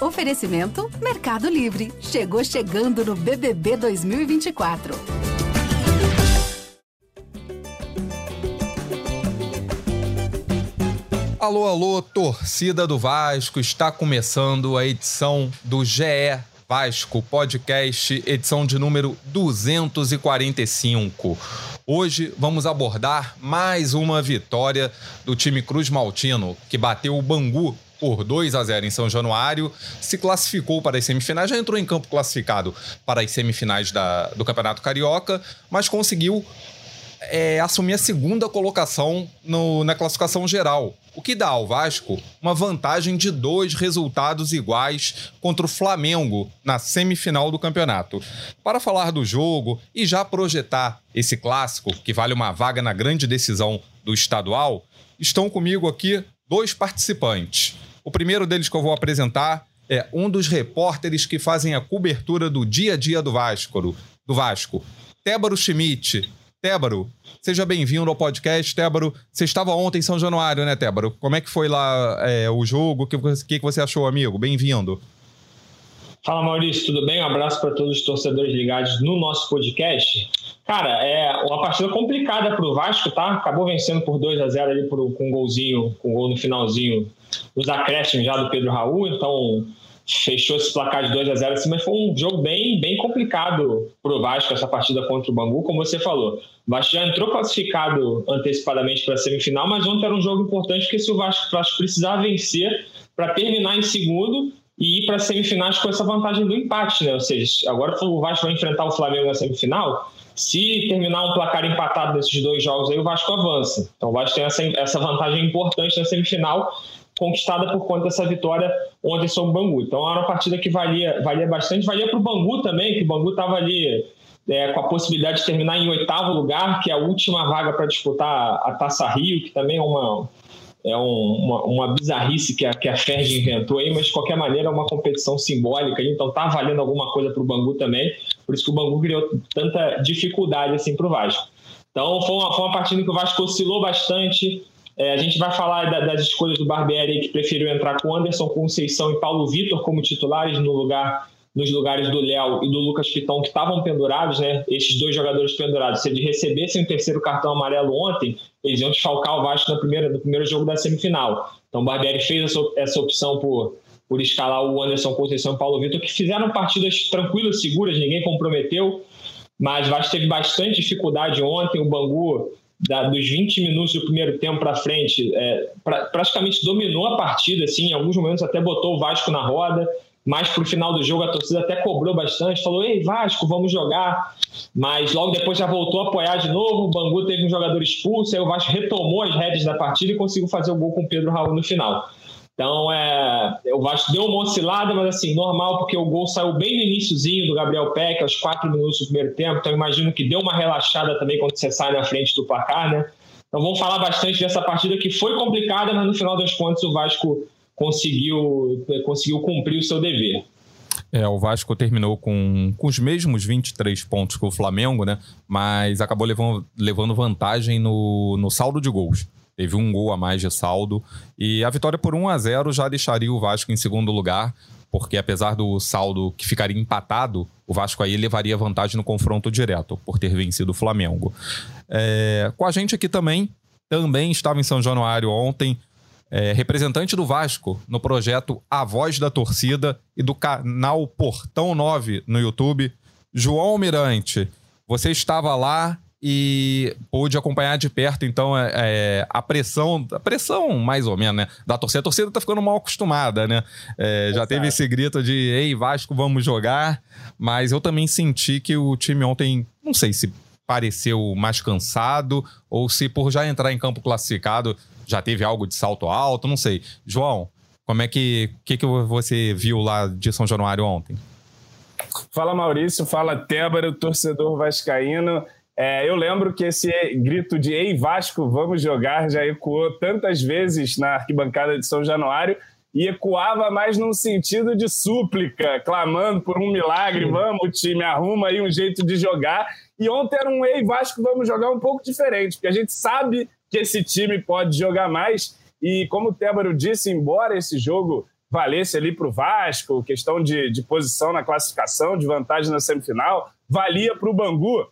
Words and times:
Oferecimento 0.00 0.90
Mercado 1.02 1.50
Livre. 1.50 1.92
Chegou 2.00 2.42
chegando 2.42 3.04
no 3.04 3.14
BBB 3.14 3.76
2024. 3.76 4.94
Alô, 11.38 11.66
alô, 11.66 12.00
torcida 12.00 12.86
do 12.86 12.98
Vasco. 12.98 13.60
Está 13.60 13.92
começando 13.92 14.78
a 14.78 14.86
edição 14.86 15.52
do 15.62 15.84
GE 15.84 16.40
Vasco 16.66 17.20
Podcast, 17.20 18.24
edição 18.26 18.64
de 18.64 18.78
número 18.78 19.14
245. 19.26 21.36
Hoje 21.86 22.32
vamos 22.38 22.64
abordar 22.64 23.36
mais 23.38 23.92
uma 23.92 24.22
vitória 24.22 24.90
do 25.26 25.36
time 25.36 25.60
Cruz 25.60 25.90
Maltino, 25.90 26.56
que 26.70 26.78
bateu 26.78 27.18
o 27.18 27.22
Bangu 27.22 27.76
por 28.00 28.24
2 28.24 28.54
a 28.54 28.64
0 28.64 28.86
em 28.86 28.90
São 28.90 29.08
Januário, 29.08 29.70
se 30.00 30.18
classificou 30.18 30.80
para 30.80 30.98
as 30.98 31.04
semifinais, 31.04 31.50
já 31.50 31.58
entrou 31.58 31.78
em 31.78 31.84
campo 31.84 32.08
classificado 32.08 32.74
para 33.04 33.20
as 33.20 33.30
semifinais 33.30 33.92
da, 33.92 34.28
do 34.30 34.44
Campeonato 34.44 34.80
Carioca, 34.80 35.40
mas 35.70 35.88
conseguiu 35.88 36.44
é, 37.20 37.60
assumir 37.60 37.94
a 37.94 37.98
segunda 37.98 38.48
colocação 38.48 39.28
no, 39.44 39.84
na 39.84 39.94
classificação 39.94 40.48
geral, 40.48 40.94
o 41.14 41.20
que 41.20 41.34
dá 41.34 41.48
ao 41.48 41.66
Vasco 41.66 42.20
uma 42.40 42.54
vantagem 42.54 43.16
de 43.16 43.30
dois 43.30 43.74
resultados 43.74 44.52
iguais 44.52 45.32
contra 45.40 45.66
o 45.66 45.68
Flamengo 45.68 46.50
na 46.64 46.78
semifinal 46.78 47.50
do 47.50 47.58
campeonato. 47.58 48.22
Para 48.64 48.80
falar 48.80 49.10
do 49.10 49.24
jogo 49.24 49.80
e 49.94 50.06
já 50.06 50.24
projetar 50.24 51.00
esse 51.14 51.36
clássico, 51.36 51.94
que 51.94 52.12
vale 52.12 52.32
uma 52.32 52.52
vaga 52.52 52.80
na 52.80 52.92
grande 52.92 53.26
decisão 53.26 53.80
do 54.04 54.14
estadual, 54.14 54.84
estão 55.18 55.50
comigo 55.50 55.86
aqui 55.86 56.24
dois 56.48 56.72
participantes. 56.72 57.76
O 58.10 58.12
primeiro 58.12 58.44
deles 58.44 58.68
que 58.68 58.76
eu 58.76 58.82
vou 58.82 58.92
apresentar 58.92 59.64
é 59.88 60.04
um 60.12 60.28
dos 60.28 60.48
repórteres 60.48 61.26
que 61.26 61.38
fazem 61.38 61.76
a 61.76 61.80
cobertura 61.80 62.50
do 62.50 62.66
dia 62.66 62.94
a 62.94 62.96
dia 62.96 63.22
do 63.22 63.30
Vasco, 63.30 63.94
do 64.26 64.34
Vasco. 64.34 64.84
Tébaro 65.22 65.56
Schmidt. 65.56 66.28
Tébaro, 66.60 67.08
seja 67.40 67.64
bem-vindo 67.64 68.10
ao 68.10 68.16
podcast. 68.16 68.74
Tébaro, 68.74 69.14
você 69.32 69.44
estava 69.44 69.70
ontem 69.76 69.98
em 69.98 70.02
São 70.02 70.18
Januário, 70.18 70.64
né, 70.64 70.74
Tébaro? 70.74 71.12
Como 71.20 71.36
é 71.36 71.40
que 71.40 71.48
foi 71.48 71.68
lá 71.68 72.16
é, 72.28 72.50
o 72.50 72.66
jogo? 72.66 73.04
O 73.04 73.06
que, 73.06 73.16
que, 73.46 73.60
que 73.60 73.64
você 73.64 73.80
achou, 73.80 74.08
amigo? 74.08 74.36
Bem-vindo. 74.40 75.00
Fala 76.26 76.42
Maurício, 76.42 76.86
tudo 76.86 77.06
bem? 77.06 77.22
Um 77.22 77.26
abraço 77.26 77.60
para 77.60 77.70
todos 77.70 77.98
os 77.98 78.04
torcedores 78.04 78.52
ligados 78.52 79.00
no 79.00 79.20
nosso 79.20 79.48
podcast. 79.48 80.28
Cara, 80.66 81.04
é 81.06 81.44
uma 81.44 81.62
partida 81.62 81.88
complicada 81.90 82.56
para 82.56 82.66
o 82.66 82.74
Vasco, 82.74 83.08
tá? 83.12 83.34
Acabou 83.34 83.66
vencendo 83.66 84.00
por 84.00 84.18
2 84.18 84.40
a 84.40 84.48
0 84.48 84.70
ali 84.72 84.88
com 84.88 84.96
um 84.96 85.30
golzinho, 85.30 85.94
com 86.00 86.10
um 86.10 86.14
gol 86.14 86.28
no 86.28 86.36
finalzinho, 86.36 87.08
os 87.54 87.68
acréscimos 87.68 88.26
já 88.26 88.36
do 88.36 88.50
Pedro 88.50 88.70
Raul, 88.70 89.08
então 89.08 89.66
fechou 90.06 90.56
esse 90.56 90.72
placar 90.72 91.06
de 91.06 91.12
2 91.12 91.28
a 91.28 91.34
0 91.34 91.52
assim, 91.52 91.70
mas 91.70 91.84
foi 91.84 91.94
um 91.94 92.16
jogo 92.16 92.38
bem, 92.38 92.80
bem 92.80 92.96
complicado 92.96 93.88
para 94.02 94.12
o 94.12 94.20
Vasco 94.20 94.52
essa 94.52 94.66
partida 94.66 95.06
contra 95.06 95.30
o 95.30 95.34
Bangu, 95.34 95.62
como 95.62 95.84
você 95.84 95.98
falou. 95.98 96.40
O 96.66 96.70
Vasco 96.70 96.92
já 96.92 97.06
entrou 97.06 97.30
classificado 97.30 98.24
antecipadamente 98.28 99.04
para 99.04 99.14
a 99.14 99.18
semifinal, 99.18 99.68
mas 99.68 99.86
ontem 99.86 100.06
era 100.06 100.14
um 100.14 100.20
jogo 100.20 100.44
importante 100.44 100.82
porque 100.82 100.98
se 100.98 101.10
o 101.10 101.16
Vasco, 101.16 101.50
Vasco 101.52 101.78
precisava 101.78 102.22
vencer 102.22 102.86
para 103.14 103.34
terminar 103.34 103.76
em 103.76 103.82
segundo 103.82 104.52
e 104.78 105.02
ir 105.02 105.06
para 105.06 105.18
semifinais 105.18 105.78
com 105.78 105.90
essa 105.90 106.02
vantagem 106.02 106.46
do 106.46 106.54
empate, 106.54 107.04
né? 107.04 107.12
Ou 107.12 107.20
seja, 107.20 107.70
agora 107.70 107.94
o 108.02 108.20
Vasco 108.20 108.46
vai 108.46 108.54
enfrentar 108.54 108.86
o 108.86 108.90
Flamengo 108.90 109.26
na 109.26 109.34
semifinal. 109.34 110.10
Se 110.34 110.86
terminar 110.88 111.22
um 111.22 111.34
placar 111.34 111.66
empatado 111.66 112.16
nesses 112.16 112.42
dois 112.42 112.64
jogos 112.64 112.90
aí, 112.90 112.98
o 112.98 113.04
Vasco 113.04 113.30
avança. 113.30 113.90
Então 113.96 114.08
o 114.08 114.12
Vasco 114.12 114.36
tem 114.36 114.44
essa, 114.44 114.62
essa 114.78 114.98
vantagem 114.98 115.44
importante 115.44 115.98
na 115.98 116.04
semifinal, 116.06 116.72
conquistada 117.20 117.70
por 117.70 117.86
conta 117.86 118.04
dessa 118.04 118.26
vitória 118.26 118.72
ontem 119.04 119.28
sobre 119.28 119.50
o 119.50 119.52
Bangu. 119.52 119.82
Então 119.82 120.10
era 120.10 120.20
uma 120.20 120.26
partida 120.26 120.56
que 120.56 120.70
valia, 120.70 121.20
valia 121.22 121.46
bastante, 121.46 121.84
valia 121.84 122.08
para 122.08 122.18
o 122.18 122.22
Bangu 122.22 122.62
também, 122.62 122.94
que 122.94 123.04
o 123.04 123.06
Bangu 123.06 123.30
estava 123.30 123.56
ali 123.56 124.06
é, 124.48 124.72
com 124.72 124.80
a 124.80 124.88
possibilidade 124.88 125.40
de 125.40 125.46
terminar 125.46 125.78
em 125.78 125.88
oitavo 125.90 126.32
lugar, 126.32 126.80
que 126.80 126.90
é 126.90 126.94
a 126.94 126.96
última 126.96 127.46
vaga 127.46 127.74
para 127.74 127.84
disputar 127.84 128.54
a 128.64 128.72
Taça 128.72 129.06
Rio, 129.10 129.44
que 129.44 129.50
também 129.50 129.76
é 129.76 129.82
uma, 129.82 130.30
é 130.82 130.96
um, 130.96 131.02
uma, 131.02 131.62
uma, 131.64 131.94
bizarrice 131.94 132.56
que 132.56 132.64
a, 132.64 132.70
que 132.70 132.88
a 132.88 132.96
Ferg 132.96 133.38
inventou 133.38 133.78
aí, 133.78 133.92
mas 133.92 134.06
de 134.06 134.12
qualquer 134.12 134.38
maneira 134.38 134.68
é 134.68 134.72
uma 134.72 134.86
competição 134.86 135.36
simbólica, 135.36 136.02
então 136.02 136.32
tá 136.32 136.48
valendo 136.48 136.80
alguma 136.80 137.12
coisa 137.12 137.30
para 137.30 137.42
o 137.42 137.44
Bangu 137.44 137.74
também, 137.74 138.10
por 138.46 138.54
isso 138.54 138.64
que 138.64 138.70
o 138.70 138.74
Bangu 138.74 138.98
criou 138.98 139.28
tanta 139.54 139.96
dificuldade 139.96 140.74
assim 140.74 140.96
para 140.96 141.06
o 141.06 141.10
Vasco. 141.10 141.48
Então 141.90 142.22
foi 142.22 142.34
uma, 142.34 142.52
foi 142.54 142.64
uma 142.64 142.72
partida 142.72 143.02
que 143.02 143.10
o 143.10 143.14
Vasco 143.14 143.42
oscilou 143.42 143.82
bastante. 143.82 144.64
É, 145.00 145.14
a 145.14 145.16
gente 145.16 145.38
vai 145.38 145.50
falar 145.50 145.90
da, 145.90 146.00
das 146.00 146.20
escolhas 146.20 146.58
do 146.58 146.66
Barbieri, 146.66 147.20
que 147.20 147.28
preferiu 147.28 147.70
entrar 147.70 147.98
com 148.02 148.14
Anderson 148.14 148.50
Conceição 148.50 149.12
e 149.12 149.18
Paulo 149.18 149.46
Vitor 149.46 149.82
como 149.82 150.02
titulares 150.02 150.58
no 150.58 150.72
lugar 150.72 151.26
nos 151.56 151.72
lugares 151.72 152.10
do 152.10 152.20
Léo 152.20 152.62
e 152.62 152.70
do 152.70 152.78
Lucas 152.78 153.08
Pitão, 153.08 153.40
que 153.40 153.48
estavam 153.48 153.82
pendurados, 153.82 154.38
né? 154.38 154.62
Esses 154.68 155.00
dois 155.00 155.16
jogadores 155.16 155.56
pendurados, 155.56 156.02
se 156.02 156.10
eles 156.10 156.22
recebessem 156.22 156.84
o 156.84 156.86
terceiro 156.86 157.20
cartão 157.20 157.52
amarelo 157.52 157.94
ontem, 157.94 158.36
eles 158.62 158.80
iam 158.82 158.90
desfalcar 158.90 159.38
o 159.38 159.42
Vasco 159.42 159.72
na 159.72 159.78
primeira, 159.78 160.10
no 160.10 160.20
primeiro 160.20 160.44
jogo 160.44 160.66
da 160.66 160.76
semifinal. 160.76 161.50
Então 161.70 161.80
o 161.80 161.84
Barbieri 161.84 162.20
fez 162.20 162.50
essa, 162.50 162.60
essa 162.76 163.00
opção 163.00 163.38
por, 163.38 163.76
por 164.06 164.20
escalar 164.20 164.62
o 164.62 164.82
Anderson 164.82 165.14
Conceição 165.14 165.54
e 165.54 165.58
Paulo 165.58 165.80
Vitor, 165.80 165.98
que 165.98 166.12
fizeram 166.12 166.50
partidas 166.50 167.08
tranquilas, 167.08 167.62
seguras, 167.62 167.98
ninguém 167.98 168.22
comprometeu, 168.22 169.02
mas 169.58 169.88
o 169.88 169.90
Vasco 169.90 170.12
teve 170.12 170.26
bastante 170.26 170.80
dificuldade 170.80 171.42
ontem. 171.42 171.80
O 171.80 171.86
Bangu, 171.86 172.52
da, 172.88 173.04
dos 173.04 173.28
20 173.28 173.60
minutos 173.62 173.92
do 173.92 174.02
primeiro 174.02 174.38
tempo 174.38 174.58
para 174.58 174.74
frente, 174.76 175.34
é, 175.34 175.70
pra, 175.84 176.06
praticamente 176.06 176.64
dominou 176.64 177.06
a 177.08 177.16
partida, 177.16 177.64
assim, 177.64 177.88
em 177.88 177.92
alguns 177.92 178.16
momentos 178.16 178.42
até 178.42 178.60
botou 178.60 178.96
o 178.96 178.98
Vasco 178.98 179.30
na 179.30 179.46
roda 179.46 179.88
mais 180.24 180.48
para 180.50 180.62
o 180.62 180.66
final 180.66 180.92
do 180.92 181.02
jogo 181.02 181.22
a 181.22 181.32
torcida 181.32 181.60
até 181.60 181.76
cobrou 181.76 182.14
bastante, 182.14 182.62
falou: 182.62 182.84
Ei, 182.84 183.02
Vasco, 183.02 183.46
vamos 183.46 183.72
jogar. 183.72 184.36
Mas 184.74 185.12
logo 185.14 185.32
depois 185.32 185.58
já 185.58 185.66
voltou 185.66 186.02
a 186.02 186.08
apoiar 186.08 186.36
de 186.36 186.48
novo. 186.48 186.84
O 186.84 186.90
Bangu 186.90 187.24
teve 187.26 187.44
um 187.44 187.48
jogador 187.48 187.82
expulso, 187.82 188.34
aí 188.34 188.40
o 188.40 188.46
Vasco 188.46 188.70
retomou 188.70 189.22
as 189.22 189.34
rédeas 189.34 189.64
da 189.64 189.74
partida 189.74 190.12
e 190.12 190.16
conseguiu 190.16 190.48
fazer 190.48 190.70
o 190.72 190.76
gol 190.76 190.92
com 190.92 191.02
o 191.02 191.08
Pedro 191.08 191.30
Raul 191.30 191.54
no 191.54 191.62
final. 191.62 192.08
Então, 192.60 192.92
é, 192.92 193.58
o 193.72 193.80
Vasco 193.80 194.12
deu 194.12 194.26
uma 194.26 194.42
oscilada, 194.42 194.92
mas 194.92 195.16
assim, 195.16 195.34
normal, 195.34 195.78
porque 195.78 195.96
o 195.96 196.04
gol 196.04 196.26
saiu 196.26 196.52
bem 196.52 196.76
no 196.76 196.82
iníciozinho 196.82 197.46
do 197.46 197.54
Gabriel 197.54 197.90
Peck, 197.92 198.22
aos 198.22 198.36
quatro 198.36 198.70
minutos 198.70 198.98
do 198.98 199.06
primeiro 199.06 199.34
tempo. 199.34 199.60
Então, 199.60 199.72
imagino 199.72 200.12
que 200.12 200.28
deu 200.28 200.40
uma 200.40 200.54
relaxada 200.54 201.18
também 201.18 201.38
quando 201.38 201.56
você 201.56 201.70
sai 201.70 201.90
na 201.90 202.04
frente 202.04 202.36
do 202.36 202.44
placar, 202.44 202.90
né? 202.90 203.06
Então, 203.48 203.62
vamos 203.62 203.78
falar 203.78 203.98
bastante 203.98 204.38
dessa 204.40 204.60
partida 204.60 204.98
que 204.98 205.10
foi 205.10 205.38
complicada, 205.38 205.94
mas 205.94 206.06
no 206.06 206.12
final 206.12 206.36
das 206.36 206.52
contas 206.52 206.84
o 206.84 206.92
Vasco 206.92 207.48
conseguiu, 207.74 208.84
conseguiu 209.06 209.40
cumprir 209.40 209.78
o 209.78 209.82
seu 209.82 209.98
dever. 209.98 210.44
É, 211.10 211.26
o 211.26 211.38
Vasco 211.38 211.74
terminou 211.74 212.18
com, 212.18 212.74
com 212.76 212.86
os 212.88 212.98
mesmos 212.98 213.42
23 213.42 214.04
pontos 214.04 214.36
que 214.36 214.44
o 214.44 214.50
Flamengo, 214.50 215.06
né? 215.06 215.18
Mas 215.48 216.02
acabou 216.02 216.26
levando, 216.26 216.66
levando 216.78 217.14
vantagem 217.14 217.78
no, 217.78 218.36
no 218.36 218.50
saldo 218.50 218.82
de 218.82 218.90
gols. 218.90 219.26
Teve 219.60 219.76
um 219.76 219.92
gol 219.92 220.10
a 220.10 220.16
mais 220.16 220.40
de 220.40 220.50
saldo. 220.50 221.04
E 221.38 221.62
a 221.62 221.68
vitória 221.68 221.98
por 221.98 222.14
1 222.14 222.30
a 222.30 222.38
0 222.38 222.72
já 222.72 222.88
deixaria 222.88 223.30
o 223.30 223.38
Vasco 223.38 223.70
em 223.70 223.76
segundo 223.76 224.10
lugar, 224.10 224.54
porque 224.90 225.18
apesar 225.18 225.54
do 225.54 225.78
saldo 225.78 226.32
que 226.34 226.48
ficaria 226.48 226.80
empatado, 226.80 227.46
o 227.66 227.74
Vasco 227.74 228.02
aí 228.02 228.16
levaria 228.16 228.56
vantagem 228.56 228.96
no 228.96 229.04
confronto 229.04 229.50
direto, 229.50 229.98
por 229.98 230.18
ter 230.18 230.34
vencido 230.34 230.70
o 230.70 230.74
Flamengo. 230.74 231.30
É, 231.90 232.50
com 232.56 232.64
a 232.64 232.70
gente 232.70 232.94
aqui 232.94 233.06
também, 233.06 233.50
também 233.86 234.30
estava 234.30 234.58
em 234.58 234.62
São 234.62 234.80
Januário 234.80 235.28
ontem, 235.28 235.78
é, 236.30 236.54
representante 236.54 237.14
do 237.14 237.26
Vasco 237.26 237.78
no 237.86 238.00
projeto 238.00 238.62
A 238.70 238.82
Voz 238.82 239.18
da 239.18 239.28
Torcida 239.28 240.00
e 240.16 240.22
do 240.22 240.34
canal 240.34 241.06
Portão 241.06 241.74
9 241.74 242.24
no 242.26 242.40
YouTube. 242.40 242.90
João 243.34 243.76
Mirante, 243.76 244.48
você 244.88 245.10
estava 245.10 245.54
lá 245.54 245.98
e 246.22 246.94
pôde 247.10 247.38
acompanhar 247.38 247.78
de 247.78 247.88
perto, 247.88 248.26
então, 248.26 248.56
é, 248.56 248.72
é, 248.74 249.26
a 249.30 249.40
pressão, 249.40 250.06
a 250.12 250.20
pressão 250.20 250.78
mais 250.78 251.06
ou 251.06 251.16
menos, 251.16 251.36
né, 251.36 251.48
da 251.66 251.78
torcida. 251.78 252.00
A 252.00 252.02
torcida 252.02 252.30
tá 252.30 252.40
ficando 252.40 252.60
mal 252.60 252.76
acostumada, 252.76 253.48
né? 253.48 253.64
É, 253.96 254.30
já 254.34 254.46
teve 254.46 254.66
esse 254.66 254.86
grito 254.86 255.22
de, 255.22 255.32
ei, 255.32 255.74
Vasco, 255.74 256.14
vamos 256.14 256.44
jogar, 256.44 257.02
mas 257.38 257.72
eu 257.72 257.80
também 257.80 258.06
senti 258.06 258.60
que 258.60 258.76
o 258.76 258.96
time 258.96 259.24
ontem, 259.24 259.66
não 259.82 259.94
sei 259.94 260.12
se 260.12 260.32
pareceu 260.66 261.34
mais 261.34 261.60
cansado 261.60 262.44
ou 262.68 262.88
se 262.88 263.08
por 263.08 263.30
já 263.30 263.46
entrar 263.46 263.72
em 263.72 263.78
campo 263.78 264.00
classificado 264.00 264.76
já 265.04 265.20
teve 265.20 265.42
algo 265.42 265.66
de 265.66 265.74
salto 265.74 266.06
alto, 266.06 266.46
não 266.46 266.56
sei. 266.56 266.82
João, 267.04 267.48
como 267.84 268.02
é 268.02 268.06
que, 268.06 268.50
que, 268.64 268.76
que 268.76 268.86
você 268.86 269.52
viu 269.52 269.78
lá 269.78 270.06
de 270.06 270.32
São 270.32 270.46
Januário 270.46 270.84
ontem? 270.84 271.16
Fala 272.30 272.54
Maurício, 272.54 273.04
fala 273.04 273.36
Tébaro, 273.36 273.92
torcedor 273.92 274.56
vascaíno. 274.56 275.44
É, 275.78 276.08
eu 276.08 276.14
lembro 276.14 276.52
que 276.52 276.64
esse 276.64 276.90
grito 277.16 277.58
de 277.58 277.72
Ei 277.72 277.96
Vasco, 277.96 278.50
vamos 278.50 278.82
jogar 278.82 279.30
já 279.30 279.44
ecoou 279.46 279.98
tantas 279.98 280.42
vezes 280.42 280.98
na 280.98 281.14
arquibancada 281.14 281.78
de 281.78 281.86
São 281.86 282.04
Januário 282.04 282.56
e 282.92 283.08
ecoava 283.08 283.70
mais 283.70 283.96
num 283.96 284.12
sentido 284.12 284.76
de 284.76 284.88
súplica, 284.88 285.80
clamando 285.80 286.40
por 286.40 286.58
um 286.58 286.72
milagre, 286.72 287.24
vamos 287.30 287.78
time, 287.78 288.02
arruma 288.02 288.48
aí 288.48 288.60
um 288.60 288.70
jeito 288.70 289.06
de 289.06 289.16
jogar. 289.16 289.66
E 289.98 290.08
ontem 290.08 290.36
era 290.36 290.50
um 290.50 290.64
Ei 290.64 290.84
Vasco, 290.84 291.22
vamos 291.22 291.46
jogar 291.46 291.70
um 291.70 291.78
pouco 291.78 292.02
diferente, 292.02 292.56
porque 292.56 292.66
a 292.66 292.72
gente 292.72 292.92
sabe 292.92 293.48
que 293.70 293.78
esse 293.78 294.02
time 294.02 294.40
pode 294.40 294.76
jogar 294.76 295.08
mais. 295.08 295.58
E 295.80 296.06
como 296.10 296.30
o 296.30 296.34
Tébaro 296.34 296.74
disse, 296.74 297.10
embora 297.10 297.56
esse 297.56 297.78
jogo 297.78 298.26
valesse 298.50 298.96
ali 298.96 299.14
para 299.14 299.28
o 299.28 299.32
Vasco, 299.32 300.02
questão 300.02 300.42
de, 300.42 300.70
de 300.70 300.82
posição 300.82 301.32
na 301.32 301.44
classificação, 301.44 302.18
de 302.18 302.26
vantagem 302.26 302.72
na 302.72 302.80
semifinal, 302.80 303.50
valia 303.68 304.16
para 304.16 304.28
o 304.28 304.34
Bangu. 304.34 304.88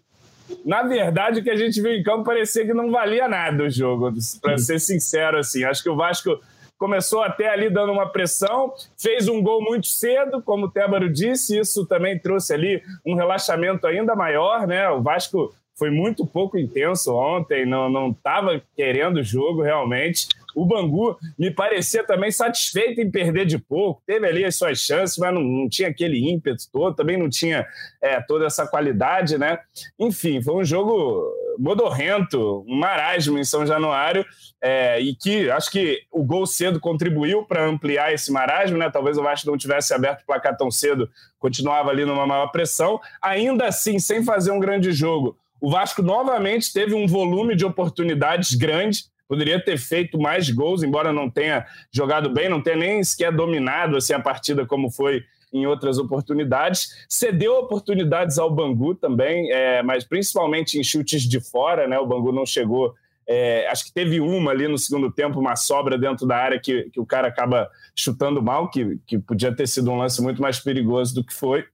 Na 0.64 0.82
verdade, 0.82 1.40
o 1.40 1.42
que 1.42 1.50
a 1.50 1.56
gente 1.56 1.80
viu 1.80 1.92
em 1.92 2.02
campo 2.02 2.24
parecia 2.24 2.64
que 2.64 2.74
não 2.74 2.90
valia 2.90 3.28
nada 3.28 3.64
o 3.64 3.70
jogo, 3.70 4.12
para 4.40 4.58
ser 4.58 4.80
sincero. 4.80 5.38
assim. 5.38 5.64
Acho 5.64 5.82
que 5.82 5.90
o 5.90 5.96
Vasco 5.96 6.38
começou 6.78 7.22
até 7.22 7.48
ali 7.48 7.68
dando 7.68 7.92
uma 7.92 8.08
pressão, 8.08 8.72
fez 8.96 9.28
um 9.28 9.42
gol 9.42 9.60
muito 9.60 9.88
cedo, 9.88 10.40
como 10.40 10.66
o 10.66 10.70
Tébaro 10.70 11.12
disse, 11.12 11.58
isso 11.58 11.84
também 11.86 12.18
trouxe 12.18 12.54
ali 12.54 12.82
um 13.04 13.14
relaxamento 13.14 13.86
ainda 13.86 14.14
maior, 14.14 14.66
né? 14.66 14.88
O 14.88 15.02
Vasco 15.02 15.52
foi 15.76 15.90
muito 15.90 16.24
pouco 16.24 16.58
intenso 16.58 17.14
ontem, 17.14 17.66
não 17.66 18.10
estava 18.10 18.62
querendo 18.76 19.18
o 19.18 19.24
jogo 19.24 19.62
realmente. 19.62 20.28
O 20.54 20.64
Bangu 20.66 21.16
me 21.38 21.50
parecia 21.50 22.04
também 22.04 22.30
satisfeito 22.30 23.00
em 23.00 23.10
perder 23.10 23.46
de 23.46 23.58
pouco, 23.58 24.02
teve 24.06 24.26
ali 24.26 24.44
as 24.44 24.56
suas 24.56 24.78
chances, 24.78 25.16
mas 25.18 25.32
não, 25.32 25.42
não 25.42 25.68
tinha 25.68 25.88
aquele 25.88 26.18
ímpeto 26.30 26.64
todo, 26.72 26.96
também 26.96 27.16
não 27.16 27.28
tinha 27.28 27.66
é, 28.02 28.20
toda 28.20 28.46
essa 28.46 28.66
qualidade, 28.66 29.38
né? 29.38 29.58
Enfim, 29.98 30.42
foi 30.42 30.54
um 30.54 30.64
jogo 30.64 31.24
modorrento, 31.58 32.64
um 32.66 32.76
marasmo 32.76 33.38
em 33.38 33.44
São 33.44 33.66
Januário, 33.66 34.24
é, 34.62 35.00
e 35.00 35.14
que 35.14 35.50
acho 35.50 35.70
que 35.70 36.00
o 36.10 36.24
gol 36.24 36.46
cedo 36.46 36.80
contribuiu 36.80 37.44
para 37.44 37.64
ampliar 37.64 38.12
esse 38.12 38.32
marasmo, 38.32 38.78
né? 38.78 38.90
Talvez 38.90 39.18
o 39.18 39.22
Vasco 39.22 39.50
não 39.50 39.58
tivesse 39.58 39.92
aberto 39.92 40.22
o 40.22 40.26
placar 40.26 40.56
tão 40.56 40.70
cedo, 40.70 41.08
continuava 41.38 41.90
ali 41.90 42.04
numa 42.04 42.26
maior 42.26 42.48
pressão. 42.48 43.00
Ainda 43.20 43.66
assim, 43.66 43.98
sem 43.98 44.24
fazer 44.24 44.50
um 44.50 44.60
grande 44.60 44.92
jogo, 44.92 45.36
o 45.60 45.70
Vasco 45.70 46.02
novamente 46.02 46.72
teve 46.72 46.94
um 46.94 47.06
volume 47.06 47.56
de 47.56 47.64
oportunidades 47.64 48.54
grande, 48.54 49.04
poderia 49.28 49.62
ter 49.62 49.78
feito 49.78 50.19
mais 50.19 50.50
gols, 50.50 50.82
embora 50.82 51.12
não 51.12 51.28
tenha 51.28 51.66
jogado 51.92 52.30
bem, 52.30 52.48
não 52.48 52.62
tenha 52.62 52.76
nem 52.76 53.04
sequer 53.04 53.30
dominado 53.30 53.96
assim, 53.96 54.14
a 54.14 54.20
partida 54.20 54.66
como 54.66 54.90
foi 54.90 55.22
em 55.52 55.66
outras 55.66 55.98
oportunidades. 55.98 57.06
Cedeu 57.08 57.58
oportunidades 57.58 58.38
ao 58.38 58.50
Bangu 58.50 58.94
também, 58.94 59.50
é, 59.52 59.82
mas 59.82 60.04
principalmente 60.04 60.78
em 60.78 60.84
chutes 60.84 61.22
de 61.22 61.40
fora, 61.40 61.86
né? 61.86 61.98
O 61.98 62.06
Bangu 62.06 62.32
não 62.32 62.46
chegou. 62.46 62.94
É, 63.26 63.69
acho 63.69 63.84
que 63.84 63.92
teve 63.92 64.20
uma 64.20 64.50
ali 64.50 64.66
no 64.66 64.78
segundo 64.78 65.12
tempo, 65.12 65.38
uma 65.38 65.54
sobra 65.54 65.98
dentro 65.98 66.26
da 66.26 66.36
área 66.36 66.58
que, 66.58 66.88
que 66.90 66.98
o 66.98 67.04
cara 67.04 67.28
acaba 67.28 67.70
chutando 67.94 68.42
mal, 68.42 68.70
que, 68.70 68.98
que 69.06 69.19
podia 69.19 69.54
ter 69.54 69.66
sido 69.66 69.90
um 69.90 69.98
lance 69.98 70.22
muito 70.22 70.40
mais 70.40 70.58
perigoso 70.58 71.14
do 71.14 71.24
que 71.24 71.34
foi. 71.34 71.64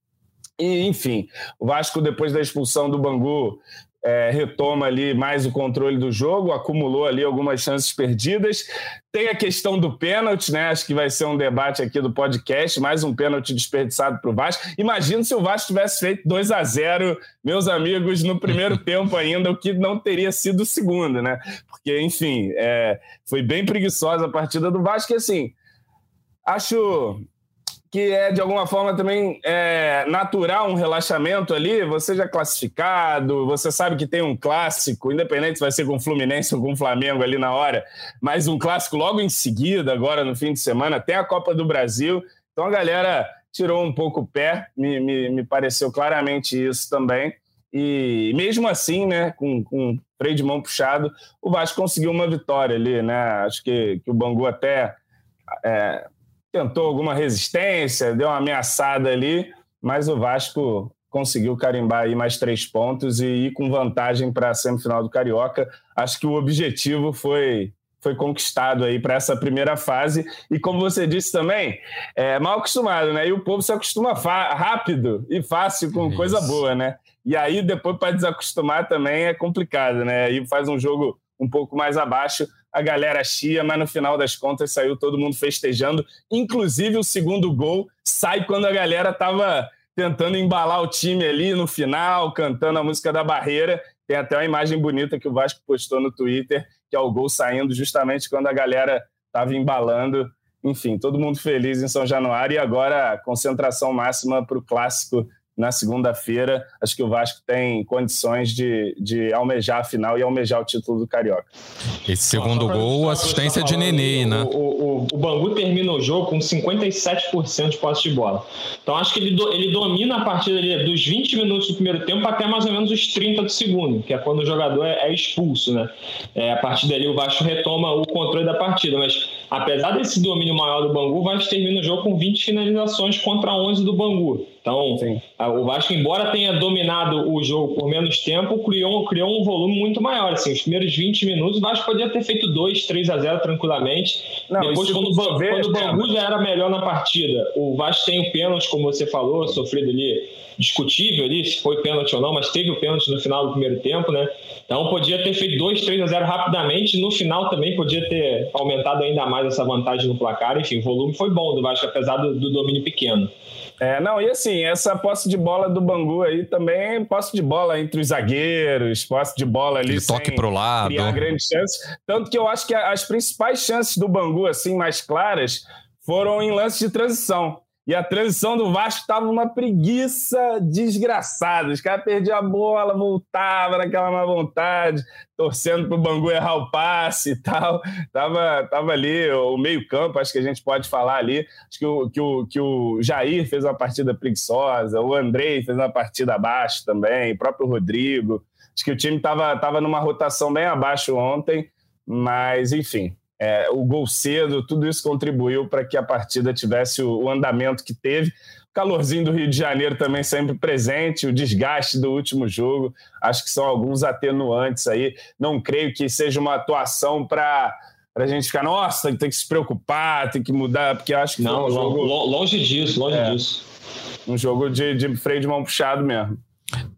E, 0.58 0.86
enfim, 0.86 1.28
o 1.58 1.66
Vasco, 1.66 2.00
depois 2.00 2.32
da 2.32 2.40
expulsão 2.40 2.88
do 2.88 2.98
Bangu, 2.98 3.60
é, 4.04 4.30
retoma 4.30 4.86
ali 4.86 5.14
mais 5.14 5.46
o 5.46 5.50
controle 5.50 5.96
do 5.96 6.12
jogo, 6.12 6.52
acumulou 6.52 7.06
ali 7.06 7.24
algumas 7.24 7.62
chances 7.62 7.90
perdidas. 7.90 8.64
Tem 9.10 9.28
a 9.28 9.34
questão 9.34 9.78
do 9.78 9.96
pênalti, 9.96 10.52
né? 10.52 10.68
Acho 10.68 10.84
que 10.84 10.92
vai 10.92 11.08
ser 11.08 11.24
um 11.24 11.38
debate 11.38 11.80
aqui 11.80 12.00
do 12.02 12.12
podcast, 12.12 12.78
mais 12.80 13.02
um 13.02 13.14
pênalti 13.14 13.54
desperdiçado 13.54 14.20
para 14.20 14.30
o 14.30 14.34
Vasco. 14.34 14.62
Imagina 14.76 15.24
se 15.24 15.34
o 15.34 15.40
Vasco 15.40 15.68
tivesse 15.68 16.00
feito 16.00 16.28
2 16.28 16.50
a 16.50 16.62
0 16.62 17.18
meus 17.42 17.66
amigos, 17.66 18.22
no 18.22 18.38
primeiro 18.38 18.76
tempo 18.84 19.16
ainda, 19.16 19.50
o 19.50 19.56
que 19.56 19.72
não 19.72 19.98
teria 19.98 20.30
sido 20.30 20.64
o 20.64 20.66
segundo, 20.66 21.22
né? 21.22 21.38
Porque, 21.66 21.98
enfim, 22.00 22.52
é, 22.56 23.00
foi 23.24 23.42
bem 23.42 23.64
preguiçosa 23.64 24.26
a 24.26 24.30
partida 24.30 24.70
do 24.70 24.82
Vasco, 24.82 25.14
e 25.14 25.16
assim, 25.16 25.54
acho 26.44 27.22
que 27.94 28.10
é 28.10 28.32
de 28.32 28.40
alguma 28.40 28.66
forma 28.66 28.96
também 28.96 29.38
é, 29.44 30.04
natural 30.08 30.68
um 30.68 30.74
relaxamento 30.74 31.54
ali, 31.54 31.84
você 31.84 32.16
já 32.16 32.26
classificado, 32.26 33.46
você 33.46 33.70
sabe 33.70 33.94
que 33.94 34.04
tem 34.04 34.20
um 34.20 34.36
clássico, 34.36 35.12
independente 35.12 35.58
se 35.58 35.60
vai 35.60 35.70
ser 35.70 35.86
com 35.86 35.94
o 35.94 36.00
Fluminense 36.00 36.52
ou 36.56 36.60
com 36.60 36.72
o 36.72 36.76
Flamengo 36.76 37.22
ali 37.22 37.38
na 37.38 37.54
hora, 37.54 37.84
mas 38.20 38.48
um 38.48 38.58
clássico 38.58 38.96
logo 38.96 39.20
em 39.20 39.28
seguida, 39.28 39.92
agora 39.92 40.24
no 40.24 40.34
fim 40.34 40.52
de 40.52 40.58
semana, 40.58 40.98
tem 40.98 41.14
a 41.14 41.22
Copa 41.22 41.54
do 41.54 41.64
Brasil, 41.64 42.20
então 42.50 42.66
a 42.66 42.70
galera 42.70 43.30
tirou 43.52 43.84
um 43.84 43.94
pouco 43.94 44.22
o 44.22 44.26
pé, 44.26 44.66
me, 44.76 44.98
me, 44.98 45.28
me 45.28 45.44
pareceu 45.44 45.92
claramente 45.92 46.60
isso 46.60 46.90
também. 46.90 47.32
E 47.72 48.32
mesmo 48.34 48.66
assim, 48.66 49.06
né, 49.06 49.30
com, 49.36 49.62
com 49.62 50.00
freio 50.18 50.34
de 50.34 50.42
mão 50.42 50.60
puxado, 50.60 51.12
o 51.40 51.48
Vasco 51.48 51.80
conseguiu 51.80 52.10
uma 52.10 52.28
vitória 52.28 52.74
ali, 52.74 53.00
né? 53.02 53.44
Acho 53.46 53.62
que, 53.62 54.00
que 54.04 54.10
o 54.10 54.14
Bangu 54.14 54.46
até 54.46 54.96
é, 55.64 56.06
tentou 56.54 56.86
alguma 56.86 57.12
resistência, 57.12 58.14
deu 58.14 58.28
uma 58.28 58.36
ameaçada 58.36 59.10
ali, 59.10 59.52
mas 59.82 60.08
o 60.08 60.16
Vasco 60.16 60.94
conseguiu 61.10 61.56
carimbar 61.56 62.04
aí 62.04 62.14
mais 62.14 62.38
três 62.38 62.64
pontos 62.64 63.18
e 63.18 63.26
ir 63.26 63.52
com 63.52 63.68
vantagem 63.68 64.32
para 64.32 64.50
a 64.50 64.54
semifinal 64.54 65.02
do 65.02 65.10
Carioca. 65.10 65.68
Acho 65.96 66.20
que 66.20 66.26
o 66.28 66.34
objetivo 66.34 67.12
foi 67.12 67.72
foi 68.00 68.14
conquistado 68.14 68.84
aí 68.84 69.00
para 69.00 69.14
essa 69.14 69.34
primeira 69.34 69.78
fase. 69.78 70.26
E 70.50 70.60
como 70.60 70.78
você 70.78 71.06
disse 71.06 71.32
também, 71.32 71.80
é 72.14 72.38
mal 72.38 72.58
acostumado, 72.58 73.14
né? 73.14 73.26
E 73.26 73.32
o 73.32 73.40
povo 73.40 73.62
se 73.62 73.72
acostuma 73.72 74.12
rápido 74.12 75.26
e 75.30 75.42
fácil 75.42 75.90
com 75.90 76.08
Isso. 76.08 76.16
coisa 76.16 76.38
boa, 76.42 76.74
né? 76.74 76.98
E 77.24 77.34
aí 77.34 77.62
depois 77.62 77.96
para 77.96 78.12
desacostumar 78.12 78.86
também 78.88 79.24
é 79.24 79.34
complicado, 79.34 80.04
né? 80.04 80.26
Aí 80.26 80.46
faz 80.46 80.68
um 80.68 80.78
jogo 80.78 81.18
um 81.40 81.48
pouco 81.48 81.74
mais 81.74 81.96
abaixo 81.96 82.46
a 82.74 82.82
galera 82.82 83.22
chia, 83.22 83.62
mas 83.62 83.78
no 83.78 83.86
final 83.86 84.18
das 84.18 84.34
contas 84.34 84.72
saiu 84.72 84.96
todo 84.96 85.16
mundo 85.16 85.36
festejando. 85.36 86.04
Inclusive, 86.28 86.98
o 86.98 87.04
segundo 87.04 87.54
gol 87.54 87.88
sai 88.02 88.44
quando 88.44 88.66
a 88.66 88.72
galera 88.72 89.10
estava 89.10 89.70
tentando 89.94 90.36
embalar 90.36 90.82
o 90.82 90.88
time 90.88 91.24
ali 91.24 91.54
no 91.54 91.68
final, 91.68 92.34
cantando 92.34 92.80
a 92.80 92.82
música 92.82 93.12
da 93.12 93.22
barreira. 93.22 93.80
Tem 94.08 94.16
até 94.16 94.36
uma 94.36 94.44
imagem 94.44 94.76
bonita 94.76 95.20
que 95.20 95.28
o 95.28 95.32
Vasco 95.32 95.60
postou 95.64 96.00
no 96.00 96.10
Twitter, 96.10 96.66
que 96.90 96.96
é 96.96 96.98
o 96.98 97.12
gol 97.12 97.28
saindo 97.28 97.72
justamente 97.72 98.28
quando 98.28 98.48
a 98.48 98.52
galera 98.52 99.04
estava 99.26 99.54
embalando. 99.54 100.28
Enfim, 100.64 100.98
todo 100.98 101.18
mundo 101.18 101.38
feliz 101.38 101.80
em 101.80 101.86
São 101.86 102.04
Januário 102.04 102.54
e 102.54 102.58
agora 102.58 103.20
concentração 103.24 103.92
máxima 103.92 104.44
para 104.44 104.58
o 104.58 104.62
clássico 104.62 105.28
na 105.56 105.70
segunda-feira, 105.70 106.66
acho 106.82 106.96
que 106.96 107.02
o 107.02 107.08
Vasco 107.08 107.40
tem 107.46 107.84
condições 107.84 108.50
de, 108.50 108.96
de 108.98 109.32
almejar 109.32 109.80
a 109.80 109.84
final 109.84 110.18
e 110.18 110.22
almejar 110.22 110.60
o 110.60 110.64
título 110.64 110.98
do 110.98 111.06
Carioca. 111.06 111.46
Esse 112.08 112.24
segundo 112.24 112.68
gol, 112.68 113.08
assistência 113.08 113.62
de 113.62 113.76
Nenê, 113.76 114.26
né? 114.26 114.42
O, 114.42 114.58
o, 114.58 115.06
o, 115.12 115.16
Bangu 115.16 115.50
termina 115.50 115.92
o 115.92 116.00
jogo 116.00 116.26
com 116.26 116.38
57% 116.38 117.68
de 117.68 117.76
posse 117.76 118.02
de 118.08 118.10
bola. 118.10 118.44
Então 118.82 118.96
acho 118.96 119.14
que 119.14 119.20
ele, 119.20 119.36
do, 119.36 119.52
ele 119.52 119.70
domina 119.70 120.18
a 120.18 120.24
partida 120.24 120.58
ali 120.58 120.84
dos 120.84 121.06
20 121.06 121.36
minutos 121.36 121.68
do 121.68 121.74
primeiro 121.74 122.04
tempo 122.04 122.26
até 122.26 122.46
mais 122.46 122.66
ou 122.66 122.72
menos 122.72 122.90
os 122.90 123.12
30 123.14 123.42
do 123.42 123.48
segundo, 123.48 124.02
que 124.02 124.12
é 124.12 124.18
quando 124.18 124.40
o 124.40 124.46
jogador 124.46 124.84
é, 124.84 125.08
é 125.08 125.14
expulso, 125.14 125.72
né? 125.72 125.88
É, 126.34 126.52
a 126.52 126.56
partir 126.56 126.88
dali 126.88 127.06
o 127.06 127.14
Vasco 127.14 127.44
retoma 127.44 127.92
o 127.92 128.04
controle 128.06 128.44
da 128.44 128.54
partida, 128.54 128.98
mas 128.98 129.30
apesar 129.48 129.92
desse 129.92 130.20
domínio 130.20 130.54
maior 130.54 130.82
do 130.82 130.92
Bangu, 130.92 131.20
o 131.20 131.22
Vasco 131.22 131.48
termina 131.48 131.80
o 131.80 131.84
jogo 131.84 132.02
com 132.02 132.18
20 132.18 132.44
finalizações 132.44 133.18
contra 133.18 133.54
11 133.54 133.84
do 133.84 133.92
Bangu. 133.92 134.53
Então, 134.64 134.96
Sim. 134.96 135.20
o 135.38 135.64
Vasco, 135.66 135.92
embora 135.92 136.30
tenha 136.30 136.54
dominado 136.54 137.30
o 137.30 137.44
jogo 137.44 137.74
por 137.74 137.86
menos 137.86 138.20
tempo, 138.20 138.64
criou, 138.64 139.04
criou 139.04 139.38
um 139.38 139.44
volume 139.44 139.78
muito 139.78 140.00
maior. 140.00 140.32
Assim, 140.32 140.54
os 140.54 140.62
primeiros 140.62 140.96
20 140.96 141.26
minutos, 141.26 141.58
o 141.58 141.60
Vasco 141.60 141.84
podia 141.84 142.08
ter 142.08 142.22
feito 142.22 142.46
2, 142.46 142.86
3 142.86 143.10
a 143.10 143.18
0 143.18 143.40
tranquilamente. 143.40 144.46
Não, 144.48 144.62
Depois, 144.62 144.90
quando, 144.90 145.10
o, 145.10 145.14
quando 145.14 145.66
o 145.66 145.70
Bangu 145.70 146.10
já 146.10 146.22
era 146.22 146.38
melhor 146.38 146.70
na 146.70 146.80
partida, 146.80 147.46
o 147.54 147.76
Vasco 147.76 148.06
tem 148.06 148.20
o 148.20 148.32
pênalti, 148.32 148.66
como 148.70 148.84
você 148.84 149.06
falou, 149.06 149.46
sofrido 149.48 149.90
ali, 149.90 150.30
discutível 150.58 151.26
ali, 151.26 151.44
se 151.44 151.60
foi 151.60 151.82
pênalti 151.82 152.16
ou 152.16 152.22
não, 152.22 152.32
mas 152.32 152.48
teve 152.48 152.70
o 152.70 152.80
pênalti 152.80 153.10
no 153.10 153.20
final 153.20 153.48
do 153.48 153.52
primeiro 153.52 153.80
tempo, 153.80 154.10
né? 154.10 154.26
Então 154.64 154.88
podia 154.88 155.22
ter 155.22 155.34
feito 155.34 155.58
2, 155.58 155.82
3 155.82 156.00
a 156.00 156.06
0 156.06 156.24
rapidamente. 156.24 156.98
No 156.98 157.10
final 157.10 157.50
também 157.50 157.76
podia 157.76 158.08
ter 158.08 158.48
aumentado 158.54 159.02
ainda 159.02 159.26
mais 159.26 159.46
essa 159.46 159.62
vantagem 159.62 160.08
no 160.08 160.16
placar. 160.16 160.58
Enfim, 160.58 160.78
o 160.78 160.82
volume 160.82 161.12
foi 161.12 161.28
bom 161.28 161.54
do 161.54 161.60
Vasco, 161.60 161.84
apesar 161.84 162.16
do, 162.16 162.34
do 162.34 162.50
domínio 162.50 162.82
pequeno. 162.82 163.28
É, 163.80 164.00
não, 164.00 164.20
e 164.20 164.30
assim, 164.30 164.64
essa 164.64 164.96
posse 164.96 165.28
de 165.28 165.36
bola 165.36 165.68
do 165.68 165.80
Bangu 165.80 166.22
aí 166.22 166.44
também, 166.44 167.04
posse 167.04 167.32
de 167.34 167.42
bola 167.42 167.78
entre 167.78 168.00
os 168.00 168.08
zagueiros, 168.08 169.04
posse 169.04 169.34
de 169.36 169.44
bola 169.44 169.80
ali. 169.80 169.92
Ele 169.92 170.00
toque 170.00 170.32
pro 170.32 170.50
lado. 170.50 170.88
Criar 170.88 171.12
grandes 171.12 171.46
chances. 171.46 171.98
Tanto 172.06 172.30
que 172.30 172.38
eu 172.38 172.46
acho 172.46 172.66
que 172.66 172.74
as 172.74 173.04
principais 173.04 173.60
chances 173.60 173.96
do 173.96 174.08
Bangu, 174.08 174.46
assim, 174.46 174.76
mais 174.76 175.00
claras, 175.00 175.64
foram 176.04 176.40
em 176.42 176.52
lances 176.52 176.78
de 176.78 176.90
transição. 176.90 177.63
E 177.86 177.94
a 177.94 178.02
transição 178.02 178.56
do 178.56 178.72
Vasco 178.72 179.02
estava 179.02 179.28
uma 179.28 179.46
preguiça 179.46 180.58
desgraçada. 180.58 181.70
Os 181.70 181.82
caras 181.82 182.02
perdiam 182.02 182.38
a 182.38 182.42
bola, 182.42 182.96
voltava 182.96 183.76
naquela 183.76 184.10
má 184.10 184.24
vontade, 184.24 185.02
torcendo 185.36 185.86
para 185.86 185.96
o 185.96 186.00
Bangu 186.00 186.30
errar 186.30 186.54
o 186.54 186.70
passe 186.70 187.32
e 187.32 187.36
tal. 187.42 187.82
Tava, 188.10 188.66
tava 188.70 188.92
ali 188.92 189.30
o 189.30 189.58
meio-campo, 189.58 190.18
acho 190.18 190.32
que 190.32 190.38
a 190.38 190.42
gente 190.42 190.62
pode 190.62 190.88
falar 190.88 191.16
ali. 191.16 191.46
Acho 191.68 191.78
que 191.78 191.86
o, 191.86 192.08
que, 192.08 192.20
o, 192.20 192.46
que 192.46 192.60
o 192.60 193.02
Jair 193.02 193.46
fez 193.46 193.64
uma 193.64 193.74
partida 193.74 194.14
preguiçosa, 194.14 195.00
o 195.02 195.14
Andrei 195.14 195.62
fez 195.62 195.76
uma 195.76 195.90
partida 195.90 196.36
abaixo 196.36 196.86
também, 196.86 197.34
o 197.34 197.38
próprio 197.38 197.68
Rodrigo. 197.68 198.42
Acho 198.74 198.84
que 198.84 198.92
o 198.92 198.96
time 198.96 199.18
estava 199.18 199.56
tava 199.58 199.80
numa 199.82 200.00
rotação 200.00 200.50
bem 200.50 200.64
abaixo 200.64 201.14
ontem, 201.16 201.68
mas 202.06 202.72
enfim, 202.72 203.14
é, 203.40 203.68
o 203.70 203.84
gol 203.84 204.06
cedo, 204.06 204.66
tudo 204.66 204.88
isso 204.88 205.02
contribuiu 205.02 205.68
para 205.68 205.84
que 205.84 205.96
a 205.96 206.02
partida 206.02 206.52
tivesse 206.54 207.02
o, 207.02 207.24
o, 207.24 207.30
andamento 207.30 207.84
que 207.84 207.94
teve. 207.94 208.30
O 208.30 208.74
calorzinho 208.74 209.24
do 209.24 209.32
Rio 209.32 209.48
de 209.48 209.56
Janeiro 209.56 209.96
também 209.96 210.22
sempre 210.22 210.56
presente, 210.56 211.26
o 211.26 211.32
desgaste 211.32 211.98
do 211.98 212.10
último 212.10 212.48
jogo, 212.48 212.94
acho 213.22 213.44
que 213.44 213.50
são 213.50 213.64
alguns 213.64 214.02
atenuantes 214.02 214.86
aí. 214.86 215.14
Não 215.38 215.60
creio 215.60 215.92
que 215.92 216.08
seja 216.08 216.40
uma 216.40 216.54
atuação 216.54 217.26
para 217.26 217.76
para 218.12 218.24
a 218.24 218.28
gente 218.28 218.46
ficar, 218.46 218.62
nossa, 218.62 219.12
tem 219.16 219.28
que 219.28 219.34
se 219.34 219.48
preocupar, 219.48 220.30
tem 220.30 220.40
que 220.40 220.52
mudar, 220.52 220.94
porque 220.94 221.12
acho 221.12 221.34
que 221.34 221.42
não, 221.42 221.66
um 221.66 221.70
jogo... 221.70 222.00
longe 222.04 222.64
disso, 222.64 223.00
longe 223.00 223.16
é, 223.16 223.30
disso. 223.32 223.64
Um 224.28 224.38
jogo 224.38 224.70
de, 224.70 224.94
de 224.94 225.16
freio 225.16 225.40
de 225.40 225.48
mão 225.48 225.64
puxado 225.64 226.04
mesmo. 226.04 226.38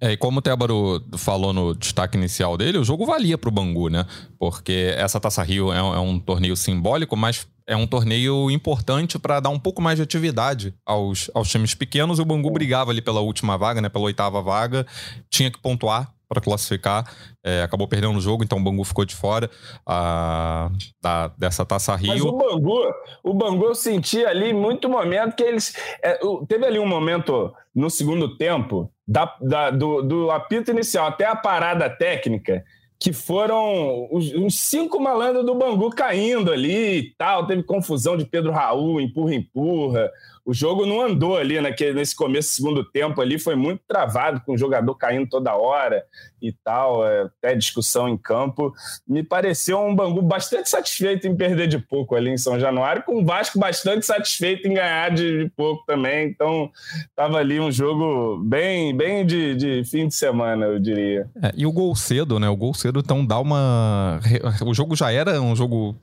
É, 0.00 0.12
e 0.12 0.16
como 0.16 0.38
o 0.38 0.42
Tébaro 0.42 1.02
falou 1.16 1.52
no 1.52 1.74
destaque 1.74 2.16
inicial 2.16 2.56
dele, 2.56 2.78
o 2.78 2.84
jogo 2.84 3.04
valia 3.04 3.36
para 3.36 3.48
o 3.48 3.52
Bangu, 3.52 3.88
né? 3.88 4.06
Porque 4.38 4.94
essa 4.96 5.20
Taça 5.20 5.42
Rio 5.42 5.72
é, 5.72 5.78
é 5.78 6.00
um 6.00 6.18
torneio 6.18 6.56
simbólico, 6.56 7.16
mas 7.16 7.46
é 7.66 7.76
um 7.76 7.86
torneio 7.86 8.50
importante 8.50 9.18
para 9.18 9.40
dar 9.40 9.50
um 9.50 9.58
pouco 9.58 9.82
mais 9.82 9.96
de 9.96 10.02
atividade 10.02 10.72
aos, 10.84 11.30
aos 11.34 11.48
times 11.50 11.74
pequenos. 11.74 12.18
O 12.18 12.24
Bangu 12.24 12.50
brigava 12.50 12.90
ali 12.90 13.02
pela 13.02 13.20
última 13.20 13.56
vaga, 13.56 13.80
né? 13.80 13.88
Pela 13.88 14.04
oitava 14.04 14.40
vaga, 14.40 14.86
tinha 15.28 15.50
que 15.50 15.58
pontuar 15.58 16.12
para 16.28 16.40
classificar. 16.40 17.10
É, 17.44 17.62
acabou 17.62 17.88
perdendo 17.88 18.16
o 18.16 18.20
jogo, 18.20 18.44
então 18.44 18.58
o 18.58 18.62
Bangu 18.62 18.84
ficou 18.84 19.04
de 19.04 19.14
fora 19.14 19.50
a, 19.84 20.70
da, 21.00 21.28
dessa 21.28 21.64
Taça 21.64 21.94
Rio. 21.96 22.08
Mas 22.08 22.22
o 22.22 22.32
Bangu, 22.32 22.82
o 23.22 23.34
Bangu 23.34 23.64
eu 23.64 23.74
senti 23.74 24.24
ali 24.24 24.52
muito 24.52 24.88
momento 24.88 25.34
que 25.34 25.42
eles. 25.42 25.74
É, 26.02 26.18
teve 26.48 26.66
ali 26.66 26.78
um 26.78 26.86
momento 26.86 27.52
no 27.74 27.90
segundo 27.90 28.36
tempo, 28.36 28.90
da, 29.06 29.36
da, 29.40 29.70
do, 29.70 30.02
do 30.02 30.30
apito 30.30 30.70
inicial 30.70 31.06
até 31.06 31.24
a 31.26 31.36
parada 31.36 31.88
técnica, 31.88 32.64
que 32.98 33.12
foram 33.12 34.08
os, 34.10 34.32
uns 34.34 34.58
cinco 34.58 34.98
malandros 34.98 35.44
do 35.44 35.54
Bangu 35.54 35.90
caindo 35.90 36.50
ali 36.50 36.98
e 36.98 37.14
tal. 37.16 37.46
Teve 37.46 37.62
confusão 37.62 38.16
de 38.16 38.24
Pedro 38.24 38.52
Raul, 38.52 39.00
empurra, 39.00 39.34
empurra 39.34 40.10
o 40.46 40.54
jogo 40.54 40.86
não 40.86 41.00
andou 41.00 41.36
ali 41.36 41.60
naquele, 41.60 41.94
nesse 41.94 42.14
começo 42.14 42.50
do 42.50 42.54
segundo 42.54 42.84
tempo 42.84 43.20
ali, 43.20 43.36
foi 43.36 43.56
muito 43.56 43.82
travado, 43.86 44.40
com 44.46 44.54
o 44.54 44.58
jogador 44.58 44.94
caindo 44.94 45.28
toda 45.28 45.56
hora 45.56 46.04
e 46.40 46.52
tal, 46.52 47.04
é, 47.04 47.22
até 47.22 47.56
discussão 47.56 48.08
em 48.08 48.16
campo. 48.16 48.72
Me 49.08 49.24
pareceu 49.24 49.80
um 49.80 49.92
Bangu 49.92 50.22
bastante 50.22 50.70
satisfeito 50.70 51.26
em 51.26 51.34
perder 51.34 51.66
de 51.66 51.80
pouco 51.80 52.14
ali 52.14 52.30
em 52.30 52.36
São 52.36 52.60
Januário, 52.60 53.02
com 53.02 53.20
o 53.20 53.24
Vasco 53.24 53.58
bastante 53.58 54.06
satisfeito 54.06 54.68
em 54.68 54.74
ganhar 54.74 55.10
de, 55.10 55.44
de 55.44 55.50
pouco 55.50 55.84
também. 55.84 56.28
Então, 56.28 56.70
estava 57.08 57.38
ali 57.38 57.58
um 57.58 57.72
jogo 57.72 58.38
bem, 58.38 58.96
bem 58.96 59.26
de, 59.26 59.56
de 59.56 59.84
fim 59.84 60.06
de 60.06 60.14
semana, 60.14 60.66
eu 60.66 60.78
diria. 60.78 61.28
É, 61.42 61.52
e 61.56 61.66
o 61.66 61.72
gol 61.72 61.96
cedo, 61.96 62.38
né? 62.38 62.48
O 62.48 62.56
gol 62.56 62.72
cedo, 62.72 63.00
então 63.00 63.26
dá 63.26 63.40
uma. 63.40 64.20
O 64.64 64.72
jogo 64.72 64.94
já 64.94 65.10
era 65.10 65.40
um 65.40 65.56
jogo 65.56 65.96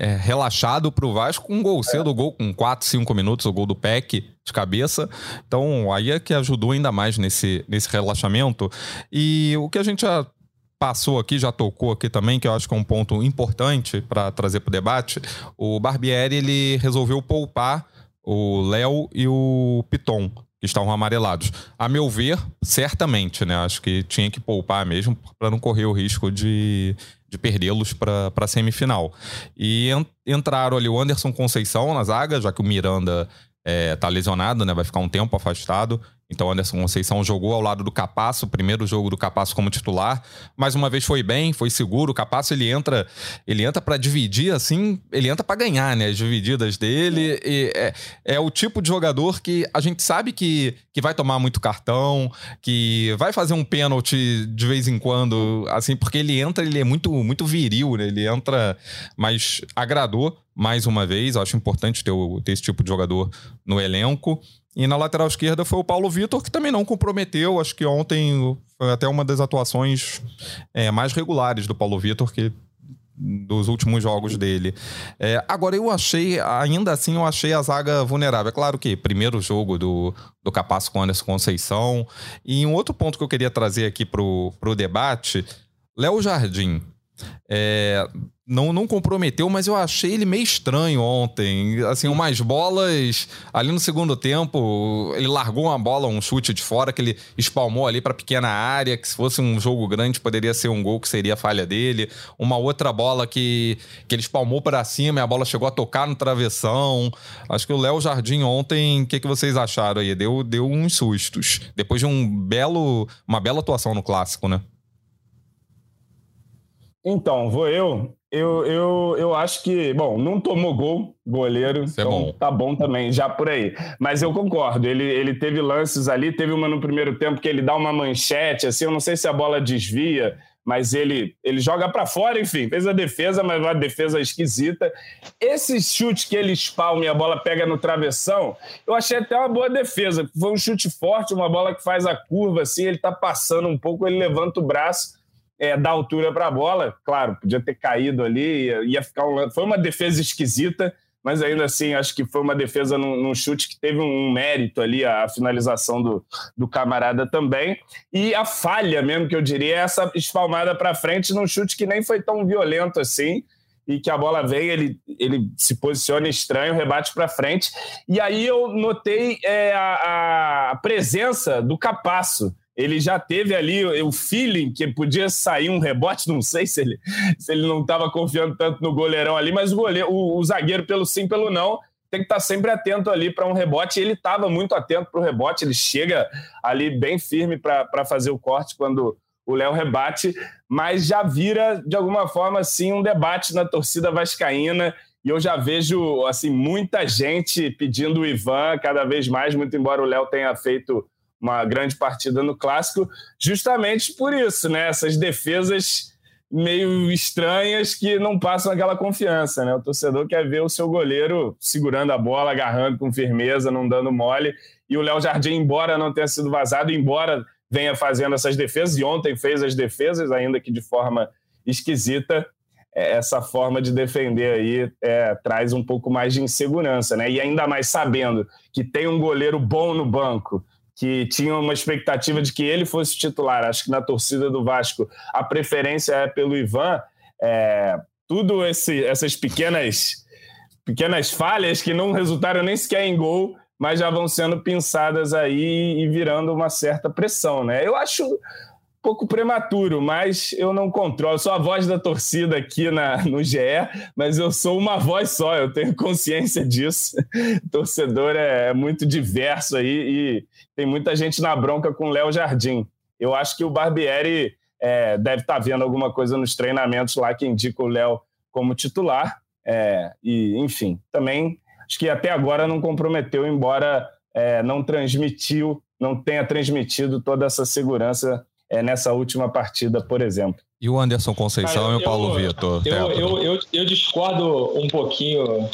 é, 0.00 0.16
relaxado 0.16 0.90
pro 0.90 1.12
Vasco, 1.12 1.52
um 1.52 1.62
gol 1.62 1.82
cedo, 1.82 2.08
é. 2.08 2.14
gol 2.14 2.32
com 2.32 2.54
4, 2.54 2.88
5 2.88 3.14
minutos, 3.14 3.44
o 3.44 3.52
gol 3.52 3.66
do 3.66 3.74
PEC 3.74 4.24
de 4.44 4.52
cabeça. 4.52 5.08
Então, 5.46 5.92
aí 5.92 6.10
é 6.10 6.18
que 6.18 6.32
ajudou 6.32 6.70
ainda 6.70 6.90
mais 6.90 7.18
nesse, 7.18 7.62
nesse 7.68 7.86
relaxamento. 7.90 8.70
E 9.12 9.54
o 9.58 9.68
que 9.68 9.78
a 9.78 9.82
gente 9.82 10.00
já 10.00 10.26
passou 10.78 11.18
aqui, 11.18 11.38
já 11.38 11.52
tocou 11.52 11.92
aqui 11.92 12.08
também, 12.08 12.40
que 12.40 12.48
eu 12.48 12.54
acho 12.54 12.66
que 12.66 12.74
é 12.74 12.76
um 12.78 12.82
ponto 12.82 13.22
importante 13.22 14.00
para 14.00 14.32
trazer 14.32 14.60
para 14.60 14.70
o 14.70 14.72
debate, 14.72 15.20
o 15.54 15.78
Barbieri 15.78 16.36
ele 16.36 16.78
resolveu 16.78 17.20
poupar 17.20 17.86
o 18.24 18.62
Léo 18.62 19.06
e 19.14 19.28
o 19.28 19.84
Piton, 19.90 20.30
que 20.30 20.64
estavam 20.64 20.90
amarelados. 20.90 21.52
A 21.78 21.90
meu 21.90 22.08
ver, 22.08 22.38
certamente, 22.62 23.44
né? 23.44 23.54
Acho 23.56 23.82
que 23.82 24.02
tinha 24.04 24.30
que 24.30 24.40
poupar 24.40 24.86
mesmo 24.86 25.14
para 25.38 25.50
não 25.50 25.58
correr 25.58 25.84
o 25.84 25.92
risco 25.92 26.30
de, 26.30 26.96
de 27.30 27.38
perdê-los 27.38 27.92
para 27.92 28.32
a 28.36 28.46
semifinal. 28.46 29.12
E 29.56 29.90
entraram 30.26 30.76
ali 30.76 30.88
o 30.88 31.00
Anderson 31.00 31.32
Conceição 31.32 31.94
na 31.94 32.02
zaga, 32.02 32.40
já 32.40 32.52
que 32.52 32.60
o 32.60 32.64
Miranda 32.64 33.28
é, 33.64 33.94
tá 33.96 34.08
lesionado, 34.08 34.64
né? 34.64 34.74
Vai 34.74 34.84
ficar 34.84 35.00
um 35.00 35.08
tempo 35.08 35.36
afastado. 35.36 36.00
Então 36.30 36.50
Anderson 36.50 36.80
Conceição 36.80 37.24
jogou 37.24 37.52
ao 37.52 37.60
lado 37.60 37.82
do 37.82 37.90
Capasso, 37.90 38.46
o 38.46 38.48
primeiro 38.48 38.86
jogo 38.86 39.10
do 39.10 39.16
Capasso 39.16 39.54
como 39.54 39.68
titular. 39.68 40.22
Mais 40.56 40.74
uma 40.74 40.88
vez 40.88 41.04
foi 41.04 41.22
bem, 41.22 41.52
foi 41.52 41.70
seguro. 41.70 42.12
O 42.12 42.14
Capasso 42.14 42.54
ele 42.54 42.68
entra, 42.68 43.06
ele 43.46 43.64
entra 43.64 43.82
para 43.82 43.96
dividir 43.96 44.54
assim, 44.54 45.00
ele 45.10 45.28
entra 45.28 45.42
para 45.42 45.56
ganhar, 45.56 45.96
né? 45.96 46.06
As 46.06 46.16
divididas 46.16 46.76
dele. 46.76 47.40
é, 47.44 47.92
é 48.24 48.40
o 48.40 48.50
tipo 48.50 48.80
de 48.80 48.88
jogador 48.88 49.40
que 49.40 49.66
a 49.74 49.80
gente 49.80 50.02
sabe 50.02 50.32
que, 50.32 50.74
que 50.92 51.00
vai 51.00 51.14
tomar 51.14 51.38
muito 51.38 51.60
cartão, 51.60 52.30
que 52.62 53.14
vai 53.18 53.32
fazer 53.32 53.54
um 53.54 53.64
pênalti 53.64 54.46
de 54.46 54.66
vez 54.66 54.86
em 54.86 54.98
quando, 54.98 55.66
assim, 55.68 55.96
porque 55.96 56.18
ele 56.18 56.40
entra, 56.40 56.64
ele 56.64 56.78
é 56.78 56.84
muito, 56.84 57.12
muito 57.12 57.44
viril, 57.46 57.96
né? 57.96 58.06
Ele 58.06 58.26
entra, 58.26 58.76
mas 59.16 59.60
agradou 59.74 60.38
mais 60.54 60.86
uma 60.86 61.06
vez. 61.06 61.36
Acho 61.36 61.56
importante 61.56 62.04
ter, 62.04 62.12
ter 62.44 62.52
esse 62.52 62.62
tipo 62.62 62.82
de 62.82 62.88
jogador 62.88 63.30
no 63.64 63.80
elenco. 63.80 64.40
E 64.76 64.86
na 64.86 64.96
lateral 64.96 65.26
esquerda 65.26 65.64
foi 65.64 65.78
o 65.78 65.84
Paulo 65.84 66.08
Vitor, 66.08 66.42
que 66.42 66.50
também 66.50 66.70
não 66.70 66.84
comprometeu. 66.84 67.60
Acho 67.60 67.74
que 67.74 67.84
ontem 67.84 68.56
foi 68.78 68.92
até 68.92 69.08
uma 69.08 69.24
das 69.24 69.40
atuações 69.40 70.22
é, 70.72 70.90
mais 70.90 71.12
regulares 71.12 71.66
do 71.66 71.74
Paulo 71.74 71.98
Vitor, 71.98 72.32
que 72.32 72.52
dos 73.20 73.68
últimos 73.68 74.02
jogos 74.02 74.36
dele. 74.36 74.74
É, 75.18 75.44
agora, 75.46 75.76
eu 75.76 75.90
achei, 75.90 76.40
ainda 76.40 76.92
assim, 76.92 77.16
eu 77.16 77.26
achei 77.26 77.52
a 77.52 77.60
zaga 77.60 78.02
vulnerável. 78.04 78.48
É 78.48 78.52
claro 78.52 78.78
que 78.78 78.96
primeiro 78.96 79.40
jogo 79.40 79.78
do, 79.78 80.14
do 80.42 80.50
Capasso 80.50 80.90
com 80.90 81.02
Anderson 81.02 81.24
Conceição. 81.26 82.06
E 82.44 82.64
um 82.64 82.74
outro 82.74 82.94
ponto 82.94 83.18
que 83.18 83.24
eu 83.24 83.28
queria 83.28 83.50
trazer 83.50 83.84
aqui 83.84 84.06
pro, 84.06 84.52
pro 84.58 84.74
debate, 84.74 85.44
Léo 85.96 86.22
Jardim. 86.22 86.80
É, 87.48 88.08
não, 88.50 88.72
não 88.72 88.84
comprometeu, 88.84 89.48
mas 89.48 89.68
eu 89.68 89.76
achei 89.76 90.12
ele 90.12 90.24
meio 90.24 90.42
estranho 90.42 91.00
ontem. 91.00 91.80
Assim, 91.84 92.08
umas 92.08 92.40
bolas 92.40 93.28
ali 93.52 93.70
no 93.70 93.78
segundo 93.78 94.16
tempo, 94.16 95.12
ele 95.16 95.28
largou 95.28 95.66
uma 95.66 95.78
bola, 95.78 96.08
um 96.08 96.20
chute 96.20 96.52
de 96.52 96.60
fora 96.60 96.92
que 96.92 97.00
ele 97.00 97.16
espalmou 97.38 97.86
ali 97.86 98.00
para 98.00 98.12
pequena 98.12 98.48
área, 98.48 98.96
que 98.96 99.06
se 99.06 99.14
fosse 99.14 99.40
um 99.40 99.60
jogo 99.60 99.86
grande 99.86 100.18
poderia 100.18 100.52
ser 100.52 100.66
um 100.66 100.82
gol 100.82 100.98
que 100.98 101.08
seria 101.08 101.34
a 101.34 101.36
falha 101.36 101.64
dele. 101.64 102.10
Uma 102.36 102.56
outra 102.56 102.92
bola 102.92 103.24
que, 103.24 103.78
que 104.08 104.16
ele 104.16 104.22
espalmou 104.22 104.60
para 104.60 104.82
cima 104.82 105.20
e 105.20 105.22
a 105.22 105.26
bola 105.28 105.44
chegou 105.44 105.68
a 105.68 105.70
tocar 105.70 106.08
no 106.08 106.16
travessão. 106.16 107.08
Acho 107.48 107.64
que 107.64 107.72
o 107.72 107.78
Léo 107.78 108.00
Jardim 108.00 108.42
ontem, 108.42 109.02
o 109.02 109.06
que, 109.06 109.20
que 109.20 109.28
vocês 109.28 109.56
acharam 109.56 110.00
aí? 110.00 110.12
Deu, 110.16 110.42
deu 110.42 110.66
uns 110.66 110.96
sustos. 110.96 111.60
Depois 111.76 112.00
de 112.00 112.06
um 112.06 112.28
belo, 112.28 113.06
uma 113.28 113.38
bela 113.38 113.60
atuação 113.60 113.94
no 113.94 114.02
clássico, 114.02 114.48
né? 114.48 114.60
Então, 117.04 117.50
vou 117.50 117.68
eu. 117.68 118.14
Eu, 118.32 118.64
eu, 118.64 119.16
eu 119.18 119.34
acho 119.34 119.60
que, 119.64 119.92
bom, 119.92 120.16
não 120.16 120.40
tomou 120.40 120.72
gol, 120.76 121.16
goleiro, 121.26 121.82
Isso 121.82 122.00
é 122.00 122.04
então 122.04 122.18
é 122.20 122.22
bom. 122.26 122.32
tá 122.32 122.48
bom 122.48 122.76
também, 122.76 123.10
já 123.10 123.28
por 123.28 123.48
aí. 123.48 123.74
Mas 123.98 124.22
eu 124.22 124.32
concordo, 124.32 124.86
ele, 124.86 125.02
ele 125.02 125.34
teve 125.34 125.60
lances 125.60 126.08
ali, 126.08 126.30
teve 126.30 126.52
uma 126.52 126.68
no 126.68 126.80
primeiro 126.80 127.18
tempo 127.18 127.40
que 127.40 127.48
ele 127.48 127.60
dá 127.60 127.74
uma 127.74 127.92
manchete, 127.92 128.68
assim, 128.68 128.84
eu 128.84 128.92
não 128.92 129.00
sei 129.00 129.16
se 129.16 129.26
a 129.26 129.32
bola 129.32 129.60
desvia, 129.60 130.38
mas 130.64 130.94
ele, 130.94 131.34
ele 131.42 131.58
joga 131.58 131.88
para 131.88 132.06
fora, 132.06 132.38
enfim, 132.38 132.68
fez 132.68 132.86
a 132.86 132.92
defesa, 132.92 133.42
mas 133.42 133.60
uma 133.60 133.74
defesa 133.74 134.20
esquisita. 134.20 134.92
Esse 135.40 135.82
chute 135.82 136.28
que 136.28 136.36
ele 136.36 136.52
espalma 136.52 137.04
e 137.04 137.08
a 137.08 137.14
bola 137.14 137.40
pega 137.42 137.66
no 137.66 137.78
travessão, 137.78 138.56
eu 138.86 138.94
achei 138.94 139.16
até 139.16 139.36
uma 139.36 139.48
boa 139.48 139.68
defesa. 139.68 140.30
Foi 140.38 140.52
um 140.52 140.56
chute 140.56 140.88
forte, 140.88 141.34
uma 141.34 141.48
bola 141.48 141.74
que 141.74 141.82
faz 141.82 142.06
a 142.06 142.14
curva, 142.14 142.62
assim, 142.62 142.84
ele 142.84 142.98
tá 142.98 143.10
passando 143.10 143.66
um 143.66 143.76
pouco, 143.76 144.06
ele 144.06 144.18
levanta 144.18 144.60
o 144.60 144.62
braço 144.62 145.18
é, 145.60 145.76
da 145.76 145.90
altura 145.90 146.32
para 146.32 146.46
a 146.46 146.50
bola. 146.50 146.96
Claro, 147.04 147.36
podia 147.36 147.60
ter 147.60 147.74
caído 147.74 148.24
ali, 148.24 148.64
ia, 148.64 148.82
ia 148.82 149.02
ficar 149.02 149.26
um... 149.26 149.50
Foi 149.50 149.62
uma 149.62 149.76
defesa 149.76 150.22
esquisita, 150.22 150.92
mas 151.22 151.42
ainda 151.42 151.66
assim 151.66 151.92
acho 151.92 152.14
que 152.14 152.24
foi 152.24 152.40
uma 152.40 152.54
defesa 152.54 152.96
num, 152.96 153.14
num 153.14 153.34
chute 153.34 153.68
que 153.68 153.78
teve 153.78 154.00
um, 154.00 154.32
mérito 154.32 154.80
ali, 154.80 155.04
a, 155.04 155.24
a, 155.24 155.28
finalização 155.28 156.02
do, 156.02 156.24
do 156.56 156.66
camarada 156.66 157.30
também. 157.30 157.78
E 158.10 158.34
a 158.34 158.46
falha 158.46 159.02
mesmo, 159.02 159.28
que 159.28 159.36
eu 159.36 159.42
diria, 159.42 159.76
é 159.76 159.78
essa 159.80 160.10
espalmada 160.14 160.74
para 160.74 160.94
frente 160.94 161.34
num 161.34 161.46
chute 161.46 161.76
que 161.76 161.86
nem 161.86 162.02
foi 162.02 162.22
tão 162.22 162.46
violento 162.46 162.98
assim. 162.98 163.44
E 163.86 163.98
que 163.98 164.10
a 164.10 164.16
bola 164.16 164.46
vem, 164.46 164.68
ele, 164.68 165.00
ele 165.18 165.50
se 165.56 165.74
posiciona 165.74 166.28
estranho, 166.28 166.74
rebate 166.74 167.12
para 167.12 167.26
frente. 167.26 167.72
E 168.08 168.20
aí 168.20 168.46
eu 168.46 168.68
notei 168.68 169.38
é, 169.44 169.72
a, 169.72 170.70
a 170.70 170.76
presença 170.76 171.60
do 171.60 171.76
Capasso, 171.76 172.54
ele 172.80 173.00
já 173.00 173.18
teve 173.18 173.54
ali 173.54 173.84
o 174.02 174.10
feeling 174.10 174.72
que 174.72 174.86
podia 174.88 175.28
sair 175.28 175.68
um 175.68 175.78
rebote, 175.78 176.28
não 176.28 176.40
sei 176.40 176.66
se 176.66 176.80
ele, 176.80 176.98
se 177.38 177.52
ele 177.52 177.66
não 177.66 177.82
estava 177.82 178.10
confiando 178.10 178.56
tanto 178.56 178.82
no 178.82 178.94
goleirão 178.94 179.36
ali, 179.36 179.52
mas 179.52 179.72
o, 179.72 179.76
goleiro, 179.76 180.10
o, 180.10 180.38
o 180.38 180.44
zagueiro, 180.44 180.86
pelo 180.86 181.04
sim, 181.04 181.28
pelo 181.28 181.50
não, 181.50 181.78
tem 182.10 182.20
que 182.20 182.24
estar 182.24 182.36
tá 182.36 182.40
sempre 182.40 182.70
atento 182.70 183.08
ali 183.08 183.32
para 183.32 183.46
um 183.46 183.52
rebote. 183.52 184.00
Ele 184.00 184.12
estava 184.12 184.48
muito 184.48 184.74
atento 184.74 185.10
para 185.10 185.20
o 185.20 185.22
rebote, 185.22 185.64
ele 185.64 185.74
chega 185.74 186.28
ali 186.62 186.90
bem 186.90 187.18
firme 187.18 187.56
para 187.56 188.04
fazer 188.04 188.30
o 188.30 188.38
corte 188.38 188.76
quando 188.76 189.16
o 189.46 189.54
Léo 189.54 189.72
rebate, 189.72 190.34
mas 190.68 191.06
já 191.06 191.22
vira, 191.22 191.82
de 191.84 191.96
alguma 191.96 192.28
forma, 192.28 192.60
assim, 192.60 192.92
um 192.92 193.02
debate 193.02 193.54
na 193.54 193.64
torcida 193.64 194.10
vascaína. 194.10 194.94
E 195.24 195.28
eu 195.28 195.38
já 195.38 195.56
vejo 195.56 196.24
assim 196.26 196.50
muita 196.50 197.06
gente 197.06 197.70
pedindo 197.70 198.20
o 198.20 198.26
Ivan 198.26 198.78
cada 198.78 199.04
vez 199.04 199.28
mais, 199.28 199.54
muito 199.54 199.76
embora 199.76 200.00
o 200.00 200.06
Léo 200.06 200.26
tenha 200.26 200.54
feito 200.56 201.06
uma 201.40 201.64
grande 201.64 201.96
partida 201.96 202.42
no 202.42 202.56
clássico, 202.56 203.08
justamente 203.38 204.12
por 204.12 204.34
isso, 204.34 204.68
né? 204.68 204.88
Essas 204.88 205.16
defesas 205.16 206.10
meio 206.50 207.10
estranhas 207.12 207.94
que 207.94 208.18
não 208.18 208.38
passam 208.38 208.72
aquela 208.72 208.96
confiança, 208.96 209.64
né? 209.64 209.74
O 209.74 209.82
torcedor 209.82 210.26
quer 210.26 210.48
ver 210.48 210.60
o 210.62 210.68
seu 210.68 210.88
goleiro 210.88 211.56
segurando 211.60 212.12
a 212.12 212.18
bola, 212.18 212.50
agarrando 212.50 212.98
com 212.98 213.12
firmeza, 213.12 213.70
não 213.70 213.88
dando 213.88 214.10
mole. 214.10 214.52
E 214.88 214.96
o 214.96 215.02
Léo 215.02 215.20
Jardim, 215.20 215.54
embora 215.54 215.96
não 215.96 216.12
tenha 216.12 216.26
sido 216.26 216.50
vazado, 216.50 216.90
embora 216.90 217.44
venha 217.70 217.94
fazendo 217.94 218.34
essas 218.34 218.56
defesas, 218.56 218.98
e 218.98 219.04
ontem 219.04 219.36
fez 219.36 219.62
as 219.62 219.76
defesas, 219.76 220.32
ainda 220.32 220.58
que 220.58 220.72
de 220.72 220.82
forma 220.82 221.30
esquisita, 221.64 222.44
é, 222.92 223.12
essa 223.12 223.40
forma 223.40 223.80
de 223.80 223.92
defender 223.92 224.54
aí 224.54 224.92
é, 225.00 225.36
traz 225.36 225.72
um 225.72 225.84
pouco 225.84 226.10
mais 226.10 226.34
de 226.34 226.42
insegurança, 226.42 227.16
né? 227.16 227.30
E 227.30 227.40
ainda 227.40 227.68
mais 227.68 227.88
sabendo 227.88 228.44
que 228.72 228.82
tem 228.82 229.06
um 229.06 229.20
goleiro 229.20 229.60
bom 229.60 229.94
no 229.94 230.04
banco, 230.04 230.64
que 231.00 231.24
tinha 231.24 231.56
uma 231.56 231.72
expectativa 231.72 232.42
de 232.42 232.52
que 232.52 232.62
ele 232.62 232.84
fosse 232.84 233.16
titular. 233.16 233.64
Acho 233.64 233.84
que 233.84 233.90
na 233.90 234.02
torcida 234.02 234.50
do 234.50 234.62
Vasco 234.62 235.08
a 235.32 235.42
preferência 235.42 236.12
é 236.12 236.26
pelo 236.28 236.54
Ivan. 236.54 237.00
É, 237.40 237.98
tudo 238.28 238.66
esse, 238.66 239.02
essas 239.02 239.34
pequenas 239.34 240.26
pequenas 240.84 241.32
falhas 241.32 241.80
que 241.80 241.94
não 241.94 242.12
resultaram 242.12 242.62
nem 242.62 242.76
sequer 242.76 243.06
em 243.06 243.16
gol, 243.16 243.56
mas 243.78 244.00
já 244.00 244.10
vão 244.10 244.28
sendo 244.28 244.60
pensadas 244.60 245.32
aí 245.32 246.02
e 246.02 246.08
virando 246.08 246.52
uma 246.52 246.68
certa 246.68 247.08
pressão, 247.08 247.64
né? 247.64 247.86
Eu 247.86 247.96
acho 247.96 248.26
um 248.26 248.38
pouco 249.02 249.26
prematuro, 249.26 250.02
mas 250.02 250.52
eu 250.58 250.70
não 250.74 250.90
controlo. 250.90 251.36
Eu 251.36 251.38
sou 251.38 251.52
a 251.52 251.58
voz 251.58 251.86
da 251.86 251.98
torcida 251.98 252.58
aqui 252.58 252.90
na, 252.90 253.24
no 253.24 253.42
GE, 253.42 253.58
mas 254.14 254.36
eu 254.36 254.52
sou 254.52 254.76
uma 254.76 254.98
voz 254.98 255.30
só, 255.30 255.56
eu 255.56 255.72
tenho 255.72 255.96
consciência 255.96 256.62
disso. 256.62 257.16
O 257.64 257.70
torcedor 257.72 258.36
é, 258.36 258.68
é 258.68 258.74
muito 258.74 259.06
diverso 259.06 259.78
aí 259.78 259.86
e 259.86 260.46
tem 260.80 260.86
muita 260.86 261.14
gente 261.14 261.42
na 261.42 261.54
bronca 261.54 261.92
com 261.92 262.06
o 262.06 262.10
Léo 262.10 262.32
Jardim. 262.32 262.86
Eu 263.18 263.34
acho 263.34 263.54
que 263.54 263.62
o 263.62 263.68
Barbieri 263.68 264.54
é, 264.80 265.18
deve 265.18 265.42
estar 265.42 265.56
tá 265.56 265.60
vendo 265.60 265.84
alguma 265.84 266.10
coisa 266.10 266.38
nos 266.38 266.56
treinamentos 266.56 267.16
lá 267.16 267.34
que 267.34 267.46
indica 267.46 267.82
o 267.82 267.86
Léo 267.86 268.18
como 268.50 268.74
titular. 268.74 269.42
É, 269.62 270.10
e, 270.22 270.56
enfim, 270.56 270.98
também 271.12 271.60
acho 271.86 271.98
que 271.98 272.08
até 272.08 272.30
agora 272.30 272.66
não 272.66 272.80
comprometeu, 272.80 273.46
embora 273.46 274.08
é, 274.32 274.62
não 274.62 274.82
transmitiu, 274.82 275.82
não 276.00 276.16
tenha 276.16 276.46
transmitido 276.46 277.20
toda 277.20 277.44
essa 277.44 277.66
segurança 277.66 278.46
é, 278.70 278.82
nessa 278.82 279.12
última 279.12 279.50
partida, 279.50 280.02
por 280.02 280.22
exemplo. 280.22 280.62
E 280.82 280.88
o 280.88 280.98
Anderson 280.98 281.34
Conceição 281.34 281.82
Cara, 281.82 281.92
e 281.92 281.96
o 281.98 282.02
Paulo 282.02 282.34
Vitor? 282.34 282.80
Eu, 282.86 283.10
eu, 283.10 283.42
eu, 283.42 283.58
eu, 283.70 283.84
discordo 283.84 284.78
um 284.78 284.88
pouquinho. 284.88 285.68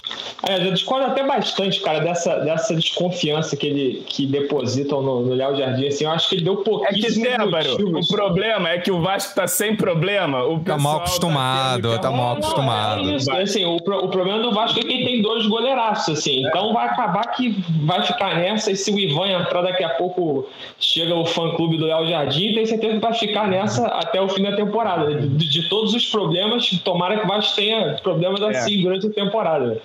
eu 0.48 0.72
discordo 0.72 1.06
até 1.06 1.24
bastante, 1.24 1.80
cara, 1.80 2.00
dessa, 2.00 2.40
dessa 2.40 2.74
desconfiança 2.74 3.56
que 3.56 3.68
ele 3.68 4.02
que 4.04 4.26
depositam 4.26 5.00
no, 5.02 5.22
no 5.22 5.32
Léo 5.32 5.54
Jardim. 5.54 5.86
Assim, 5.86 6.06
eu 6.06 6.10
acho 6.10 6.28
que 6.28 6.34
ele 6.34 6.44
deu 6.44 6.56
pouquíssimo. 6.56 7.24
É 7.24 7.30
que, 7.30 7.38
Débaro, 7.38 8.00
o 8.00 8.08
problema 8.08 8.70
é 8.70 8.80
que 8.80 8.90
o 8.90 9.00
Vasco 9.00 9.32
tá 9.36 9.46
sem 9.46 9.76
problema. 9.76 10.42
O 10.42 10.58
tá 10.58 10.76
mal 10.76 10.96
acostumado, 10.96 11.88
tá, 11.92 11.98
tá 12.00 12.10
mal 12.10 12.32
acostumado. 12.32 13.04
Não, 13.04 13.12
é 13.12 13.16
isso. 13.16 13.30
Assim, 13.30 13.64
o, 13.64 13.76
o 13.76 14.08
problema 14.08 14.42
do 14.42 14.52
Vasco 14.52 14.80
é 14.80 14.82
que 14.82 14.92
ele 14.92 15.04
tem 15.04 15.22
dois 15.22 15.46
goleiraços, 15.46 16.18
assim. 16.18 16.44
Então 16.48 16.72
vai 16.72 16.88
acabar 16.88 17.22
que 17.30 17.64
vai 17.84 18.02
ficar 18.02 18.34
nessa. 18.34 18.72
E 18.72 18.76
se 18.76 18.90
o 18.90 18.98
Ivan 18.98 19.28
entrar 19.28 19.62
daqui 19.62 19.84
a 19.84 19.90
pouco, 19.90 20.48
chega 20.80 21.14
o 21.14 21.24
fã-clube 21.24 21.76
do 21.78 21.86
Léo 21.86 22.08
Jardim, 22.08 22.54
tem 22.54 22.66
certeza 22.66 22.94
que 22.94 23.00
vai 23.00 23.14
ficar 23.14 23.46
nessa 23.46 23.86
até 23.86 24.20
o 24.20 24.28
fim 24.28 24.42
da 24.42 24.56
temporada 24.56 24.95
temporada. 25.04 25.26
De, 25.28 25.50
de, 25.50 25.68
todos 25.68 25.94
os 25.94 26.06
problemas, 26.06 26.68
tomara 26.84 27.18
que 27.18 27.24
o 27.24 27.28
Vasco 27.28 27.56
tenha 27.56 27.94
problemas 28.02 28.40
assim 28.42 28.80
é. 28.80 28.82
durante 28.82 29.06
a 29.06 29.10
temporada. 29.10 29.80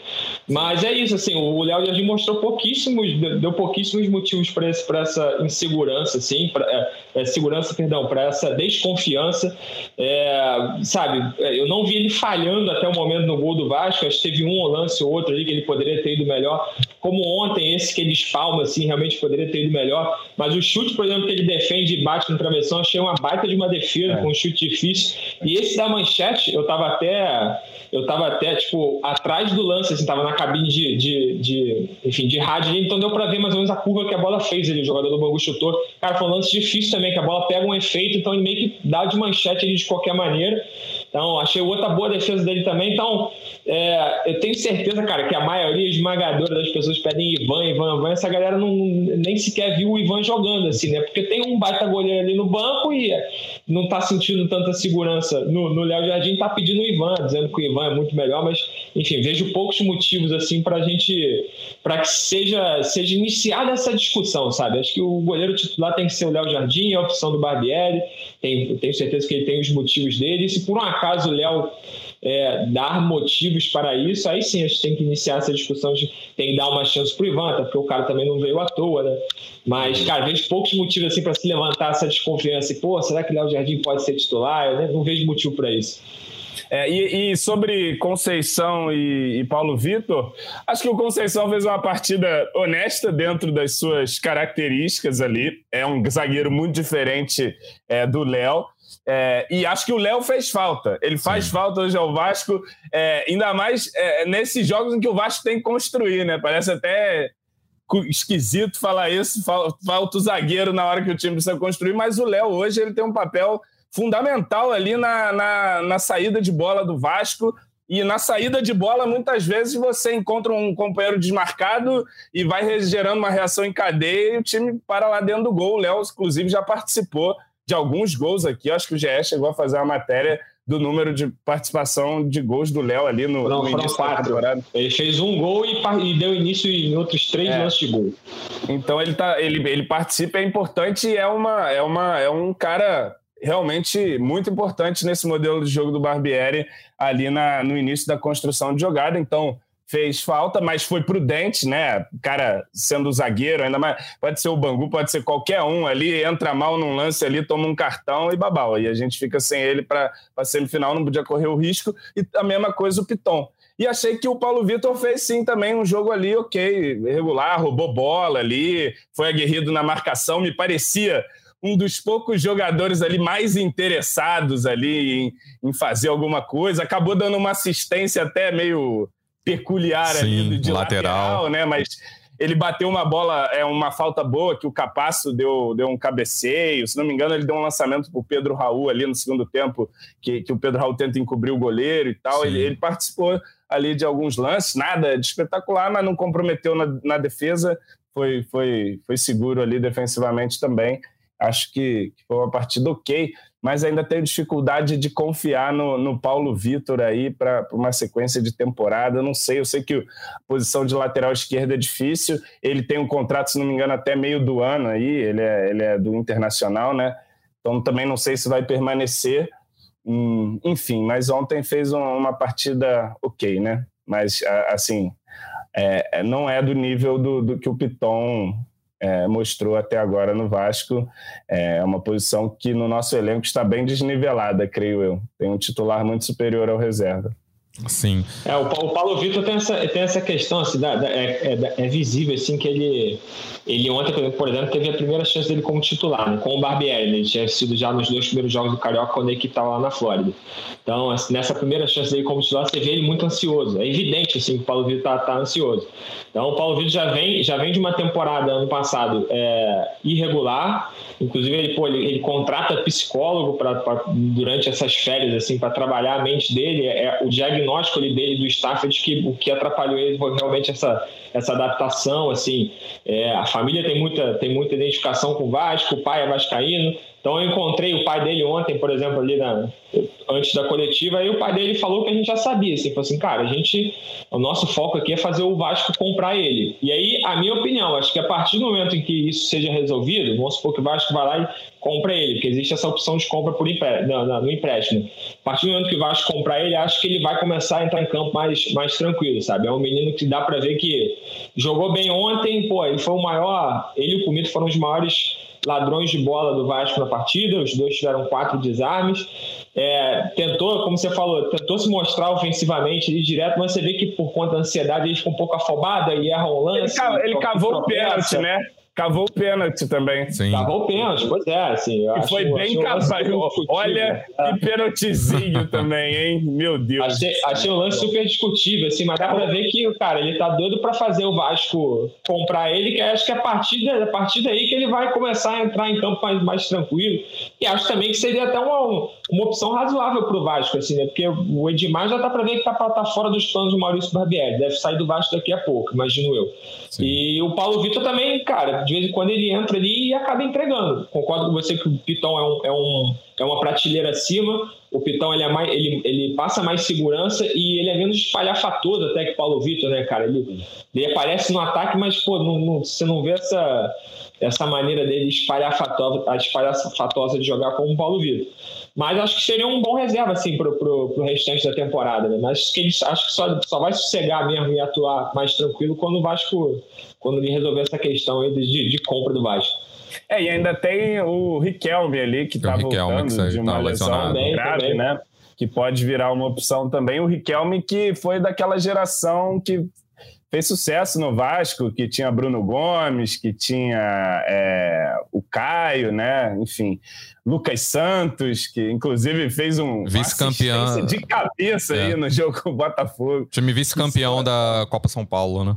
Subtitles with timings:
[0.51, 4.67] Mas é isso, assim, o Léo Jardim mostrou pouquíssimos, deu pouquíssimos motivos para
[4.99, 9.57] essa insegurança, assim, pra, é, é, segurança, perdão, para essa desconfiança.
[9.97, 14.05] É, sabe, é, eu não vi ele falhando até o momento no gol do Vasco,
[14.05, 17.21] acho que teve um lance ou outro ali que ele poderia ter ido melhor, como
[17.43, 20.19] ontem, esse que ele espalma, assim, realmente poderia ter ido melhor.
[20.35, 23.47] Mas o chute, por exemplo, que ele defende e bate no travessão, achei uma baita
[23.47, 25.17] de uma defesa, com um chute difícil.
[25.43, 27.59] E esse da manchete, eu tava até,
[27.91, 32.27] eu tava até, tipo, atrás do lance, assim, tava na cabine de, de, de enfim,
[32.27, 34.69] de rádio, então deu para ver mais ou menos a curva que a bola fez
[34.69, 35.77] ali, o jogador do Bangu chutou.
[35.99, 38.57] Cara, foi um lance difícil também, que a bola pega um efeito, então ele meio
[38.57, 40.63] que dá de manchete ali de qualquer maneira.
[41.11, 42.93] Então, achei outra boa defesa dele também.
[42.93, 43.31] Então,
[43.65, 48.11] é, eu tenho certeza, cara, que a maioria esmagadora das pessoas pedem Ivan, Ivan, Ivan.
[48.13, 51.01] Essa galera não, nem sequer viu o Ivan jogando, assim, né?
[51.01, 53.11] Porque tem um baita goleiro ali no banco e
[53.67, 55.43] não tá sentindo tanta segurança.
[55.45, 58.59] No Léo Jardim tá pedindo o Ivan, dizendo que o Ivan é muito melhor, mas,
[58.95, 61.49] enfim, vejo poucos motivos, assim, pra gente.
[61.81, 64.79] para que seja, seja iniciada essa discussão, sabe?
[64.79, 68.01] Acho que o goleiro titular tem que ser o Léo Jardim, a opção do Barbieri.
[68.41, 70.45] Tem, tenho certeza que ele tem os motivos dele.
[70.45, 71.69] E se por um acaso o Léo
[72.21, 76.11] é, dar motivos para isso, aí sim a gente tem que iniciar essa discussão de
[76.35, 79.03] tem que dar uma chance pro Ivan, porque o cara também não veio à toa,
[79.03, 79.17] né?
[79.65, 82.73] Mas, cara, vejo poucos motivos assim para se levantar essa desconfiança.
[82.73, 84.67] E, pô, será que o Léo Jardim pode ser titular?
[84.67, 86.01] Eu não vejo motivo para isso.
[86.69, 90.33] É, e, e, sobre Conceição e, e Paulo Vitor,
[90.67, 95.63] acho que o Conceição fez uma partida honesta dentro das suas características ali.
[95.71, 97.55] É um zagueiro muito diferente
[97.87, 98.65] é, do Léo.
[99.07, 100.97] É, e acho que o Léo fez falta.
[101.01, 101.51] Ele faz Sim.
[101.51, 102.61] falta hoje ao Vasco,
[102.93, 106.37] é, ainda mais é, nesses jogos em que o Vasco tem que construir, né?
[106.37, 107.31] Parece até
[108.07, 112.25] esquisito falar isso, falta o zagueiro na hora que o time precisa construir, mas o
[112.25, 113.59] Léo hoje ele tem um papel
[113.91, 117.55] fundamental ali na, na, na saída de bola do Vasco.
[117.87, 123.17] E na saída de bola, muitas vezes você encontra um companheiro desmarcado e vai gerando
[123.17, 125.75] uma reação em cadeia e o time para lá dentro do gol.
[125.75, 127.35] O Léo, inclusive, já participou
[127.67, 128.71] de alguns gols aqui.
[128.71, 132.71] acho que o GE chegou a fazer uma matéria do número de participação de gols
[132.71, 134.37] do Léo ali no, Não, no início quatro.
[134.73, 137.57] Ele fez um gol e, e, deu início em outros três é.
[137.57, 138.13] lances de gol.
[138.69, 142.53] Então ele, tá, ele, ele participa, é importante e é, uma, é, uma, é um
[142.53, 148.17] cara realmente muito importante nesse modelo de jogo do Barbieri ali na, no início da
[148.17, 149.17] construção de jogada.
[149.19, 149.59] Então,
[149.91, 152.05] fez falta, mas foi prudente, né?
[152.21, 154.01] Cara sendo zagueiro, ainda mais.
[154.21, 157.67] Pode ser o Bangu, pode ser qualquer um ali, entra mal num lance ali, toma
[157.67, 158.79] um cartão e babau.
[158.79, 161.93] E a gente fica sem ele para a semifinal, não podia correr o risco.
[162.15, 163.51] E a mesma coisa o Piton.
[163.77, 167.93] E achei que o Paulo Vitor fez sim também um jogo ali, ok, regular, roubou
[167.93, 171.25] bola ali, foi aguerrido na marcação, me parecia
[171.63, 177.37] um dos poucos jogadores ali mais interessados ali em, em fazer alguma coisa, acabou dando
[177.37, 179.09] uma assistência até meio
[179.43, 181.43] peculiar Sim, ali de lateral.
[181.43, 181.65] lateral, né?
[181.65, 181.87] Mas
[182.41, 186.87] ele bateu uma bola, é uma falta boa que o Capasso deu, deu um cabeceio.
[186.87, 189.45] Se não me engano, ele deu um lançamento para o Pedro Raul ali no segundo
[189.45, 189.87] tempo,
[190.19, 192.43] que, que o Pedro Raul tenta encobrir o goleiro e tal.
[192.43, 197.17] Ele, ele, participou ali de alguns lances, nada de espetacular, mas não comprometeu na, na
[197.19, 197.77] defesa.
[198.11, 200.99] Foi, foi, foi seguro ali defensivamente também.
[201.41, 203.33] Acho que, foi uma partida ok.
[203.61, 208.55] mas ainda tenho dificuldade de confiar no, no Paulo Vitor aí para uma sequência de
[208.55, 209.21] temporada.
[209.21, 212.39] Não sei, eu sei que a posição de lateral esquerda é difícil.
[212.61, 215.03] Ele tem um contrato, se não me engano, até meio do ano aí.
[215.03, 217.15] Ele é, ele é do Internacional, né?
[217.59, 219.49] Então também não sei se vai permanecer.
[220.05, 223.85] Hum, enfim, mas ontem fez uma partida ok, né?
[224.05, 225.11] Mas assim,
[225.75, 228.53] é, é, não é do nível do, do que o Piton
[229.01, 231.09] é, mostrou até agora no Vasco.
[231.47, 235.21] É uma posição que no nosso elenco está bem desnivelada, creio eu.
[235.39, 237.35] Tem um titular muito superior ao reserva.
[237.87, 238.23] Sim.
[238.45, 241.87] É, o, Paulo Vitor tem essa, tem essa questão, assim, da, da, é, é, é,
[241.87, 243.17] visível assim, que ele,
[243.65, 247.09] ele ontem, por exemplo, teve a primeira chance dele como titular, né, com o Barbieri.
[247.09, 249.69] Né, ele tinha sido já nos dois primeiros jogos do Carioca quando a equipe estava
[249.69, 250.31] lá na Flórida.
[250.83, 253.81] Então, assim, nessa primeira chance dele como titular, você vê ele muito ansioso.
[253.81, 255.87] É evidente assim, que o Paulo Vitor está tá ansioso.
[256.29, 260.93] Então, o Paulo Vitor já vem, já vem de uma temporada ano passado é, irregular.
[261.21, 266.19] Inclusive, ele, pô, ele, ele contrata psicólogo pra, pra, durante essas férias assim para trabalhar
[266.19, 266.85] a mente dele.
[266.87, 267.60] É, o diagnóstico
[267.99, 272.29] ali dele do staff de que o que atrapalhou ele foi realmente essa, essa adaptação.
[272.29, 272.71] assim
[273.05, 276.95] é, A família tem muita, tem muita identificação com o Vasco, o pai é vascaíno.
[277.21, 279.69] Então eu encontrei o pai dele ontem, por exemplo, ali na,
[280.27, 283.01] antes da coletiva, e o pai dele falou que a gente já sabia, assim, falou
[283.01, 283.93] assim, cara, a gente,
[284.31, 286.75] o nosso foco aqui é fazer o Vasco comprar ele.
[286.81, 289.71] E aí, a minha opinião, acho que a partir do momento em que isso seja
[289.71, 293.17] resolvido, vamos supor que o Vasco vai lá e compra ele, porque existe essa opção
[293.17, 295.07] de compra por no, no, no empréstimo.
[295.41, 297.85] A partir do momento que o Vasco comprar ele, acho que ele vai começar a
[297.85, 299.67] entrar em campo mais, mais tranquilo, sabe?
[299.67, 301.17] É um menino que dá para ver que
[301.55, 305.37] jogou bem ontem, pô, ele foi o maior, ele e o Comito foram os maiores
[305.65, 309.27] ladrões de bola do Vasco na partida, os dois tiveram quatro desarmes.
[309.75, 314.07] É, tentou, como você falou, tentou se mostrar ofensivamente ali direto, mas você vê que
[314.07, 316.99] por conta da ansiedade ele fica um pouco afobado e erra um lance.
[316.99, 318.59] Ele, ele cavou o pênalti, né?
[318.93, 320.29] Cavou o pênalti também.
[320.31, 320.51] Sim.
[320.51, 321.57] Cavou o pênalti, pois é.
[321.71, 323.39] Assim, e foi bem cavado.
[323.69, 326.43] Olha que pênaltizinho também, hein?
[326.43, 327.05] Meu Deus.
[327.05, 330.49] Achei, achei um lance super discutível, assim, mas dá pra ver que, cara, ele tá
[330.49, 334.43] doido pra fazer o Vasco comprar ele, que acho que é a partir, a partir
[334.43, 337.23] daí que ele vai começar a entrar em campo mais, mais tranquilo.
[337.61, 341.05] E acho também que seria até uma, uma opção razoável pro Vasco, assim, né?
[341.05, 344.11] Porque o Edmar já dá pra ver que tá, tá fora dos planos do Maurício
[344.13, 344.59] Barbieri.
[344.59, 346.53] Deve sair do Vasco daqui a pouco, imagino eu.
[346.89, 347.05] Sim.
[347.05, 350.43] E o Paulo Vitor também, cara, de vez em quando ele entra ali e acaba
[350.43, 351.07] entregando.
[351.11, 354.71] Concordo com você que o Pitão é, um, é, um, é uma prateleira acima.
[354.91, 359.05] O Pitão ele, é mais, ele, ele passa mais segurança e ele é menos espalhafatoso
[359.05, 360.25] até que Paulo Vitor, né, cara?
[360.25, 360.63] Ele,
[360.93, 363.95] ele aparece no ataque, mas, pô, não, não, você não vê essa,
[364.39, 368.47] essa maneira dele espalhafatosa, espalhafatosa de jogar como o Paulo Vitor.
[368.95, 372.37] Mas acho que seria um bom reserva, assim, pro, pro, pro restante da temporada, né?
[372.41, 375.95] Mas acho que, ele, acho que só, só vai sossegar mesmo e atuar mais tranquilo
[375.95, 376.81] quando o Vasco,
[377.19, 379.91] quando ele resolver essa questão aí de, de compra do Vasco.
[380.27, 384.33] É, e ainda tem o Riquelme ali, que tá voltando que de uma tá lesão
[384.33, 384.97] grave, também.
[384.97, 385.19] né?
[385.55, 387.19] Que pode virar uma opção também.
[387.19, 389.87] O Riquelme que foi daquela geração que
[390.51, 396.57] fez sucesso no Vasco, que tinha Bruno Gomes, que tinha é, o Caio, né?
[396.59, 396.99] Enfim,
[397.45, 402.07] Lucas Santos, que inclusive fez um vice-campeão de cabeça é.
[402.07, 403.47] aí no jogo com o Botafogo.
[403.49, 405.75] Time vice-campeão da Copa São Paulo, né?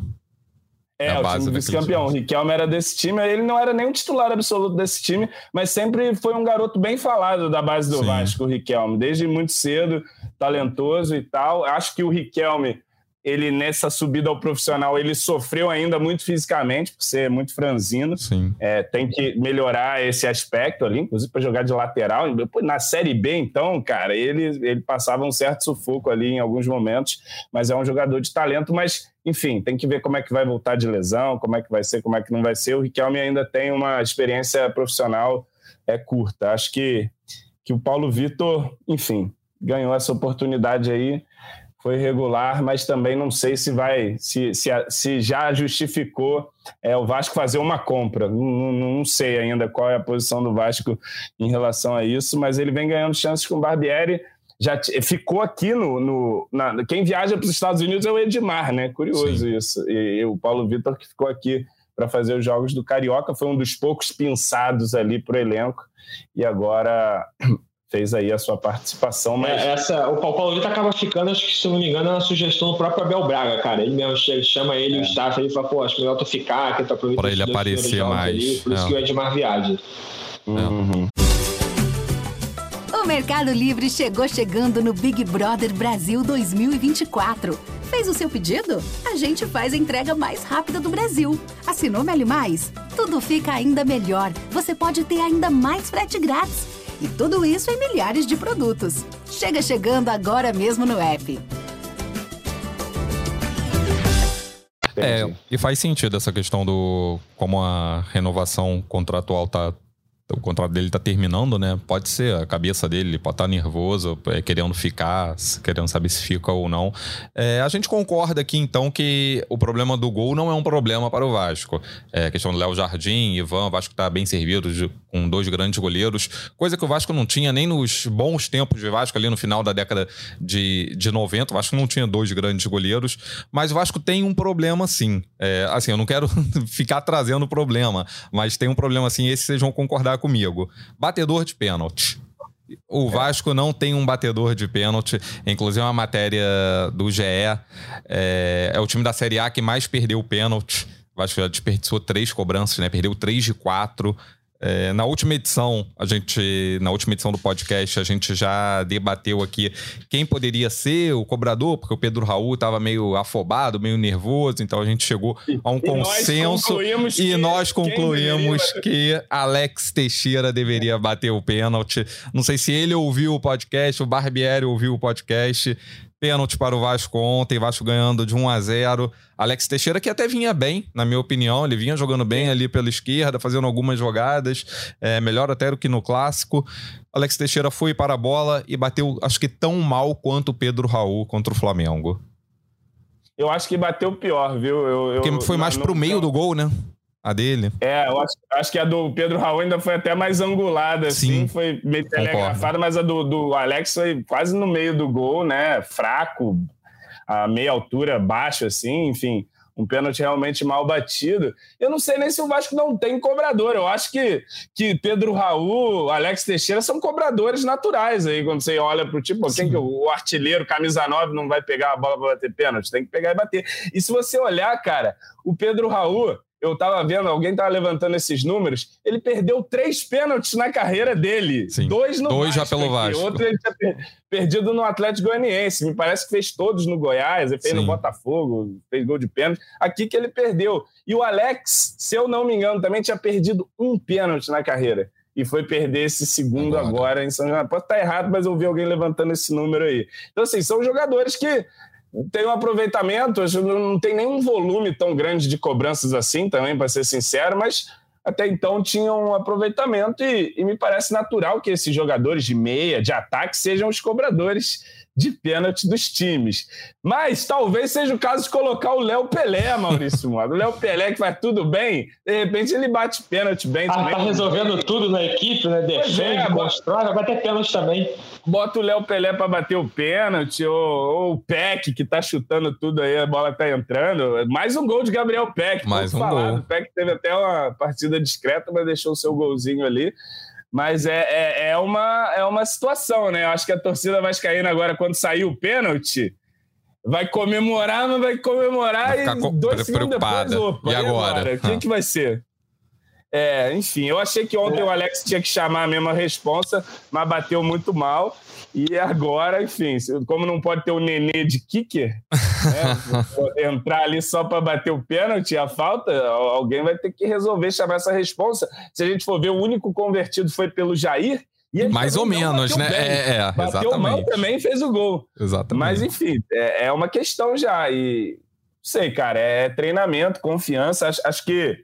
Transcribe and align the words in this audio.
É, 0.99 1.19
o 1.19 1.23
time 1.39 1.51
vice-campeão. 1.51 2.07
O 2.07 2.09
Riquelme 2.09 2.53
era 2.53 2.67
desse 2.67 2.97
time, 2.97 3.21
ele 3.27 3.43
não 3.43 3.59
era 3.59 3.73
nem 3.73 3.87
o 3.87 3.93
titular 3.93 4.31
absoluto 4.31 4.77
desse 4.77 5.03
time, 5.03 5.29
mas 5.53 5.71
sempre 5.71 6.15
foi 6.15 6.35
um 6.35 6.45
garoto 6.45 6.79
bem 6.79 6.97
falado 6.97 7.51
da 7.51 7.61
base 7.61 7.91
do 7.91 7.99
Sim. 7.99 8.07
Vasco, 8.07 8.45
o 8.45 8.47
Riquelme, 8.47 8.97
desde 8.97 9.27
muito 9.27 9.53
cedo, 9.53 10.03
talentoso 10.39 11.15
e 11.15 11.23
tal. 11.23 11.65
Acho 11.65 11.95
que 11.95 12.03
o 12.03 12.09
Riquelme 12.09 12.81
ele 13.25 13.51
nessa 13.51 13.89
subida 13.89 14.29
ao 14.29 14.39
profissional 14.39 14.99
ele 14.99 15.15
sofreu 15.15 15.71
ainda 15.71 15.99
muito 15.99 16.23
fisicamente 16.23 16.93
por 16.93 17.03
ser 17.03 17.31
muito 17.31 17.55
franzino. 17.55 18.19
Sim. 18.19 18.55
É, 18.61 18.83
tem 18.83 19.09
que 19.09 19.35
melhorar 19.39 20.05
esse 20.05 20.27
aspecto 20.27 20.85
ali, 20.85 21.01
inclusive 21.01 21.33
para 21.33 21.41
jogar 21.41 21.63
de 21.63 21.73
lateral. 21.73 22.27
Na 22.63 22.79
série 22.79 23.15
B, 23.15 23.35
então, 23.37 23.81
cara, 23.81 24.15
ele, 24.15 24.45
ele 24.45 24.81
passava 24.83 25.25
um 25.25 25.33
certo 25.33 25.65
sufoco 25.65 26.11
ali 26.11 26.33
em 26.33 26.39
alguns 26.39 26.67
momentos, 26.67 27.23
mas 27.51 27.71
é 27.71 27.77
um 27.77 27.85
jogador 27.85 28.21
de 28.21 28.33
talento. 28.33 28.75
Mas, 28.75 29.11
enfim, 29.25 29.63
tem 29.63 29.77
que 29.77 29.87
ver 29.87 30.01
como 30.01 30.19
é 30.19 30.23
que 30.23 30.33
vai 30.33 30.45
voltar 30.45 30.77
de 30.77 30.87
lesão, 30.87 31.39
como 31.39 31.57
é 31.57 31.63
que 31.63 31.71
vai 31.71 31.83
ser, 31.83 32.03
como 32.03 32.17
é 32.17 32.23
que 32.23 32.31
não 32.31 32.43
vai 32.43 32.55
ser. 32.55 32.75
O 32.75 32.83
Riquelme 32.83 33.19
ainda 33.19 33.45
tem 33.45 33.73
uma 33.73 34.03
experiência 34.03 34.69
profissional 34.69 35.47
é 35.87 35.97
curta. 35.97 36.53
Acho 36.53 36.71
que 36.73 37.11
que 37.65 37.73
o 37.73 37.79
Paulo 37.79 38.11
Vitor, 38.11 38.77
enfim, 38.87 39.33
ganhou 39.59 39.95
essa 39.95 40.13
oportunidade 40.13 40.93
aí 40.93 41.25
foi 41.85 41.99
regular, 41.99 42.63
mas 42.63 42.87
também 42.87 43.15
não 43.15 43.31
sei 43.31 43.59
se 43.59 43.71
vai, 43.71 44.17
se, 44.19 44.55
se, 44.55 44.71
se 44.89 45.21
já 45.21 45.53
justificou 45.53 46.49
é, 46.83 46.97
o 46.97 47.05
Vasco 47.05 47.35
fazer 47.35 47.59
uma 47.59 47.79
compra. 47.79 48.27
Não, 48.27 48.73
não, 48.73 49.05
sei 49.05 49.39
ainda 49.39 49.69
qual 49.69 49.91
é 49.91 49.97
a 49.97 50.01
posição 50.01 50.43
do 50.43 50.55
Vasco 50.55 50.99
em 51.39 51.51
relação 51.51 51.95
a 51.95 52.03
isso, 52.03 52.41
mas 52.41 52.59
ele 52.59 52.71
vem 52.71 52.89
ganhando 52.89 53.15
chances 53.15 53.47
com 53.47 53.57
o 53.57 53.61
Barbieri. 53.61 54.19
Já 54.59 54.81
ficou 55.03 55.43
aqui 55.43 55.75
no. 55.75 56.01
no 56.01 56.49
na, 56.51 56.87
quem 56.87 57.05
viaja 57.05 57.37
para 57.37 57.45
os 57.45 57.51
Estados 57.51 57.83
Unidos 57.83 58.07
é 58.07 58.11
o 58.11 58.19
Edmar, 58.19 58.73
né? 58.73 58.89
Curioso 58.89 59.45
Sim. 59.45 59.55
isso. 59.55 59.85
E, 59.87 60.21
e 60.21 60.25
o 60.25 60.39
Paulo 60.39 60.67
Vitor 60.67 60.97
que 60.97 61.07
ficou 61.07 61.29
aqui 61.29 61.67
para 61.95 62.09
fazer 62.09 62.35
os 62.35 62.43
jogos 62.43 62.73
do 62.73 62.83
Carioca, 62.83 63.35
foi 63.35 63.47
um 63.47 63.59
dos 63.59 63.75
poucos 63.75 64.11
pinçados 64.11 64.95
ali 64.95 65.21
para 65.21 65.37
o 65.37 65.41
elenco. 65.41 65.85
E 66.35 66.47
agora 66.47 67.27
fez 67.91 68.13
aí 68.15 68.33
a 68.33 68.39
sua 68.39 68.57
participação. 68.57 69.37
Mas... 69.37 69.51
É, 69.63 69.73
essa, 69.73 70.09
o 70.09 70.17
Paulo 70.17 70.55
Vitor 70.55 70.71
acaba 70.71 70.93
ficando, 70.93 71.31
acho 71.31 71.47
que 71.47 71.57
se 71.57 71.69
não 71.69 71.79
me 71.79 71.89
engano, 71.89 72.11
é 72.11 72.13
uma 72.13 72.21
sugestão 72.21 72.73
do 72.73 72.77
próprio 72.77 73.05
Abel 73.05 73.25
Braga, 73.27 73.63
cara. 73.63 73.83
Ele 73.83 73.95
mesmo 73.95 74.17
ele 74.29 74.43
chama 74.43 74.77
ele, 74.77 74.99
é. 74.99 75.01
o 75.01 75.03
staff, 75.03 75.41
ele 75.41 75.51
fala, 75.51 75.69
pô, 75.69 75.83
acho 75.83 76.01
melhor 76.01 76.17
tu 76.17 76.25
ficar, 76.25 76.77
que 76.77 76.85
tu 76.85 76.95
aproveita 76.95 77.23
Para 77.23 77.31
ele 77.31 77.43
aparecer 77.43 78.05
mais. 78.05 78.35
Ali, 78.35 78.57
por 78.59 78.73
é. 78.73 78.75
isso 78.75 78.87
que 78.89 78.95
o 78.95 78.99
Edmar 78.99 79.35
viaja. 79.35 79.79
Uhum. 80.47 81.09
O 82.93 83.07
Mercado 83.07 83.53
Livre 83.53 83.89
chegou 83.91 84.27
chegando 84.27 84.83
no 84.83 84.93
Big 84.93 85.25
Brother 85.25 85.73
Brasil 85.73 86.23
2024. 86.23 87.59
Fez 87.91 88.09
o 88.09 88.15
seu 88.15 88.29
pedido? 88.29 88.83
A 89.07 89.15
gente 89.15 89.47
faz 89.47 89.73
a 89.73 89.77
entrega 89.77 90.15
mais 90.15 90.43
rápida 90.43 90.81
do 90.81 90.89
Brasil. 90.89 91.39
Assinou 91.67 92.03
Meli 92.03 92.25
Mais? 92.25 92.73
Tudo 92.97 93.21
fica 93.21 93.53
ainda 93.53 93.85
melhor. 93.85 94.33
Você 94.51 94.75
pode 94.75 95.05
ter 95.05 95.21
ainda 95.21 95.51
mais 95.51 95.91
frete 95.91 96.19
grátis 96.19 96.74
E 97.01 97.09
tudo 97.09 97.45
isso 97.45 97.71
em 97.71 97.79
milhares 97.79 98.27
de 98.27 98.37
produtos. 98.37 99.05
Chega 99.27 99.61
chegando 99.61 100.09
agora 100.09 100.53
mesmo 100.53 100.87
no 100.87 100.99
app. 100.99 101.39
É, 104.97 105.29
e 105.51 105.59
faz 105.59 105.79
sentido 105.79 106.17
essa 106.17 106.33
questão 106.33 106.65
do 106.65 107.19
como 107.37 107.61
a 107.61 108.05
renovação 108.13 108.83
contratual 108.89 109.49
tá 109.49 109.73
o 110.35 110.41
contrato 110.41 110.73
dele 110.73 110.91
tá 110.91 110.99
terminando, 110.99 111.59
né? 111.59 111.79
Pode 111.87 112.09
ser 112.09 112.35
a 112.37 112.47
cabeça 112.47 112.89
dele, 112.89 113.11
ele 113.11 113.19
pode 113.19 113.35
estar 113.35 113.45
tá 113.45 113.49
nervoso, 113.49 114.19
é, 114.27 114.43
querendo 114.43 114.75
ficar, 114.75 115.35
querendo 115.63 115.89
saber 115.89 116.09
se 116.09 116.23
fica 116.23 116.53
ou 116.53 116.69
não. 116.69 116.93
É, 117.35 117.61
a 117.61 117.69
gente 117.69 117.89
concorda 117.89 118.41
aqui, 118.41 118.59
então, 118.59 118.91
que 118.91 119.45
o 119.49 119.57
problema 119.57 119.97
do 119.97 120.11
gol 120.11 120.35
não 120.35 120.51
é 120.51 120.55
um 120.55 120.63
problema 120.63 121.11
para 121.11 121.25
o 121.25 121.33
Vasco. 121.33 121.81
É, 122.13 122.31
questão 122.31 122.53
do 122.53 122.59
Léo 122.59 122.75
Jardim, 122.75 123.35
Ivan, 123.35 123.67
o 123.67 123.71
Vasco 123.71 123.95
tá 123.95 124.11
bem 124.11 124.27
servido 124.27 124.73
de, 124.73 124.91
com 125.09 125.29
dois 125.29 125.49
grandes 125.49 125.79
goleiros, 125.79 126.29
coisa 126.57 126.77
que 126.77 126.85
o 126.85 126.89
Vasco 126.89 127.13
não 127.13 127.25
tinha 127.25 127.53
nem 127.53 127.67
nos 127.67 128.07
bons 128.07 128.49
tempos 128.49 128.81
de 128.81 128.91
Vasco, 128.91 129.17
ali 129.17 129.31
no 129.31 129.37
final 129.37 129.63
da 129.63 129.73
década 129.73 130.09
de, 130.41 130.95
de 130.97 131.11
90. 131.11 131.53
O 131.53 131.57
Vasco 131.57 131.77
não 131.77 131.87
tinha 131.87 132.07
dois 132.07 132.31
grandes 132.33 132.67
goleiros, 132.67 133.17
mas 133.51 133.71
o 133.71 133.75
Vasco 133.75 133.99
tem 133.99 134.23
um 134.23 134.35
problema 134.35 134.87
sim. 134.87 135.23
É, 135.39 135.67
assim, 135.71 135.91
eu 135.91 135.97
não 135.97 136.07
quero 136.07 136.29
ficar 136.67 137.01
trazendo 137.01 137.47
problema, 137.47 138.07
mas 138.33 138.57
tem 138.57 138.69
um 138.69 138.75
problema 138.75 139.07
assim, 139.07 139.29
esse 139.29 139.45
vocês 139.45 139.61
vão 139.61 139.73
concordar 139.73 140.19
comigo. 140.25 140.71
Batedor 140.99 141.45
de 141.45 141.55
pênalti. 141.55 142.19
O 142.89 143.11
Vasco 143.11 143.53
não 143.53 143.75
tem 143.75 143.93
um 143.93 144.07
batedor 144.07 144.55
de 144.55 144.67
pênalti. 144.67 145.21
Inclusive, 145.47 145.85
uma 145.85 145.93
matéria 145.93 146.43
do 146.95 147.11
GE. 147.11 147.23
É, 147.23 148.73
é, 148.75 148.81
o 148.81 148.87
time 148.87 149.05
da 149.05 149.13
Série 149.13 149.39
A 149.39 149.51
que 149.51 149.61
mais 149.61 149.87
perdeu 149.87 150.25
pênalti. 150.25 150.87
O 151.15 151.21
Vasco 151.21 151.39
já 151.39 151.47
desperdiçou 151.47 152.01
três 152.01 152.33
cobranças, 152.33 152.79
né? 152.79 152.89
Perdeu 152.89 153.15
três 153.15 153.45
de 153.45 153.53
quatro. 153.53 154.17
É, 154.67 154.95
na 154.95 155.05
última 155.05 155.35
edição, 155.35 155.87
a 155.95 156.07
gente, 156.07 156.79
na 156.81 156.91
última 156.91 157.13
edição 157.13 157.31
do 157.31 157.37
podcast, 157.37 158.01
a 158.01 158.03
gente 158.03 158.35
já 158.35 158.83
debateu 158.83 159.43
aqui 159.43 159.71
quem 160.09 160.25
poderia 160.25 160.71
ser 160.71 161.13
o 161.13 161.23
cobrador, 161.23 161.77
porque 161.77 161.93
o 161.93 161.99
Pedro 161.99 162.25
Raul 162.25 162.55
estava 162.55 162.81
meio 162.81 163.15
afobado, 163.15 163.79
meio 163.79 163.99
nervoso, 163.99 164.63
então 164.63 164.81
a 164.81 164.87
gente 164.87 165.05
chegou 165.05 165.37
a 165.63 165.71
um 165.71 165.77
e 165.77 165.83
consenso 165.83 166.79
nós 166.79 167.19
e 167.19 167.37
nós 167.37 167.73
concluímos 167.73 168.73
que 168.83 169.23
Alex 169.29 169.93
Teixeira 169.93 170.51
deveria 170.51 170.99
bater 170.99 171.31
o 171.31 171.43
pênalti. 171.43 172.07
Não 172.33 172.43
sei 172.43 172.57
se 172.57 172.73
ele 172.73 172.95
ouviu 172.95 173.35
o 173.35 173.41
podcast, 173.41 174.03
o 174.03 174.07
Barbieri 174.07 174.65
ouviu 174.65 174.95
o 174.95 174.99
podcast. 174.99 175.77
Pênalti 176.25 176.57
para 176.57 176.75
o 176.75 176.81
Vasco 176.81 177.19
ontem, 177.19 177.59
Vasco 177.59 177.85
ganhando 177.85 178.25
de 178.25 178.35
1 178.35 178.49
a 178.49 178.59
0. 178.59 179.13
Alex 179.37 179.69
Teixeira, 179.69 180.01
que 180.01 180.09
até 180.09 180.27
vinha 180.27 180.55
bem, 180.55 180.87
na 180.95 181.05
minha 181.05 181.21
opinião, 181.21 181.67
ele 181.67 181.77
vinha 181.77 181.99
jogando 181.99 182.25
bem 182.25 182.49
ali 182.49 182.67
pela 182.67 182.89
esquerda, 182.89 183.39
fazendo 183.39 183.67
algumas 183.67 183.99
jogadas, 183.99 184.95
é, 185.03 185.21
melhor 185.21 185.51
até 185.51 185.71
do 185.71 185.77
que 185.77 185.87
no 185.87 186.01
clássico. 186.01 186.65
Alex 187.13 187.37
Teixeira 187.37 187.71
foi 187.71 187.93
para 187.93 188.15
a 188.15 188.17
bola 188.17 188.65
e 188.67 188.75
bateu, 188.75 189.19
acho 189.21 189.39
que 189.39 189.47
tão 189.47 189.79
mal 189.83 190.17
quanto 190.17 190.49
o 190.49 190.55
Pedro 190.55 190.89
Raul 190.89 191.27
contra 191.27 191.53
o 191.53 191.57
Flamengo. 191.57 192.19
Eu 193.37 193.51
acho 193.51 193.69
que 193.69 193.77
bateu 193.77 194.11
pior, 194.13 194.59
viu? 194.59 194.77
Eu, 194.89 195.13
eu 195.17 195.21
Porque 195.21 195.45
foi 195.45 195.59
mais 195.59 195.77
para 195.77 195.93
o 195.93 195.95
meio 195.95 196.23
do 196.23 196.33
gol, 196.33 196.55
né? 196.55 196.71
A 197.25 197.33
dele? 197.33 197.73
É, 197.81 198.07
eu 198.07 198.21
acho, 198.21 198.35
acho, 198.53 198.71
que 198.71 198.79
a 198.79 198.85
do 198.85 199.11
Pedro 199.15 199.39
Raul 199.39 199.61
ainda 199.61 199.81
foi 199.81 199.95
até 199.95 200.15
mais 200.15 200.43
angulada, 200.43 201.09
assim, 201.09 201.41
Sim, 201.41 201.49
foi 201.49 201.81
meio 201.83 202.07
telegrafada, 202.07 202.77
mas 202.77 202.99
a 202.99 203.03
do, 203.03 203.25
do 203.25 203.55
Alex 203.55 203.95
foi 203.95 204.23
quase 204.25 204.55
no 204.55 204.67
meio 204.67 204.95
do 204.95 205.09
gol, 205.09 205.43
né? 205.43 205.81
Fraco, 205.81 206.59
a 207.27 207.49
meia 207.49 207.71
altura, 207.71 208.19
baixo, 208.19 208.67
assim, 208.67 209.09
enfim, 209.09 209.49
um 209.75 209.87
pênalti 209.87 210.21
realmente 210.21 210.67
mal 210.67 210.87
batido. 210.87 211.55
Eu 211.81 211.89
não 211.89 211.99
sei 211.99 212.19
nem 212.19 212.31
se 212.31 212.43
o 212.43 212.47
Vasco 212.47 212.77
não 212.77 212.95
tem 212.95 213.19
cobrador. 213.19 213.75
Eu 213.75 213.87
acho 213.87 214.13
que, 214.13 214.45
que 214.75 214.95
Pedro 214.95 215.33
Raul, 215.33 216.11
Alex 216.11 216.45
Teixeira 216.45 216.83
são 216.83 217.01
cobradores 217.01 217.65
naturais 217.65 218.27
aí, 218.27 218.45
quando 218.45 218.61
você 218.61 218.79
olha 218.79 219.07
para 219.07 219.19
o 219.19 219.23
tipo, 219.23 219.53
quem 219.53 219.71
que 219.71 219.77
o 219.77 220.11
artilheiro, 220.11 220.67
camisa 220.67 221.09
9, 221.09 221.35
não 221.35 221.49
vai 221.49 221.63
pegar 221.63 221.93
a 221.93 221.97
bola 221.97 222.19
para 222.19 222.35
bater 222.35 222.55
pênalti? 222.55 222.91
Tem 222.91 223.03
que 223.03 223.11
pegar 223.11 223.31
e 223.31 223.35
bater. 223.35 223.65
E 223.95 224.01
se 224.03 224.13
você 224.13 224.39
olhar, 224.39 224.77
cara, 224.83 225.17
o 225.43 225.57
Pedro 225.57 225.89
Raul 225.89 226.39
eu 226.65 226.73
estava 226.73 227.07
vendo, 227.07 227.29
alguém 227.29 227.51
estava 227.51 227.69
levantando 227.69 228.17
esses 228.17 228.43
números, 228.43 228.99
ele 229.05 229.21
perdeu 229.21 229.63
três 229.63 230.03
pênaltis 230.03 230.55
na 230.55 230.73
carreira 230.73 231.15
dele. 231.15 231.69
Sim. 231.69 231.87
Dois 231.87 232.21
no 232.21 232.31
Dois 232.31 232.57
Vasco 232.57 232.71
já 232.71 232.77
pelo 232.77 232.91
Vasco. 232.91 233.23
Outro 233.23 233.45
ele 233.45 233.59
tinha 233.59 233.97
perdido 234.31 234.73
no 234.73 234.83
Atlético 234.83 235.29
Goianiense. 235.29 235.85
Me 235.85 235.95
parece 235.95 236.25
que 236.25 236.31
fez 236.31 236.53
todos 236.53 236.87
no 236.87 236.99
Goiás, 236.99 237.53
ele 237.53 237.61
fez 237.61 237.75
Sim. 237.75 237.81
no 237.81 237.87
Botafogo, 237.87 238.81
fez 238.89 239.05
gol 239.05 239.19
de 239.19 239.29
pênalti. 239.29 239.61
Aqui 239.79 240.07
que 240.07 240.17
ele 240.17 240.29
perdeu. 240.29 240.85
E 241.07 241.15
o 241.15 241.23
Alex, 241.23 241.97
se 241.99 242.17
eu 242.17 242.27
não 242.27 242.47
me 242.47 242.55
engano, 242.55 242.81
também 242.81 243.03
tinha 243.03 243.19
perdido 243.19 243.69
um 243.79 243.99
pênalti 243.99 244.49
na 244.49 244.63
carreira. 244.63 245.11
E 245.37 245.45
foi 245.45 245.65
perder 245.65 246.05
esse 246.05 246.25
segundo 246.27 246.79
agora, 246.79 246.89
agora 246.89 247.25
em 247.25 247.31
São 247.31 247.47
João. 247.47 247.67
Pode 247.67 247.85
estar 247.85 247.99
errado, 247.99 248.31
mas 248.31 248.47
eu 248.47 248.57
vi 248.57 248.65
alguém 248.65 248.87
levantando 248.87 249.33
esse 249.33 249.53
número 249.53 249.85
aí. 249.85 250.09
Então, 250.33 250.45
assim, 250.45 250.63
são 250.63 250.83
jogadores 250.83 251.37
que 251.37 251.67
tem 252.31 252.47
um 252.47 252.51
aproveitamento, 252.51 253.43
não 253.63 253.99
tem 253.99 254.15
nenhum 254.15 254.41
volume 254.41 254.95
tão 254.95 255.17
grande 255.17 255.49
de 255.49 255.59
cobranças 255.59 256.15
assim 256.15 256.49
também, 256.49 256.77
para 256.77 256.89
ser 256.89 257.05
sincero, 257.05 257.59
mas 257.59 257.87
até 258.25 258.47
então 258.47 258.83
tinham 258.83 259.31
um 259.31 259.35
aproveitamento 259.35 260.23
e, 260.25 260.55
e, 260.57 260.65
me 260.65 260.79
parece 260.79 261.13
natural 261.13 261.61
que 261.61 261.71
esses 261.71 261.95
jogadores 261.95 262.45
de 262.45 262.55
meia, 262.55 263.03
de 263.03 263.13
ataque, 263.13 263.57
sejam 263.57 263.89
os 263.89 264.01
cobradores 264.01 265.04
de 265.17 265.31
pênalti 265.31 265.89
dos 265.89 266.09
times. 266.09 266.67
Mas 267.03 267.47
talvez 267.47 267.93
seja 267.93 268.15
o 268.15 268.19
caso 268.19 268.45
de 268.45 268.51
colocar 268.51 268.95
o 268.95 269.01
Léo 269.01 269.27
Pelé, 269.27 269.77
Maurício. 269.77 270.33
O 270.33 270.47
Léo 270.55 270.73
Pelé 270.73 271.13
que 271.13 271.19
faz 271.19 271.39
tudo 271.41 271.65
bem, 271.65 272.09
de 272.27 272.45
repente 272.45 272.75
ele 272.75 272.89
bate 272.89 273.23
pênalti 273.23 273.69
bem 273.69 273.89
ah, 273.89 273.95
também. 273.95 274.15
Tá 274.15 274.23
resolvendo 274.23 274.83
tudo 274.83 275.09
na 275.09 275.23
equipe, 275.23 275.69
né? 275.69 275.83
Defende, 275.83 276.21
é, 276.21 276.51
constrói, 276.51 277.05
vai 277.05 277.15
bater 277.15 277.43
pênalti 277.43 277.73
também. 277.73 278.11
Bota 278.45 278.79
o 278.81 278.83
Léo 278.83 279.05
Pelé 279.05 279.33
para 279.33 279.47
bater 279.47 279.77
o 279.77 279.89
pênalti, 279.89 280.65
ou, 280.65 280.75
ou, 280.75 281.33
o 281.35 281.39
Peck, 281.39 281.93
que 281.93 282.05
tá 282.05 282.21
chutando 282.21 282.77
tudo 282.77 283.01
aí, 283.01 283.17
a 283.17 283.27
bola 283.27 283.53
tá 283.53 283.71
entrando. 283.71 284.47
Mais 284.49 284.77
um 284.77 284.87
gol 284.87 285.03
de 285.05 285.13
Gabriel 285.13 285.53
Peck. 285.53 285.89
Mais 285.89 286.13
um 286.13 286.19
falado. 286.19 286.51
gol. 286.51 286.59
O 286.59 286.63
Peck 286.63 286.91
teve 286.95 287.13
até 287.13 287.35
uma 287.35 287.75
partida 287.79 288.21
discreta, 288.21 288.73
mas 288.73 288.85
deixou 288.85 289.13
o 289.13 289.17
seu 289.17 289.33
golzinho 289.33 289.87
ali. 289.87 290.13
Mas 290.75 291.07
é, 291.07 291.21
é, 291.31 291.69
é, 291.69 291.79
uma, 291.79 292.35
é 292.37 292.45
uma 292.45 292.67
situação, 292.67 293.31
né? 293.31 293.45
Eu 293.45 293.51
acho 293.51 293.65
que 293.65 293.71
a 293.71 293.79
torcida 293.79 294.21
vascaína 294.21 294.69
agora, 294.69 294.97
quando 294.97 295.15
sair 295.15 295.45
o 295.45 295.55
pênalti, 295.55 296.35
vai 297.07 297.29
comemorar, 297.29 298.09
mas 298.09 298.21
vai 298.21 298.39
comemorar 298.39 299.15
vai 299.15 299.39
e 299.39 299.53
dois 299.53 299.87
segundos 299.87 300.11
depois, 300.11 300.53
opa, 300.53 300.91
e 300.91 300.95
agora? 300.97 301.55
O 301.55 301.61
que, 301.61 301.73
ah. 301.75 301.79
que 301.79 301.87
vai 301.87 302.03
ser? 302.03 302.45
É, 303.31 303.73
enfim, 303.73 304.07
eu 304.07 304.19
achei 304.19 304.49
que 304.49 304.59
ontem 304.59 304.83
o 304.83 304.91
Alex 304.91 305.23
tinha 305.23 305.41
que 305.41 305.47
chamar 305.47 305.85
a 305.85 305.87
mesma 305.87 306.13
responsa, 306.13 306.85
mas 307.09 307.29
bateu 307.29 307.63
muito 307.63 307.95
mal. 307.95 308.37
E 308.75 308.99
agora, 308.99 309.63
enfim, 309.63 309.97
como 310.27 310.45
não 310.45 310.61
pode 310.61 310.85
ter 310.85 310.91
o 310.91 310.99
Nenê 310.99 311.45
de 311.45 311.61
kicker, 311.61 312.13
né, 312.33 313.63
entrar 313.71 314.03
ali 314.03 314.21
só 314.21 314.43
para 314.43 314.61
bater 314.61 314.91
o 314.91 315.01
pênalti, 315.01 315.57
a 315.57 315.69
falta, 315.69 316.13
alguém 316.27 316.83
vai 316.83 316.99
ter 316.99 317.13
que 317.13 317.25
resolver 317.25 317.71
chamar 317.71 317.97
essa 317.97 318.13
responsa. 318.13 318.69
Se 318.93 319.05
a 319.05 319.07
gente 319.07 319.25
for 319.25 319.41
ver, 319.41 319.51
o 319.51 319.63
único 319.63 319.93
convertido 319.93 320.51
foi 320.51 320.69
pelo 320.69 320.97
Jair. 320.97 321.45
Mais 321.93 322.17
ou 322.17 322.27
menos, 322.27 322.77
né? 322.77 322.89
É, 322.93 323.37
é, 323.37 323.53
bateu 323.53 323.81
exatamente. 323.81 324.01
mal 324.01 324.25
também 324.25 324.61
fez 324.61 324.83
o 324.83 324.91
gol. 324.93 325.29
Exatamente. 325.39 325.79
Mas, 325.79 326.03
enfim, 326.03 326.37
é, 326.53 326.87
é 326.87 326.93
uma 326.93 327.09
questão 327.09 327.57
já. 327.57 327.91
E 327.91 328.39
sei, 328.83 329.13
cara, 329.13 329.39
é 329.39 329.69
treinamento, 329.69 330.41
confiança. 330.41 331.09
Acho, 331.09 331.21
acho 331.25 331.45
que 331.45 331.84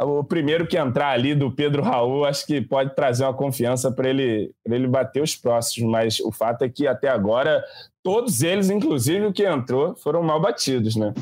o 0.00 0.24
primeiro 0.24 0.66
que 0.66 0.76
entrar 0.76 1.10
ali 1.10 1.34
do 1.34 1.50
Pedro 1.50 1.82
Raul, 1.82 2.24
acho 2.24 2.46
que 2.46 2.60
pode 2.60 2.94
trazer 2.94 3.24
uma 3.24 3.34
confiança 3.34 3.90
para 3.90 4.08
ele, 4.08 4.52
ele 4.64 4.86
bater 4.86 5.22
os 5.22 5.34
próximos, 5.34 5.90
mas 5.90 6.20
o 6.20 6.30
fato 6.30 6.62
é 6.62 6.68
que 6.68 6.86
até 6.86 7.08
agora 7.08 7.62
todos 8.02 8.42
eles, 8.42 8.70
inclusive 8.70 9.26
o 9.26 9.32
que 9.32 9.44
entrou, 9.44 9.94
foram 9.96 10.22
mal 10.22 10.40
batidos, 10.40 10.96
né? 10.96 11.14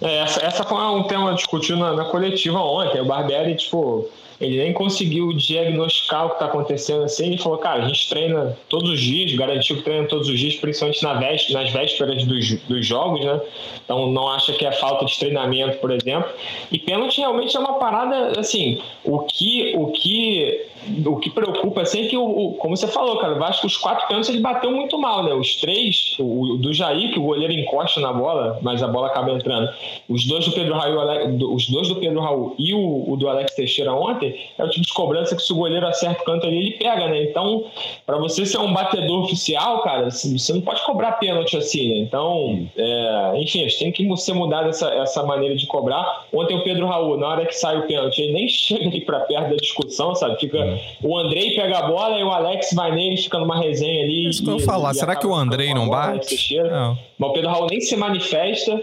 É, 0.00 0.18
essa, 0.18 0.40
essa 0.40 0.64
foi 0.64 0.78
um 0.78 1.04
tema 1.04 1.34
discutido 1.34 1.78
na, 1.78 1.92
na 1.92 2.04
coletiva 2.06 2.58
ontem. 2.58 3.00
O 3.00 3.04
Barbieri, 3.04 3.54
tipo, 3.56 4.08
ele 4.40 4.56
nem 4.56 4.72
conseguiu 4.72 5.34
diagnosticar 5.34 6.24
o 6.24 6.28
que 6.30 6.34
está 6.36 6.46
acontecendo 6.46 7.04
assim. 7.04 7.26
Ele 7.26 7.38
falou, 7.38 7.58
cara, 7.58 7.84
a 7.84 7.88
gente 7.88 8.08
treina 8.08 8.56
todos 8.68 8.90
os 8.90 9.00
dias, 9.00 9.34
garantiu 9.34 9.76
que 9.76 9.82
treina 9.82 10.08
todos 10.08 10.28
os 10.28 10.38
dias, 10.38 10.56
principalmente 10.56 11.02
na 11.02 11.14
véspera, 11.14 11.62
nas 11.62 11.70
vésperas 11.70 12.24
dos, 12.24 12.54
dos 12.62 12.86
jogos, 12.86 13.22
né? 13.22 13.38
Então 13.84 14.10
não 14.10 14.28
acha 14.30 14.54
que 14.54 14.64
é 14.64 14.72
falta 14.72 15.04
de 15.04 15.18
treinamento, 15.18 15.76
por 15.78 15.90
exemplo. 15.90 16.30
E 16.72 16.78
pênalti 16.78 17.18
realmente 17.18 17.54
é 17.54 17.60
uma 17.60 17.74
parada, 17.74 18.40
assim, 18.40 18.80
o 19.04 19.20
que, 19.20 19.74
o 19.76 19.88
que 19.88 20.69
o 21.06 21.16
que 21.16 21.30
preocupa 21.30 21.82
assim 21.82 22.06
é 22.06 22.08
que, 22.08 22.16
o, 22.16 22.24
o, 22.24 22.54
como 22.54 22.76
você 22.76 22.86
falou, 22.86 23.18
cara, 23.18 23.34
o 23.34 23.38
Vasco, 23.38 23.66
os 23.66 23.76
quatro 23.76 24.06
pênaltis 24.06 24.30
ele 24.30 24.40
bateu 24.40 24.70
muito 24.70 24.98
mal, 24.98 25.24
né? 25.24 25.32
Os 25.32 25.56
três 25.56 25.70
três, 25.70 26.16
o, 26.18 26.56
do 26.56 26.72
Jair, 26.72 27.12
que 27.12 27.18
o 27.18 27.22
goleiro 27.22 27.52
encosta 27.52 28.00
na 28.00 28.12
bola, 28.12 28.58
mas 28.62 28.82
a 28.82 28.88
bola 28.88 29.06
acaba 29.06 29.32
entrando. 29.32 29.70
Os 30.08 30.26
dois 30.26 30.44
do 30.44 30.52
Pedro 30.52 30.74
Raul, 30.74 31.54
os 31.54 31.68
dois 31.68 31.88
do 31.88 31.96
Pedro 31.96 32.20
Raul 32.20 32.54
e 32.58 32.74
o, 32.74 33.10
o 33.10 33.16
do 33.16 33.28
Alex 33.28 33.54
Teixeira 33.54 33.92
ontem, 33.92 34.38
é 34.58 34.64
o 34.64 34.68
tipo 34.68 34.84
de 34.84 34.92
cobrança 34.92 35.36
que 35.36 35.42
se 35.42 35.52
o 35.52 35.56
goleiro 35.56 35.86
acerta 35.86 36.22
o 36.22 36.24
canto 36.24 36.46
ali, 36.46 36.58
ele 36.58 36.72
pega, 36.72 37.08
né? 37.08 37.22
Então, 37.24 37.64
para 38.04 38.18
você 38.18 38.44
ser 38.44 38.58
um 38.58 38.72
batedor 38.72 39.24
oficial, 39.24 39.82
cara, 39.82 40.10
você 40.10 40.52
não 40.52 40.60
pode 40.60 40.82
cobrar 40.84 41.12
pênalti 41.12 41.56
assim, 41.56 41.88
né? 41.88 41.98
Então, 41.98 42.66
é, 42.76 43.32
enfim, 43.36 43.66
tem 43.78 43.92
que 43.92 44.16
ser 44.16 44.32
mudada 44.34 44.68
essa, 44.68 44.88
essa 44.94 45.22
maneira 45.22 45.56
de 45.56 45.66
cobrar. 45.66 46.26
Ontem 46.32 46.56
o 46.56 46.64
Pedro 46.64 46.86
Raul, 46.86 47.16
na 47.16 47.28
hora 47.28 47.46
que 47.46 47.54
sai 47.54 47.78
o 47.78 47.86
pênalti, 47.86 48.20
ele 48.20 48.32
nem 48.32 48.48
chega 48.48 48.86
ali 48.86 49.00
para 49.00 49.20
perto 49.20 49.50
da 49.50 49.56
discussão, 49.56 50.14
sabe? 50.14 50.38
Fica 50.38 50.69
o 51.02 51.18
Andrei 51.18 51.54
pega 51.54 51.78
a 51.78 51.82
bola 51.88 52.18
e 52.18 52.22
o 52.22 52.30
Alex 52.30 52.72
vai 52.74 52.94
nele, 52.94 53.16
fica 53.16 53.38
numa 53.38 53.58
resenha 53.60 54.04
ali. 54.04 54.28
Isso 54.28 54.42
que 54.42 54.50
eu 54.50 54.58
ia 54.58 54.64
falar. 54.64 54.94
Será 54.94 55.16
que 55.16 55.26
o 55.26 55.34
Andrei 55.34 55.72
não 55.74 55.88
bate? 55.88 56.58
Não. 56.62 56.98
Mas 57.18 57.30
o 57.30 57.32
Pedro 57.32 57.50
Raul 57.50 57.66
nem 57.70 57.80
se 57.80 57.96
manifesta. 57.96 58.80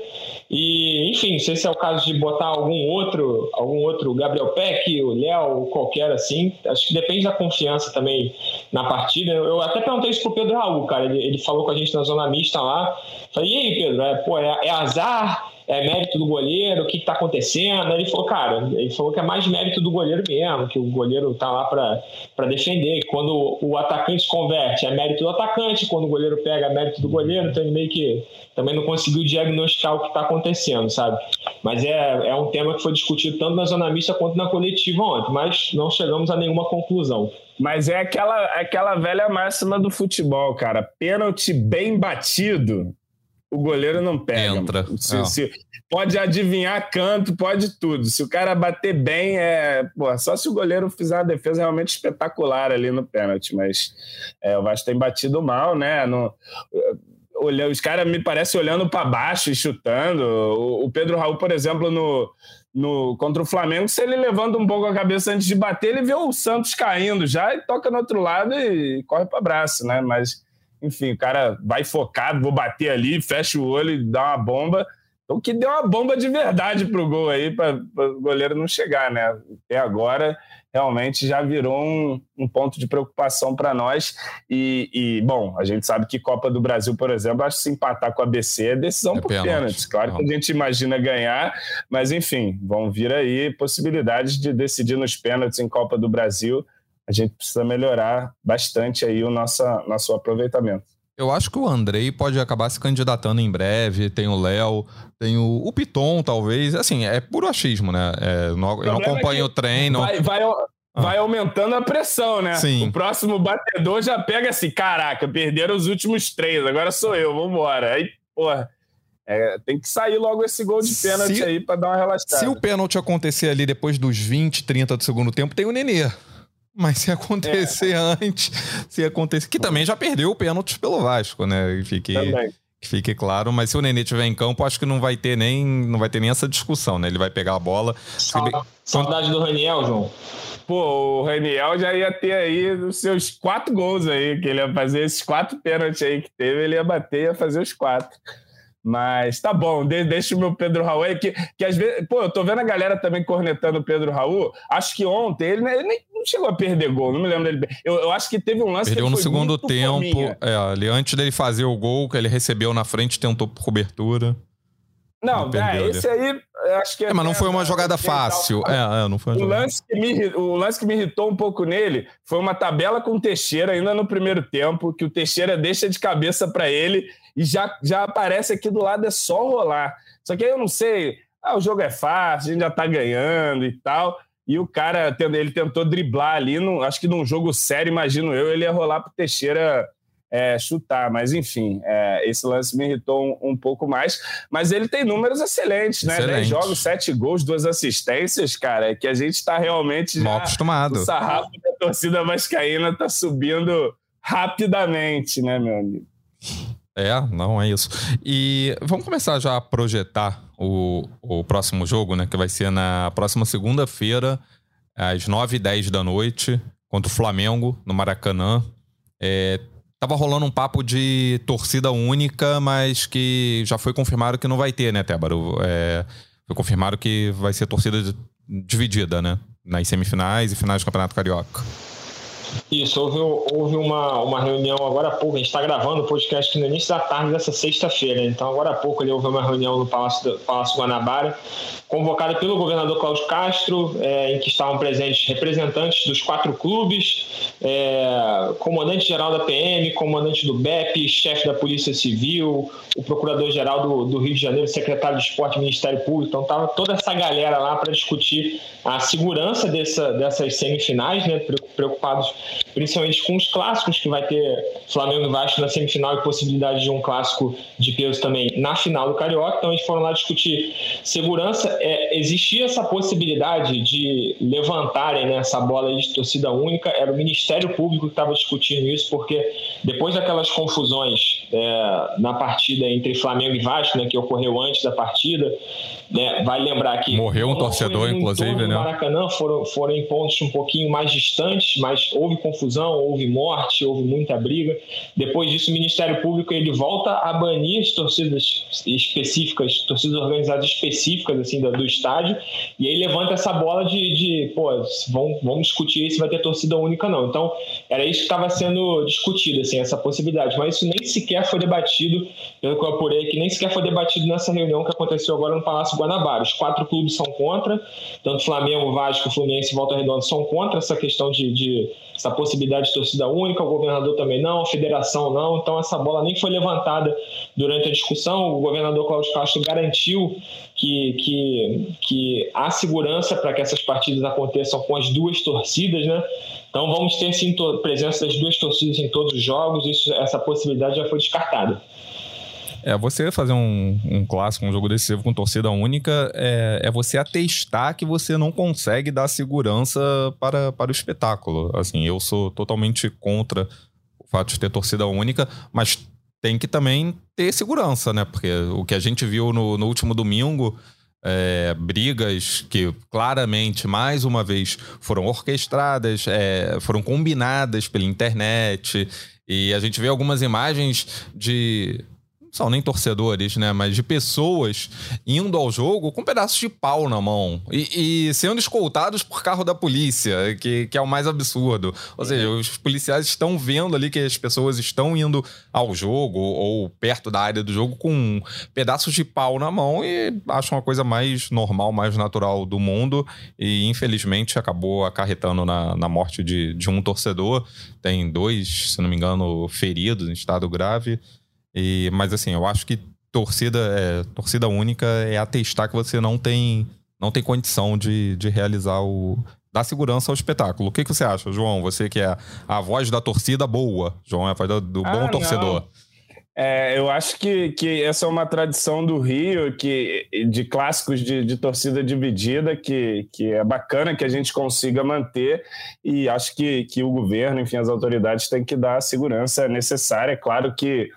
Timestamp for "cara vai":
71.18-71.84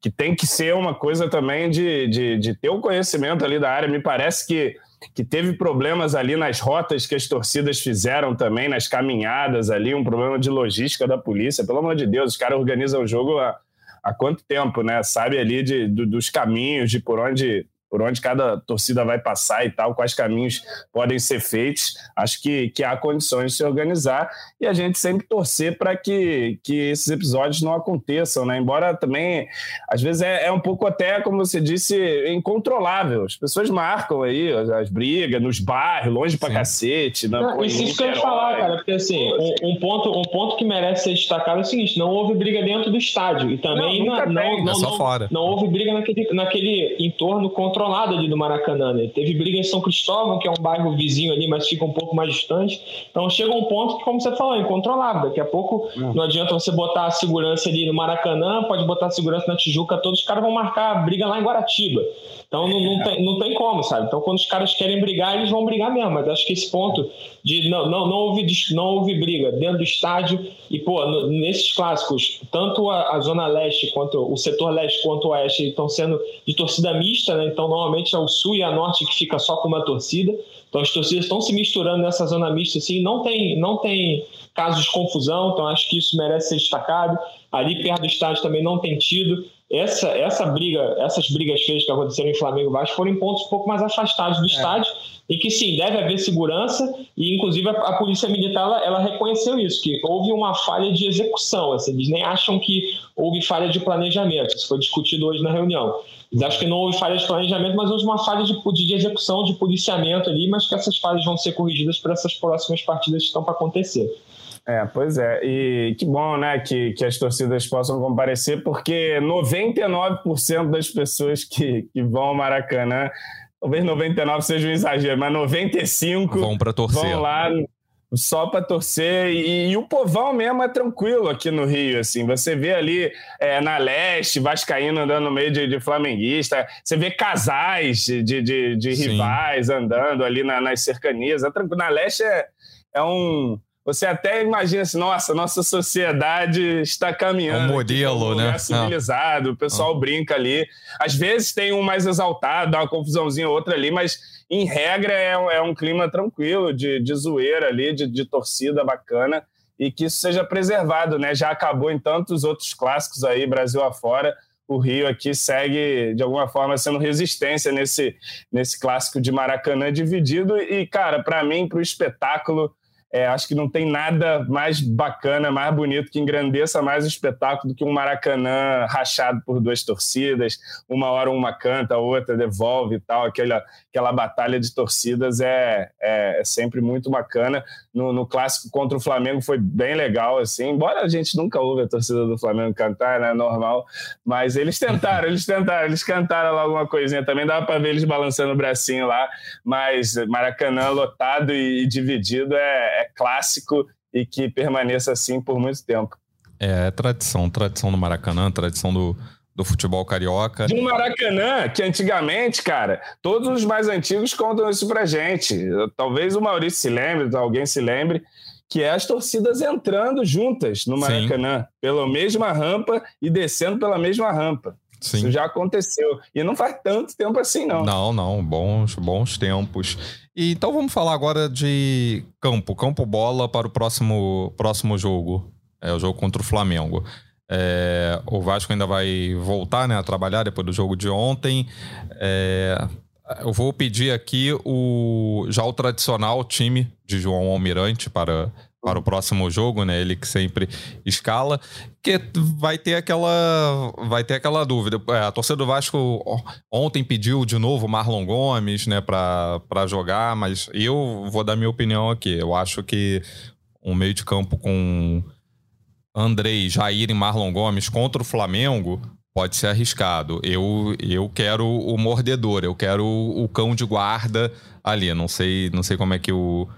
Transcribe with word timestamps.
que 0.00 0.10
tem 0.10 0.34
que 0.34 0.46
ser 0.46 0.74
uma 0.74 0.94
coisa 0.94 1.28
também 1.30 1.70
de, 1.70 2.06
de, 2.08 2.38
de 2.38 2.54
ter 2.54 2.68
o 2.68 2.74
um 2.74 2.80
conhecimento 2.80 3.44
ali 3.44 3.58
da 3.58 3.70
área. 3.70 3.88
Me 3.88 4.00
parece 4.00 4.46
que, 4.46 4.76
que 5.14 5.24
teve 5.24 5.54
problemas 5.54 6.14
ali 6.14 6.36
nas 6.36 6.60
rotas 6.60 7.06
que 7.06 7.14
as 7.14 7.26
torcidas 7.26 7.80
fizeram 7.80 8.34
também, 8.34 8.68
nas 8.68 8.86
caminhadas 8.86 9.70
ali, 9.70 9.94
um 9.94 10.04
problema 10.04 10.38
de 10.38 10.50
logística 10.50 11.06
da 11.06 11.16
polícia. 11.16 11.66
Pelo 11.66 11.78
amor 11.78 11.96
de 11.96 12.06
Deus, 12.06 12.32
os 12.32 12.36
caras 12.36 12.58
organizam 12.58 13.02
o 13.02 13.06
jogo 13.06 13.38
há, 13.38 13.56
há 14.02 14.12
quanto 14.12 14.44
tempo, 14.44 14.82
né? 14.82 15.02
Sabe 15.02 15.38
ali 15.38 15.62
de, 15.62 15.88
do, 15.88 16.06
dos 16.06 16.28
caminhos, 16.28 16.90
de 16.90 17.00
por 17.00 17.18
onde 17.18 17.66
por 17.94 18.02
onde 18.02 18.20
cada 18.20 18.58
torcida 18.58 19.04
vai 19.04 19.20
passar 19.20 19.64
e 19.64 19.70
tal, 19.70 19.94
quais 19.94 20.12
caminhos 20.12 20.64
podem 20.92 21.16
ser 21.16 21.40
feitos. 21.40 21.94
Acho 22.16 22.42
que, 22.42 22.70
que 22.70 22.82
há 22.82 22.96
condições 22.96 23.52
de 23.52 23.58
se 23.58 23.62
organizar 23.64 24.28
e 24.60 24.66
a 24.66 24.72
gente 24.72 24.98
sempre 24.98 25.24
torcer 25.24 25.78
para 25.78 25.96
que, 25.96 26.58
que 26.64 26.74
esses 26.74 27.06
episódios 27.06 27.62
não 27.62 27.72
aconteçam, 27.72 28.44
né? 28.44 28.58
Embora 28.58 28.96
também, 28.96 29.46
às 29.88 30.02
vezes, 30.02 30.22
é, 30.22 30.46
é 30.46 30.50
um 30.50 30.58
pouco 30.58 30.88
até, 30.88 31.20
como 31.20 31.36
você 31.36 31.60
disse, 31.60 31.96
incontrolável. 32.32 33.26
As 33.26 33.36
pessoas 33.36 33.70
marcam 33.70 34.22
aí 34.22 34.52
as 34.52 34.90
brigas 34.90 35.40
nos 35.40 35.60
bairros, 35.60 36.12
longe 36.12 36.36
pra 36.36 36.48
Sim. 36.48 36.54
cacete. 36.54 37.28
Na, 37.28 37.42
não, 37.42 37.64
isso, 37.64 37.80
isso 37.80 37.96
que 37.96 38.02
eu 38.02 38.08
ia 38.08 38.16
falar, 38.16 38.58
cara, 38.58 38.74
porque 38.74 38.90
assim, 38.90 39.32
um, 39.34 39.68
um, 39.70 39.76
ponto, 39.76 40.10
um 40.10 40.24
ponto 40.24 40.56
que 40.56 40.64
merece 40.64 41.04
ser 41.04 41.10
destacado 41.10 41.58
é 41.58 41.62
o 41.62 41.64
seguinte: 41.64 41.96
não 41.96 42.10
houve 42.10 42.34
briga 42.34 42.60
dentro 42.60 42.90
do 42.90 42.98
estádio 42.98 43.52
e 43.52 43.58
também 43.58 44.04
não, 44.04 44.16
não, 44.16 44.32
não, 44.32 44.64
não, 44.64 44.80
não, 44.80 44.96
fora. 44.96 45.28
não 45.30 45.42
houve 45.42 45.68
briga 45.68 45.92
naquele, 45.92 46.28
naquele 46.32 46.96
entorno 46.98 47.48
controlado 47.50 47.83
controlada 47.84 48.14
ali 48.14 48.28
do 48.28 48.36
Maracanã. 48.36 48.92
Né? 48.92 49.10
Teve 49.14 49.34
briga 49.34 49.58
em 49.58 49.62
São 49.62 49.80
Cristóvão, 49.80 50.38
que 50.38 50.48
é 50.48 50.50
um 50.50 50.62
bairro 50.62 50.96
vizinho 50.96 51.32
ali, 51.32 51.46
mas 51.46 51.68
fica 51.68 51.84
um 51.84 51.92
pouco 51.92 52.16
mais 52.16 52.32
distante. 52.32 53.06
Então 53.10 53.28
chega 53.28 53.52
um 53.52 53.64
ponto 53.64 53.98
que, 53.98 54.04
como 54.04 54.20
você 54.20 54.34
falou, 54.34 54.54
é 54.54 54.60
incontrolável. 54.60 55.28
Daqui 55.28 55.40
a 55.40 55.44
pouco 55.44 55.88
é. 55.94 56.00
não 56.00 56.22
adianta 56.22 56.52
você 56.54 56.72
botar 56.72 57.06
a 57.06 57.10
segurança 57.10 57.68
ali 57.68 57.86
no 57.86 57.94
Maracanã, 57.94 58.64
pode 58.64 58.84
botar 58.84 59.06
a 59.06 59.10
segurança 59.10 59.46
na 59.46 59.56
Tijuca, 59.56 59.98
todos 59.98 60.20
os 60.20 60.26
caras 60.26 60.42
vão 60.42 60.52
marcar 60.52 60.92
a 60.92 60.94
briga 61.00 61.26
lá 61.26 61.38
em 61.38 61.42
Guaratiba. 61.42 62.02
Então 62.46 62.68
não, 62.68 62.80
não, 62.80 63.02
tem, 63.02 63.24
não 63.24 63.38
tem 63.38 63.54
como, 63.54 63.82
sabe? 63.82 64.06
Então 64.06 64.20
quando 64.20 64.38
os 64.38 64.46
caras 64.46 64.74
querem 64.74 65.00
brigar, 65.00 65.36
eles 65.36 65.50
vão 65.50 65.64
brigar 65.64 65.92
mesmo. 65.92 66.12
Mas 66.12 66.28
acho 66.28 66.46
que 66.46 66.52
esse 66.52 66.70
ponto 66.70 67.10
de 67.44 67.68
não, 67.68 67.90
não, 67.90 68.06
não, 68.06 68.16
houve, 68.16 68.46
não 68.72 68.84
houve 68.84 69.14
briga 69.18 69.52
dentro 69.52 69.78
do 69.78 69.84
estádio 69.84 70.46
e, 70.70 70.78
pô, 70.78 71.04
nesses 71.26 71.74
clássicos, 71.74 72.40
tanto 72.50 72.90
a, 72.90 73.16
a, 73.16 73.20
Zona 73.20 73.46
Leste 73.46 73.92
quanto 73.92 74.32
o 74.32 74.36
setor 74.36 74.70
leste 74.70 75.02
quanto 75.02 75.28
o 75.28 75.30
oeste 75.30 75.68
estão 75.68 75.88
sendo 75.88 76.20
de 76.46 76.54
torcida 76.54 76.94
mista, 76.94 77.36
né? 77.36 77.46
Então 77.46 77.68
normalmente 77.74 78.14
é 78.14 78.18
o 78.18 78.28
sul 78.28 78.54
e 78.54 78.62
a 78.62 78.70
norte 78.70 79.04
que 79.04 79.14
fica 79.14 79.38
só 79.38 79.56
com 79.56 79.68
uma 79.68 79.84
torcida. 79.84 80.32
Então 80.68 80.80
as 80.80 80.90
torcidas 80.90 81.24
estão 81.24 81.40
se 81.40 81.52
misturando 81.52 82.02
nessa 82.02 82.26
zona 82.26 82.50
mista, 82.50 82.78
assim, 82.78 83.02
não 83.02 83.22
tem, 83.22 83.58
não 83.58 83.78
tem 83.78 84.24
casos 84.54 84.84
de 84.84 84.92
confusão, 84.92 85.50
então 85.52 85.66
acho 85.66 85.88
que 85.88 85.98
isso 85.98 86.16
merece 86.16 86.50
ser 86.50 86.56
destacado. 86.56 87.18
Ali 87.50 87.82
perto 87.82 88.00
do 88.00 88.06
estádio 88.06 88.42
também 88.42 88.62
não 88.62 88.78
tem 88.78 88.98
tido 88.98 89.44
essa, 89.70 90.08
essa 90.08 90.46
briga, 90.46 90.80
essas 90.98 91.28
brigas 91.30 91.62
feitas 91.62 91.84
que 91.84 91.92
aconteceram 91.92 92.30
em 92.30 92.34
Flamengo 92.34 92.70
e 92.70 92.72
Vasco 92.72 92.96
foram 92.96 93.10
em 93.10 93.18
pontos 93.18 93.46
um 93.46 93.48
pouco 93.48 93.68
mais 93.68 93.82
afastados 93.82 94.38
do 94.38 94.44
é. 94.44 94.46
estádio, 94.46 94.92
e 95.28 95.38
que 95.38 95.50
sim, 95.50 95.76
deve 95.76 95.96
haver 95.96 96.18
segurança, 96.18 96.94
e 97.16 97.34
inclusive 97.34 97.66
a, 97.68 97.72
a 97.72 97.96
Polícia 97.96 98.28
Militar 98.28 98.64
ela, 98.64 98.84
ela, 98.84 98.98
reconheceu 98.98 99.58
isso, 99.58 99.82
que 99.82 99.98
houve 100.04 100.32
uma 100.32 100.54
falha 100.54 100.92
de 100.92 101.06
execução, 101.06 101.72
assim, 101.72 101.92
eles 101.92 102.10
nem 102.10 102.22
acham 102.22 102.58
que 102.58 102.82
houve 103.16 103.40
falha 103.40 103.68
de 103.68 103.80
planejamento, 103.80 104.54
isso 104.54 104.68
foi 104.68 104.78
discutido 104.78 105.26
hoje 105.26 105.42
na 105.42 105.50
reunião. 105.50 105.94
Eles 106.30 106.44
acham 106.44 106.60
que 106.60 106.66
não 106.66 106.78
houve 106.78 106.98
falha 106.98 107.16
de 107.16 107.26
planejamento, 107.26 107.76
mas 107.76 107.90
houve 107.90 108.04
uma 108.04 108.18
falha 108.18 108.44
de, 108.44 108.54
de 108.54 108.94
execução, 108.94 109.44
de 109.44 109.54
policiamento 109.54 110.28
ali, 110.28 110.48
mas 110.48 110.68
que 110.68 110.74
essas 110.74 110.98
falhas 110.98 111.24
vão 111.24 111.36
ser 111.36 111.52
corrigidas 111.52 111.98
para 112.00 112.12
essas 112.12 112.34
próximas 112.34 112.82
partidas 112.82 113.22
que 113.22 113.28
estão 113.28 113.42
para 113.42 113.54
acontecer. 113.54 114.10
É, 114.66 114.86
pois 114.86 115.18
é. 115.18 115.40
E 115.44 115.94
que 115.98 116.06
bom, 116.06 116.38
né, 116.38 116.58
que, 116.58 116.92
que 116.92 117.04
as 117.04 117.18
torcidas 117.18 117.66
possam 117.66 118.00
comparecer, 118.00 118.62
porque 118.62 119.18
99% 119.20 120.70
das 120.70 120.88
pessoas 120.88 121.44
que, 121.44 121.86
que 121.92 122.02
vão 122.02 122.22
ao 122.22 122.34
Maracanã, 122.34 123.10
talvez 123.60 123.84
99 123.84 124.42
seja 124.42 124.68
um 124.68 124.72
exagero, 124.72 125.18
mas 125.18 125.32
95 125.32 126.38
vão 126.38 126.56
para 126.56 126.72
torcer. 126.72 127.02
Vão 127.02 127.20
lá 127.20 127.50
só 128.16 128.46
para 128.46 128.62
torcer. 128.62 129.30
E, 129.30 129.70
e, 129.70 129.76
o 129.76 129.82
povão 129.82 130.32
mesmo 130.32 130.62
é 130.62 130.68
tranquilo 130.68 131.28
aqui 131.28 131.50
no 131.50 131.66
Rio. 131.66 132.00
Assim, 132.00 132.24
você 132.24 132.56
vê 132.56 132.74
ali 132.74 133.12
é, 133.38 133.60
na 133.60 133.76
leste, 133.76 134.40
Vascaíno 134.40 135.00
andando 135.00 135.24
no 135.24 135.30
meio 135.30 135.50
de, 135.50 135.66
de 135.66 135.80
flamenguista, 135.80 136.66
você 136.82 136.96
vê 136.96 137.10
casais 137.10 138.04
de, 138.04 138.22
de, 138.22 138.76
de 138.76 138.94
rivais 138.94 139.68
andando 139.68 140.24
ali 140.24 140.42
na, 140.42 140.60
nas 140.60 140.80
cercanias. 140.80 141.42
É 141.42 141.50
tranquilo. 141.50 141.76
Na 141.76 141.88
leste 141.88 142.22
é, 142.22 142.46
é 142.94 143.02
um 143.02 143.58
você 143.84 144.06
até 144.06 144.42
imagina 144.42 144.82
assim, 144.82 144.98
nossa, 144.98 145.34
nossa 145.34 145.62
sociedade 145.62 146.80
está 146.80 147.12
caminhando. 147.12 147.68
É 147.68 147.70
um 147.70 147.76
modelo, 147.76 148.32
um 148.32 148.34
né? 148.34 148.56
Civilizado, 148.56 149.50
o 149.50 149.56
pessoal 149.56 149.94
ah. 149.94 150.00
brinca 150.00 150.34
ali. 150.34 150.66
Às 150.98 151.14
vezes 151.14 151.52
tem 151.52 151.72
um 151.72 151.82
mais 151.82 152.06
exaltado, 152.06 152.70
dá 152.70 152.78
uma 152.78 152.88
confusãozinha 152.88 153.48
outra 153.48 153.74
ali, 153.74 153.90
mas 153.90 154.18
em 154.50 154.64
regra 154.64 155.12
é, 155.12 155.32
é 155.32 155.60
um 155.60 155.74
clima 155.74 156.10
tranquilo, 156.10 156.72
de, 156.72 156.98
de 157.00 157.14
zoeira 157.14 157.68
ali, 157.68 157.94
de, 157.94 158.06
de 158.06 158.24
torcida 158.24 158.82
bacana, 158.82 159.44
e 159.78 159.92
que 159.92 160.06
isso 160.06 160.18
seja 160.18 160.42
preservado, 160.42 161.18
né? 161.18 161.34
Já 161.34 161.50
acabou 161.50 161.90
em 161.90 161.98
tantos 161.98 162.42
outros 162.42 162.72
clássicos 162.72 163.22
aí, 163.22 163.46
Brasil 163.46 163.82
afora. 163.82 164.34
O 164.66 164.78
Rio 164.78 165.06
aqui 165.06 165.34
segue, 165.34 166.14
de 166.14 166.22
alguma 166.22 166.48
forma, 166.48 166.78
sendo 166.78 166.98
resistência 166.98 167.70
nesse, 167.70 168.16
nesse 168.50 168.80
clássico 168.80 169.20
de 169.20 169.30
Maracanã 169.30 169.92
dividido. 169.92 170.56
E, 170.56 170.86
cara, 170.86 171.22
para 171.22 171.44
mim, 171.44 171.68
para 171.68 171.78
o 171.78 171.82
espetáculo, 171.82 172.74
é, 173.14 173.28
acho 173.28 173.46
que 173.46 173.54
não 173.54 173.70
tem 173.70 173.88
nada 173.88 174.44
mais 174.48 174.80
bacana, 174.80 175.48
mais 175.48 175.72
bonito, 175.72 176.10
que 176.10 176.18
engrandeça 176.18 176.82
mais 176.82 177.04
o 177.04 177.06
espetáculo 177.06 177.72
do 177.72 177.76
que 177.76 177.84
um 177.84 177.92
Maracanã 177.92 178.86
rachado 178.86 179.40
por 179.46 179.60
duas 179.60 179.84
torcidas. 179.84 180.58
Uma 180.88 181.12
hora 181.12 181.30
uma 181.30 181.52
canta, 181.52 181.94
a 181.94 181.98
outra 181.98 182.36
devolve 182.36 182.96
e 182.96 183.00
tal. 183.00 183.24
Aquela, 183.24 183.62
aquela 183.88 184.12
batalha 184.12 184.58
de 184.58 184.74
torcidas 184.74 185.38
é, 185.40 185.92
é, 186.02 186.40
é 186.40 186.44
sempre 186.44 186.80
muito 186.80 187.08
bacana. 187.08 187.64
No, 187.94 188.12
no, 188.12 188.26
clássico 188.26 188.68
contra 188.68 188.98
o 188.98 189.00
Flamengo 189.00 189.40
foi 189.40 189.58
bem 189.58 189.94
legal, 189.94 190.38
assim. 190.38 190.70
Embora 190.70 191.02
a 191.02 191.08
gente 191.08 191.36
nunca 191.36 191.60
ouve 191.60 191.82
a 191.82 191.88
torcida 191.88 192.26
do 192.26 192.36
Flamengo 192.36 192.74
cantar, 192.74 193.20
né? 193.20 193.32
Normal. 193.32 193.86
Mas 194.24 194.56
eles 194.56 194.76
tentaram, 194.76 195.28
eles 195.28 195.46
tentaram, 195.46 195.86
eles 195.86 196.02
cantaram 196.02 196.52
lá 196.52 196.62
alguma 196.62 196.88
coisinha. 196.88 197.24
Também 197.24 197.46
dava 197.46 197.64
para 197.64 197.78
ver 197.78 197.90
eles 197.90 198.02
balançando 198.02 198.54
o 198.54 198.56
bracinho 198.56 199.06
lá. 199.06 199.28
Mas 199.64 200.16
Maracanã 200.26 200.88
lotado 200.88 201.52
e 201.52 201.86
dividido 201.86 202.56
é, 202.56 203.03
é 203.04 203.08
clássico 203.14 203.86
e 204.12 204.24
que 204.24 204.48
permaneça 204.48 205.12
assim 205.12 205.40
por 205.40 205.58
muito 205.58 205.84
tempo. 205.84 206.16
É, 206.58 206.88
é 206.88 206.90
tradição, 206.90 207.50
tradição 207.50 207.90
do 207.90 207.98
Maracanã, 207.98 208.50
tradição 208.50 208.92
do, 208.92 209.16
do 209.54 209.64
futebol 209.64 210.04
carioca. 210.04 210.66
Do 210.66 210.82
Maracanã, 210.82 211.68
que 211.68 211.82
antigamente, 211.82 212.62
cara, 212.62 213.00
todos 213.20 213.48
os 213.48 213.64
mais 213.64 213.88
antigos 213.88 214.34
contam 214.34 214.68
isso 214.70 214.86
pra 214.88 215.04
gente. 215.04 215.56
Talvez 215.96 216.34
o 216.36 216.40
Maurício 216.40 216.80
se 216.80 216.88
lembre, 216.88 217.36
alguém 217.36 217.66
se 217.66 217.80
lembre, 217.80 218.22
que 218.68 218.82
é 218.82 218.90
as 218.90 219.06
torcidas 219.06 219.60
entrando 219.60 220.24
juntas 220.24 220.86
no 220.86 220.96
Maracanã, 220.96 221.60
Sim. 221.60 221.66
pela 221.80 222.08
mesma 222.08 222.52
rampa 222.52 223.02
e 223.20 223.30
descendo 223.30 223.78
pela 223.78 223.98
mesma 223.98 224.32
rampa. 224.32 224.76
Sim. 225.04 225.18
Isso 225.18 225.30
já 225.30 225.44
aconteceu. 225.44 226.18
E 226.34 226.42
não 226.42 226.56
faz 226.56 226.76
tanto 226.82 227.14
tempo 227.14 227.38
assim, 227.38 227.66
não. 227.66 227.84
Não, 227.84 228.12
não. 228.12 228.42
Bons, 228.42 228.94
bons 228.94 229.36
tempos. 229.36 229.98
E, 230.34 230.52
então 230.52 230.72
vamos 230.72 230.92
falar 230.92 231.12
agora 231.12 231.48
de 231.48 232.24
campo. 232.40 232.74
Campo 232.74 233.04
bola 233.04 233.46
para 233.48 233.66
o 233.66 233.70
próximo, 233.70 234.52
próximo 234.56 234.96
jogo. 234.96 235.52
É 235.80 235.92
o 235.92 235.98
jogo 235.98 236.18
contra 236.18 236.40
o 236.40 236.44
Flamengo. 236.44 237.04
É, 237.50 238.18
o 238.26 238.40
Vasco 238.40 238.72
ainda 238.72 238.86
vai 238.86 239.34
voltar 239.34 239.86
né, 239.86 239.98
a 239.98 240.02
trabalhar 240.02 240.42
depois 240.42 240.66
do 240.66 240.72
jogo 240.72 240.96
de 240.96 241.08
ontem. 241.10 241.68
É, 242.12 242.88
eu 243.40 243.52
vou 243.52 243.72
pedir 243.74 244.10
aqui 244.10 244.50
o 244.64 245.46
já 245.50 245.62
o 245.62 245.72
tradicional 245.72 246.42
time 246.44 246.90
de 247.06 247.20
João 247.20 247.48
Almirante 247.48 248.08
para 248.08 248.50
para 248.84 248.98
o 248.98 249.02
próximo 249.02 249.50
jogo, 249.50 249.82
né? 249.82 249.98
Ele 249.98 250.14
que 250.14 250.28
sempre 250.28 250.68
escala, 251.06 251.58
que 252.02 252.20
vai 252.58 252.76
ter 252.76 252.96
aquela 252.96 253.90
vai 254.06 254.22
ter 254.22 254.34
aquela 254.34 254.62
dúvida. 254.64 255.00
É, 255.08 255.20
a 255.20 255.32
torcida 255.32 255.56
do 255.56 255.64
Vasco 255.64 256.22
ontem 256.70 257.02
pediu 257.02 257.46
de 257.46 257.56
novo 257.56 257.88
Marlon 257.88 258.26
Gomes, 258.26 258.86
né, 258.86 259.00
para 259.00 259.86
jogar, 259.88 260.36
mas 260.36 260.68
eu 260.74 261.26
vou 261.32 261.42
dar 261.42 261.56
minha 261.56 261.70
opinião 261.70 262.10
aqui. 262.10 262.38
Eu 262.38 262.54
acho 262.54 262.82
que 262.82 263.22
um 263.82 263.94
meio 263.94 264.12
de 264.12 264.22
campo 264.22 264.58
com 264.58 265.22
Andrei, 266.14 266.68
Jair 266.68 267.10
e 267.10 267.14
Marlon 267.14 267.50
Gomes 267.52 267.88
contra 267.88 268.20
o 268.20 268.24
Flamengo 268.24 269.00
pode 269.34 269.56
ser 269.56 269.68
arriscado. 269.68 270.40
Eu, 270.44 270.94
eu 271.00 271.28
quero 271.30 271.66
o 271.66 271.96
mordedor, 271.96 272.64
eu 272.64 272.74
quero 272.74 273.04
o, 273.04 273.48
cão 273.48 273.74
de 273.74 273.84
guarda 273.84 274.52
ali. 274.82 275.12
Não 275.14 275.26
sei, 275.26 275.70
não 275.72 275.82
sei 275.82 275.96
como 275.96 276.12
é 276.12 276.18
que 276.18 276.30
o 276.32 276.68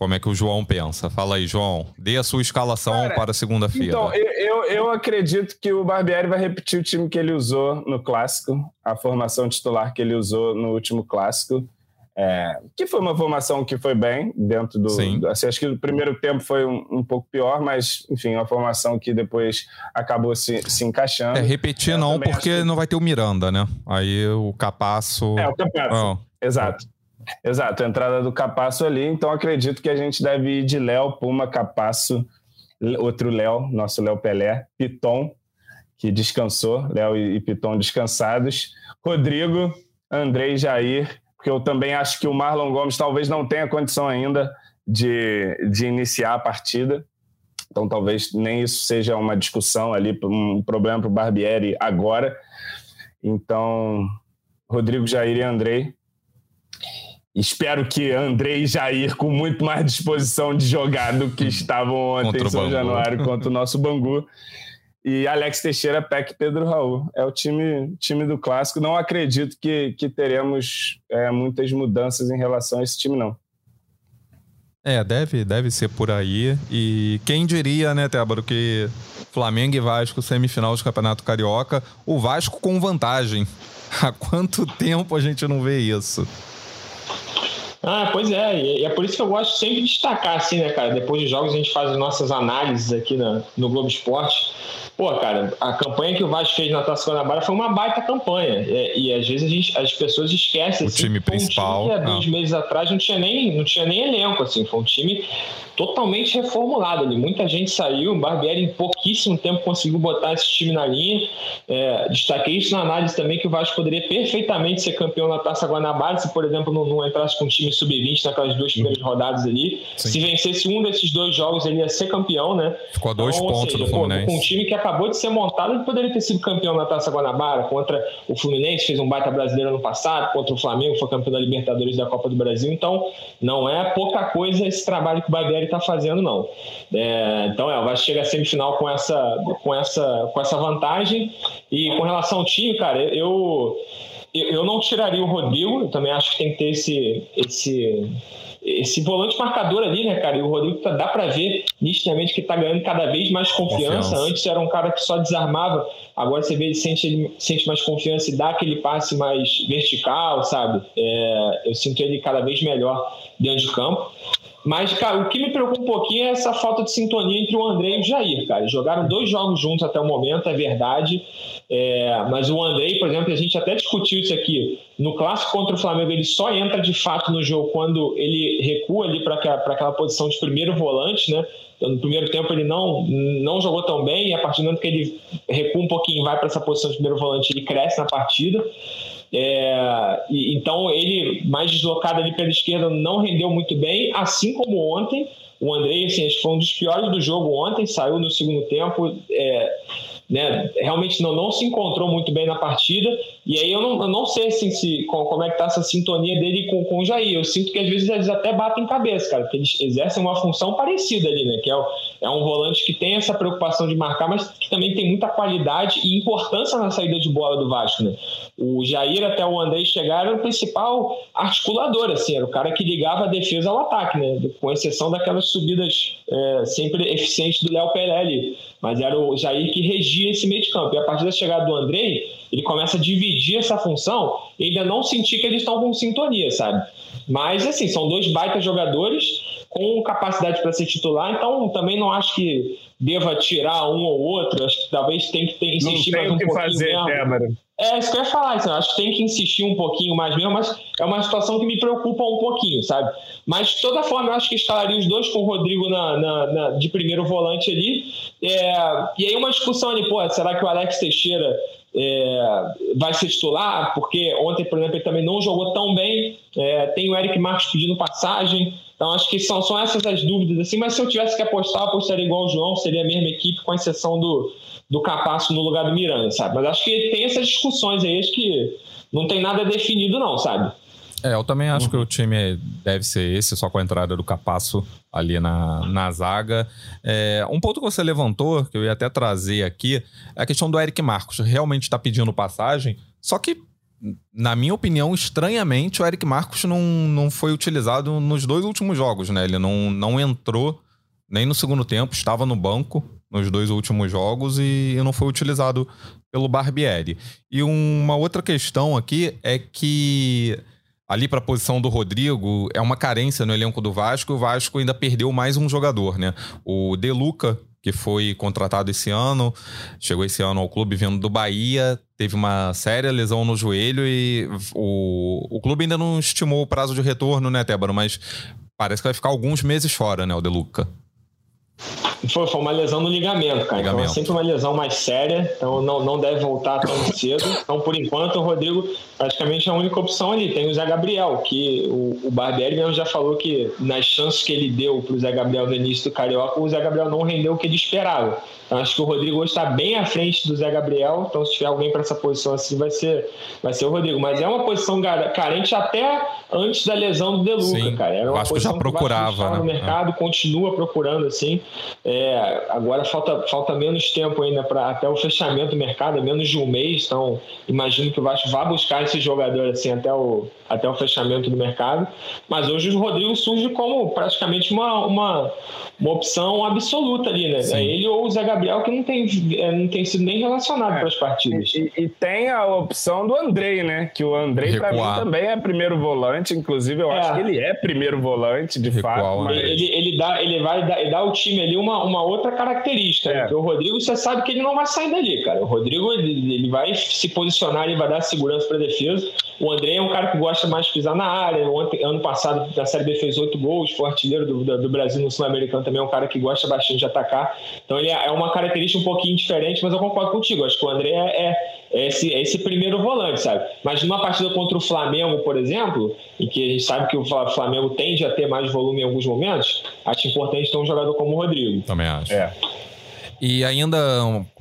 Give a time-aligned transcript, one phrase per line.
[0.00, 1.10] como é que o João pensa?
[1.10, 1.88] Fala aí, João.
[1.98, 3.88] Dê a sua escalação Cara, para segunda-feira.
[3.88, 8.02] Então, eu, eu acredito que o Barbieri vai repetir o time que ele usou no
[8.02, 11.68] clássico, a formação titular que ele usou no último clássico.
[12.16, 14.88] É, que foi uma formação que foi bem dentro do.
[14.88, 15.20] Sim.
[15.26, 18.98] Assim, acho que o primeiro tempo foi um, um, pouco pior, mas, enfim, uma formação
[18.98, 21.38] que depois acabou se, se encaixando.
[21.38, 22.64] É, repetir não, porque que...
[22.64, 23.66] não vai ter o Miranda, né?
[23.84, 25.38] Aí o Capasso.
[25.38, 26.18] É, o Capasso.
[26.18, 26.18] Oh.
[26.42, 26.86] Exato.
[27.44, 31.12] Exato, a entrada do Capasso ali, então acredito que a gente deve ir de Léo,
[31.12, 32.26] Puma, Capasso,
[32.98, 35.34] outro Léo, nosso Léo Pelé, Piton,
[35.98, 38.72] que descansou, Léo e Piton descansados,
[39.04, 39.72] Rodrigo,
[40.10, 44.50] Andrei Jair, porque eu também acho que o Marlon Gomes talvez não tenha condição ainda
[44.86, 47.04] de, de iniciar a partida,
[47.70, 52.36] então talvez nem isso seja uma discussão ali, um problema para o Barbieri agora.
[53.22, 54.08] Então,
[54.68, 55.94] Rodrigo, Jair e Andrei,
[57.34, 62.42] Espero que André e Jair, com muito mais disposição de jogar do que estavam ontem
[62.42, 64.26] em São Januário contra o nosso Bangu.
[65.04, 67.08] E Alex Teixeira, Peck Pedro Raul.
[67.14, 68.80] É o time, time do clássico.
[68.80, 73.36] Não acredito que, que teremos é, muitas mudanças em relação a esse time, não.
[74.84, 76.58] É, deve, deve ser por aí.
[76.70, 78.88] E quem diria, né, Tébaro, que
[79.30, 83.46] Flamengo e Vasco, semifinal de Campeonato Carioca, o Vasco com vantagem.
[84.02, 86.26] Há quanto tempo a gente não vê isso?
[87.82, 90.70] Ah, pois é, e é por isso que eu gosto sempre de destacar, assim, né,
[90.70, 90.92] cara?
[90.92, 94.52] Depois dos jogos a gente faz as nossas análises aqui na, no Globo Esporte.
[95.00, 98.60] Pô, cara, a campanha que o Vasco fez na Taça Guanabara foi uma baita campanha.
[98.60, 100.86] E, e às vezes gente, as pessoas esquecem.
[100.86, 101.86] O assim, time principal.
[101.86, 102.30] Um time que, há ah.
[102.30, 104.62] meses atrás não tinha, nem, não tinha nem elenco, assim.
[104.66, 105.24] Foi um time
[105.80, 107.16] totalmente reformulado ali.
[107.16, 111.26] Muita gente saiu, o Barbieri em pouquíssimo tempo conseguiu botar esse time na linha.
[111.66, 115.66] É, destaquei isso na análise também que o Vasco poderia perfeitamente ser campeão na Taça
[115.66, 119.46] Guanabara se, por exemplo, não, não entrasse com um time sub-20 naquelas duas primeiras rodadas
[119.46, 119.82] ali.
[119.96, 120.08] Sim.
[120.10, 122.76] Se vencesse um desses dois jogos, ele ia ser campeão, né?
[122.92, 124.26] Ficou a dois então, pontos seja, do Fluminense.
[124.26, 127.10] Com um time que acabou de ser montado, ele poderia ter sido campeão na Taça
[127.10, 131.32] Guanabara contra o Fluminense, fez um baita brasileiro no passado, contra o Flamengo, foi campeão
[131.32, 132.72] da Libertadores da Copa do Brasil.
[132.72, 133.06] Então,
[133.40, 136.48] não é pouca coisa esse trabalho que o Barbieri está fazendo, não.
[136.92, 141.32] É, então, é, o Vasco chega à semifinal com essa, com, essa, com essa vantagem.
[141.70, 143.76] E com relação ao time, cara, eu,
[144.34, 148.10] eu não tiraria o Rodrigo, eu também acho que tem que ter esse, esse
[148.62, 150.36] esse volante marcador ali, né, cara?
[150.36, 154.10] E o Rodrigo tá, dá para ver nitidamente que tá ganhando cada vez mais confiança.
[154.10, 154.18] confiança.
[154.18, 157.80] Antes era um cara que só desarmava, agora você vê ele sente, ele sente mais
[157.82, 160.82] confiança e dá aquele passe mais vertical, sabe?
[160.96, 164.12] É, eu sinto ele cada vez melhor dentro de campo.
[164.64, 167.64] Mas, cara, o que me preocupa um pouquinho é essa falta de sintonia entre o
[167.66, 168.68] André e o Jair, cara.
[168.68, 171.22] Jogaram dois jogos juntos até o momento, é verdade.
[171.68, 174.78] É, mas o Andrei, por exemplo, a gente até discutiu isso aqui.
[174.98, 179.06] No clássico contra o Flamengo, ele só entra de fato no jogo quando ele recua
[179.06, 181.46] ali para aquela posição de primeiro volante, né?
[181.76, 184.82] Então, no primeiro tempo ele não, não jogou tão bem, e a partir do momento
[184.82, 187.98] que ele recua um pouquinho e vai para essa posição de primeiro volante, ele cresce
[187.98, 188.62] na partida.
[189.32, 194.96] É, e, então ele, mais deslocado ali pela esquerda, não rendeu muito bem, assim como
[194.96, 195.28] ontem.
[195.60, 199.14] O Andrei, assim, foi um dos piores do jogo ontem, saiu no segundo tempo.
[199.30, 199.78] É,
[200.30, 203.10] né, realmente não, não se encontrou muito bem na partida.
[203.44, 206.38] E aí eu não, eu não sei assim, se, como é que tá essa sintonia
[206.38, 207.34] dele com, com o Jair.
[207.34, 210.74] Eu sinto que às vezes eles até batem cabeça, cara, porque eles exercem uma função
[210.74, 211.58] parecida ali, né?
[211.58, 211.74] Que é,
[212.20, 215.98] é um volante que tem essa preocupação de marcar, mas que também tem muita qualidade
[216.04, 218.14] e importância na saída de bola do Vasco, né?
[218.56, 222.84] O Jair até o André chegar era o principal articulador, assim, era o cara que
[222.84, 224.48] ligava a defesa ao ataque, né?
[224.60, 228.56] Com exceção daquelas subidas é, sempre eficientes do Léo Pelé ali.
[228.80, 230.94] Mas era o Jair que regia esse meio de campo.
[230.94, 234.84] E a partir da chegada do Andrei, ele começa a dividir essa função e ainda
[234.84, 236.84] não sentir que eles estão com sintonia, sabe?
[237.28, 239.24] Mas, assim, são dois baitas jogadores
[239.68, 244.64] com capacidade para ser titular, então também não acho que deva tirar um ou outro.
[244.64, 247.56] Acho que talvez tem que ter, insistir mais um que pouquinho fazer, mesmo.
[247.80, 250.36] É, isso que eu ia falar, assim, acho que tem que insistir um pouquinho mais
[250.36, 253.10] mesmo, mas é uma situação que me preocupa um pouquinho, sabe?
[253.46, 256.46] Mas, de toda forma, eu acho que escalaria os dois com o Rodrigo na, na,
[256.48, 258.04] na de primeiro volante ali.
[258.42, 258.74] É,
[259.18, 261.58] e aí uma discussão ali, pô, será que o Alex Teixeira
[261.96, 262.64] é,
[262.96, 263.94] vai ser titular?
[263.94, 266.38] Porque ontem, por exemplo, ele também não jogou tão bem.
[266.54, 268.74] É, tem o Eric Marques pedindo passagem.
[269.00, 270.76] Então, acho que são, são essas as dúvidas, assim.
[270.76, 273.64] Mas se eu tivesse que apostar, eu apostaria igual o João, seria a mesma equipe,
[273.64, 274.52] com exceção do,
[274.90, 276.56] do Capasso no lugar do Miranda, sabe?
[276.56, 278.78] Mas acho que tem essas discussões aí, acho que
[279.10, 280.70] não tem nada definido, não, sabe?
[281.22, 284.22] É, eu também acho que o time deve ser esse, só com a entrada do
[284.22, 286.68] Capasso ali na, na zaga.
[287.02, 290.02] É, um ponto que você levantou, que eu ia até trazer aqui,
[290.36, 291.38] é a questão do Eric Marcos.
[291.38, 293.56] Realmente está pedindo passagem, só que,
[294.32, 299.28] na minha opinião, estranhamente, o Eric Marcos não, não foi utilizado nos dois últimos jogos,
[299.28, 299.44] né?
[299.44, 300.80] Ele não, não entrou
[301.28, 305.86] nem no segundo tempo, estava no banco nos dois últimos jogos e não foi utilizado
[306.32, 307.16] pelo Barbieri.
[307.50, 310.58] E uma outra questão aqui é que
[311.08, 314.32] ali para a posição do Rodrigo é uma carência no elenco do Vasco.
[314.32, 316.34] O Vasco ainda perdeu mais um jogador, né?
[316.64, 319.54] O Deluca, que foi contratado esse ano,
[319.98, 324.48] chegou esse ano ao clube vindo do Bahia, teve uma séria lesão no joelho e
[324.74, 327.94] o, o clube ainda não estimou o prazo de retorno, né, Tébaro?
[327.94, 328.20] Mas
[328.76, 330.86] parece que vai ficar alguns meses fora, né, o Deluca.
[332.28, 333.82] Foi, foi uma lesão no ligamento, cara.
[333.82, 333.88] Ligamento.
[333.88, 337.44] Então é sempre uma lesão mais séria, então não, não deve voltar tão cedo.
[337.62, 340.52] Então, por enquanto, o Rodrigo praticamente é a única opção ali.
[340.52, 344.52] Tem o Zé Gabriel, que o, o Barbieri mesmo já falou que nas chances que
[344.52, 347.54] ele deu para o Zé Gabriel no início do Carioca, o Zé Gabriel não rendeu
[347.54, 348.38] o que ele esperava.
[348.70, 351.54] Então, acho que o Rodrigo hoje está bem à frente do Zé Gabriel, então se
[351.54, 353.28] tiver alguém para essa posição assim, vai ser,
[353.60, 354.20] vai ser o Rodrigo.
[354.20, 355.02] Mas é uma posição
[355.34, 358.14] carente até antes da lesão do Sim, cara.
[358.14, 359.58] Era uma posição já procurava que né?
[359.58, 360.12] no mercado, é.
[360.12, 361.60] continua procurando assim.
[362.10, 366.48] É, agora falta, falta menos tempo ainda para até o fechamento do mercado, é menos
[366.48, 370.48] de um mês, então imagino que o Vasco vá buscar esse jogador assim até o,
[370.68, 372.06] até o fechamento do mercado.
[372.48, 375.52] Mas hoje o Rodrigo surge como praticamente uma, uma,
[376.00, 377.60] uma opção absoluta ali, né?
[377.72, 379.26] É ele ou o Zé Gabriel que não tem,
[379.58, 380.98] é, não tem sido nem relacionado é.
[381.00, 381.74] para as partidas.
[381.74, 384.10] E, e, tem a opção do Andrei, né?
[384.14, 386.54] Que o Andrei, para mim, também é primeiro volante.
[386.54, 387.18] Inclusive, eu é.
[387.18, 389.40] acho que ele é primeiro volante, de Recuar fato.
[389.40, 389.56] Mas...
[389.56, 393.32] Ele, ele, dá, ele vai dar, ele dá ao time ali uma, uma outra característica.
[393.32, 393.40] Né?
[393.40, 395.60] Porque o Rodrigo, você sabe que ele não vai sair dali, cara.
[395.60, 399.30] O Rodrigo, ele, ele vai se posicionar, ele vai dar segurança para a defesa.
[399.60, 401.68] O André é um cara que gosta mais de pisar na área.
[401.68, 405.22] Ontem, ano passado, na Série B, fez oito gols, foi artilheiro do, do, do Brasil
[405.22, 406.00] no Sul-Americano também.
[406.00, 407.58] É um cara que gosta bastante de atacar.
[407.84, 410.64] Então, ele é, é uma característica um pouquinho diferente, mas eu concordo contigo.
[410.64, 413.64] Acho que o André é, é, é esse, é esse primeiro volante, sabe?
[413.82, 417.24] Mas numa partida contra o Flamengo, por exemplo, em que a gente sabe que o
[417.24, 421.36] Flamengo tende a ter mais volume em alguns momentos, acho importante ter um jogador como
[421.36, 421.82] o Rodrigo.
[421.82, 422.32] Também acho.
[422.32, 422.52] É.
[423.40, 423.96] E ainda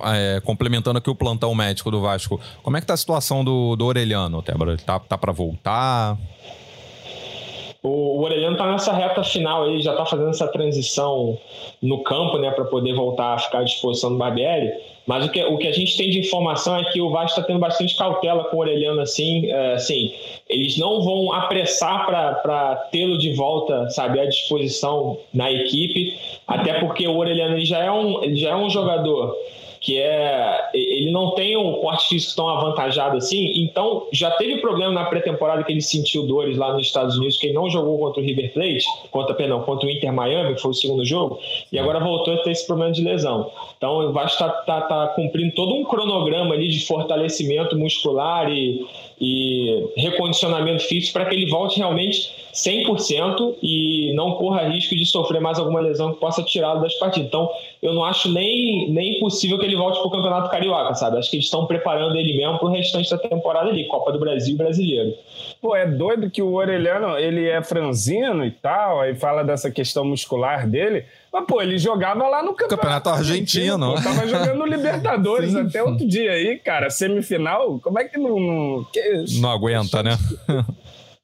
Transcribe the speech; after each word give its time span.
é, 0.06 0.42
complementando 0.44 0.98
aqui 0.98 1.10
o 1.10 1.16
plantão 1.16 1.54
médico 1.54 1.92
do 1.92 2.00
Vasco, 2.00 2.40
como 2.64 2.78
é 2.78 2.82
que 2.82 2.88
tá 2.88 2.94
a 2.94 2.98
situação 2.98 3.44
do, 3.44 3.76
do 3.76 3.86
Orelhano, 3.86 4.42
Tébora? 4.42 4.78
Tá, 4.78 4.98
tá 5.00 5.18
para 5.18 5.34
voltar? 5.34 6.18
O, 7.82 8.20
o 8.20 8.24
Orelhano 8.24 8.54
está 8.54 8.70
nessa 8.70 8.92
reta 8.92 9.24
final 9.24 9.64
aí, 9.64 9.82
já 9.82 9.92
está 9.92 10.06
fazendo 10.06 10.30
essa 10.30 10.48
transição 10.48 11.38
no 11.82 12.04
campo, 12.04 12.38
né, 12.38 12.52
para 12.52 12.66
poder 12.66 12.94
voltar 12.94 13.36
a 13.36 13.38
ficar 13.38 13.60
à 13.60 13.64
disposição 13.64 14.12
do 14.12 14.18
Barbieri. 14.18 14.74
Mas 15.08 15.26
o 15.26 15.30
que, 15.30 15.44
o 15.44 15.58
que 15.58 15.68
a 15.68 15.72
gente 15.72 15.98
tem 15.98 16.10
de 16.10 16.20
informação 16.20 16.78
é 16.78 16.84
que 16.84 17.02
o 17.02 17.10
Vasco 17.10 17.40
está 17.40 17.42
tendo 17.42 17.60
bastante 17.60 17.98
cautela 17.98 18.44
com 18.44 18.58
o 18.58 18.60
Orelhano 18.60 19.02
assim, 19.02 19.50
é, 19.50 19.74
assim 19.74 20.14
eles 20.48 20.78
não 20.78 21.02
vão 21.02 21.32
apressar 21.34 22.06
para 22.06 22.76
tê-lo 22.92 23.18
de 23.18 23.34
volta, 23.34 23.90
sabe, 23.90 24.20
à 24.20 24.26
disposição 24.26 25.18
na 25.34 25.52
equipe, 25.52 26.20
até 26.46 26.80
porque 26.80 27.08
o 27.08 27.18
Orelhano 27.18 27.56
ele 27.56 27.66
já 27.66 27.80
é 27.80 27.92
um, 27.92 28.24
ele 28.24 28.36
já 28.36 28.50
é 28.50 28.56
um 28.56 28.70
jogador 28.70 29.36
que 29.82 29.98
é 29.98 30.70
ele 30.74 31.12
não 31.12 31.32
tem 31.32 31.56
um 31.56 31.76
porte 31.76 32.10
físico 32.10 32.36
tão 32.36 32.50
avantajado 32.50 33.18
assim, 33.18 33.64
então 33.64 34.08
já 34.12 34.32
teve 34.32 34.58
problema 34.58 34.94
na 34.94 35.06
pré-temporada 35.06 35.64
que 35.64 35.72
ele 35.72 35.82
sentiu 35.82 36.28
dores 36.28 36.58
lá 36.58 36.74
nos 36.74 36.88
Estados 36.88 37.18
Unidos, 37.18 37.38
que 37.38 37.48
ele 37.48 37.54
não 37.54 37.70
jogou 37.70 37.98
contra 37.98 38.22
o 38.22 38.26
River 38.26 38.54
Plate, 38.54 38.86
contra, 39.12 39.34
perdão, 39.34 39.62
contra 39.62 39.88
o 39.88 39.92
Inter 39.92 40.12
Miami, 40.12 40.56
que 40.56 40.62
foi 40.62 40.72
o 40.72 40.74
segundo 40.74 41.06
jogo, 41.06 41.40
e 41.72 41.80
agora 41.80 42.00
voltou 42.00 42.34
a 42.34 42.38
ter 42.38 42.52
esse 42.52 42.68
problema 42.68 42.92
de 42.92 43.04
lesão. 43.04 43.52
Então 43.78 44.10
o 44.10 44.12
Vasco 44.12 44.44
está 44.44 44.50
tá, 44.50 44.82
tá 44.82 45.08
cumprindo 45.16 45.54
todo 45.56 45.74
um 45.74 45.84
cronograma 45.84 46.54
ali 46.54 46.68
de 46.68 46.86
fortalecimento 46.86 47.78
muscular 47.78 48.52
e, 48.52 48.86
e 49.20 49.92
recondicionamento 49.98 50.84
físico 50.84 51.14
para 51.14 51.26
que 51.26 51.36
ele 51.36 51.50
volte 51.50 51.78
realmente 51.78 52.34
100% 52.54 53.56
e 53.62 54.14
não 54.16 54.34
corra 54.34 54.70
risco 54.70 54.96
de 54.96 55.06
sofrer 55.06 55.42
mais 55.42 55.60
alguma 55.60 55.80
lesão 55.80 56.14
que 56.14 56.20
possa 56.20 56.42
tirá-lo 56.44 56.82
das 56.82 56.94
partidas. 56.96 57.28
Então, 57.28 57.50
eu 57.82 57.94
não 57.94 58.04
acho 58.04 58.32
nem, 58.32 58.90
nem 58.92 59.20
possível 59.20 59.60
que 59.60 59.66
ele 59.66 59.76
volte 59.76 60.00
para 60.00 60.08
o 60.08 60.12
Campeonato 60.12 60.50
Carioca, 60.50 60.94
sabe? 60.96 61.18
Acho 61.18 61.30
que 61.30 61.38
eles 61.38 61.46
estão 61.46 61.66
preparando 61.66 62.16
ele 62.16 62.38
mesmo 62.38 62.58
para 62.58 62.68
o 62.68 62.72
restante 62.72 63.10
da 63.10 63.18
temporada 63.18 63.70
ali, 63.70 63.88
Copa 63.88 64.12
do 64.12 64.20
Brasil 64.20 64.56
e 64.56 64.58
Brasileiro. 64.58 65.14
Pô, 65.62 65.76
é 65.76 65.86
doido 65.86 66.30
que 66.30 66.42
o 66.42 66.54
Orelhano, 66.54 67.18
ele 67.18 67.48
é 67.48 67.62
franzino 67.62 68.46
e 68.46 68.52
tal, 68.52 69.02
aí 69.02 69.16
fala 69.16 69.44
dessa 69.44 69.70
questão 69.70 70.06
muscular 70.06 70.68
dele, 70.68 71.06
mas, 71.32 71.46
pô, 71.46 71.62
ele 71.62 71.78
jogava 71.78 72.28
lá 72.28 72.42
no 72.42 72.54
Campeonato, 72.54 72.76
campeonato 72.76 73.10
Argentino. 73.10 73.94
Pô, 73.96 74.02
tava 74.02 74.28
jogando 74.28 74.66
Libertadores 74.66 75.52
Sim. 75.54 75.62
até 75.62 75.84
outro 75.84 76.08
dia 76.08 76.32
aí, 76.32 76.58
cara, 76.58 76.90
semifinal, 76.90 77.80
como 77.80 78.00
é 78.00 78.06
que 78.06 78.18
não... 78.18 78.40
Não, 78.40 78.84
que... 78.86 79.40
não 79.40 79.52
aguenta, 79.52 80.02
né? 80.02 80.18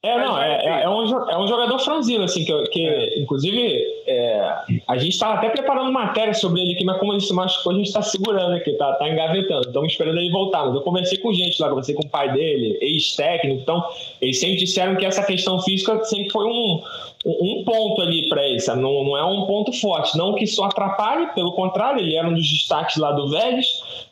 É, 0.05 0.19
não, 0.19 0.39
é, 0.39 0.63
é, 0.63 0.83
é, 0.83 0.89
um, 0.89 1.01
é 1.31 1.37
um 1.39 1.47
jogador 1.47 1.79
franzino, 1.79 2.25
assim, 2.25 2.45
que, 2.45 2.63
que 2.65 2.87
é. 2.87 3.19
inclusive 3.19 3.83
é, 4.05 4.55
a 4.87 4.97
gente 4.99 5.13
estava 5.13 5.33
até 5.33 5.49
preparando 5.49 5.91
matéria 5.91 6.31
sobre 6.35 6.61
ele 6.61 6.73
aqui, 6.73 6.85
mas 6.85 6.99
como 6.99 7.11
ele 7.11 7.21
se 7.21 7.33
machucou, 7.33 7.71
a 7.71 7.75
gente 7.75 7.87
está 7.87 8.03
segurando 8.03 8.53
aqui, 8.53 8.73
tá, 8.73 8.93
tá 8.93 9.09
engavetando, 9.09 9.61
estamos 9.61 9.91
esperando 9.91 10.19
ele 10.19 10.29
voltar. 10.29 10.63
Mas 10.63 10.75
eu 10.75 10.81
conversei 10.81 11.17
com 11.17 11.33
gente 11.33 11.59
lá, 11.59 11.69
conversei 11.69 11.95
com 11.95 12.03
o 12.03 12.09
pai 12.09 12.31
dele, 12.31 12.77
ex-técnico, 12.81 13.61
então 13.61 13.83
eles 14.21 14.39
sempre 14.39 14.57
disseram 14.57 14.95
que 14.95 15.03
essa 15.07 15.25
questão 15.25 15.59
física 15.61 16.03
sempre 16.03 16.29
foi 16.29 16.45
um, 16.45 16.83
um 17.25 17.63
ponto 17.65 17.99
ali 18.03 18.29
para 18.29 18.47
ele, 18.47 18.59
sabe? 18.59 18.83
Não, 18.83 19.03
não 19.03 19.17
é 19.17 19.25
um 19.25 19.47
ponto 19.47 19.73
forte. 19.73 20.15
Não 20.15 20.35
que 20.35 20.43
isso 20.43 20.63
atrapalhe, 20.63 21.33
pelo 21.33 21.53
contrário, 21.53 21.99
ele 21.99 22.15
era 22.15 22.27
um 22.27 22.33
dos 22.35 22.47
destaques 22.47 22.97
lá 22.97 23.11
do 23.11 23.27
Vélez, 23.27 23.65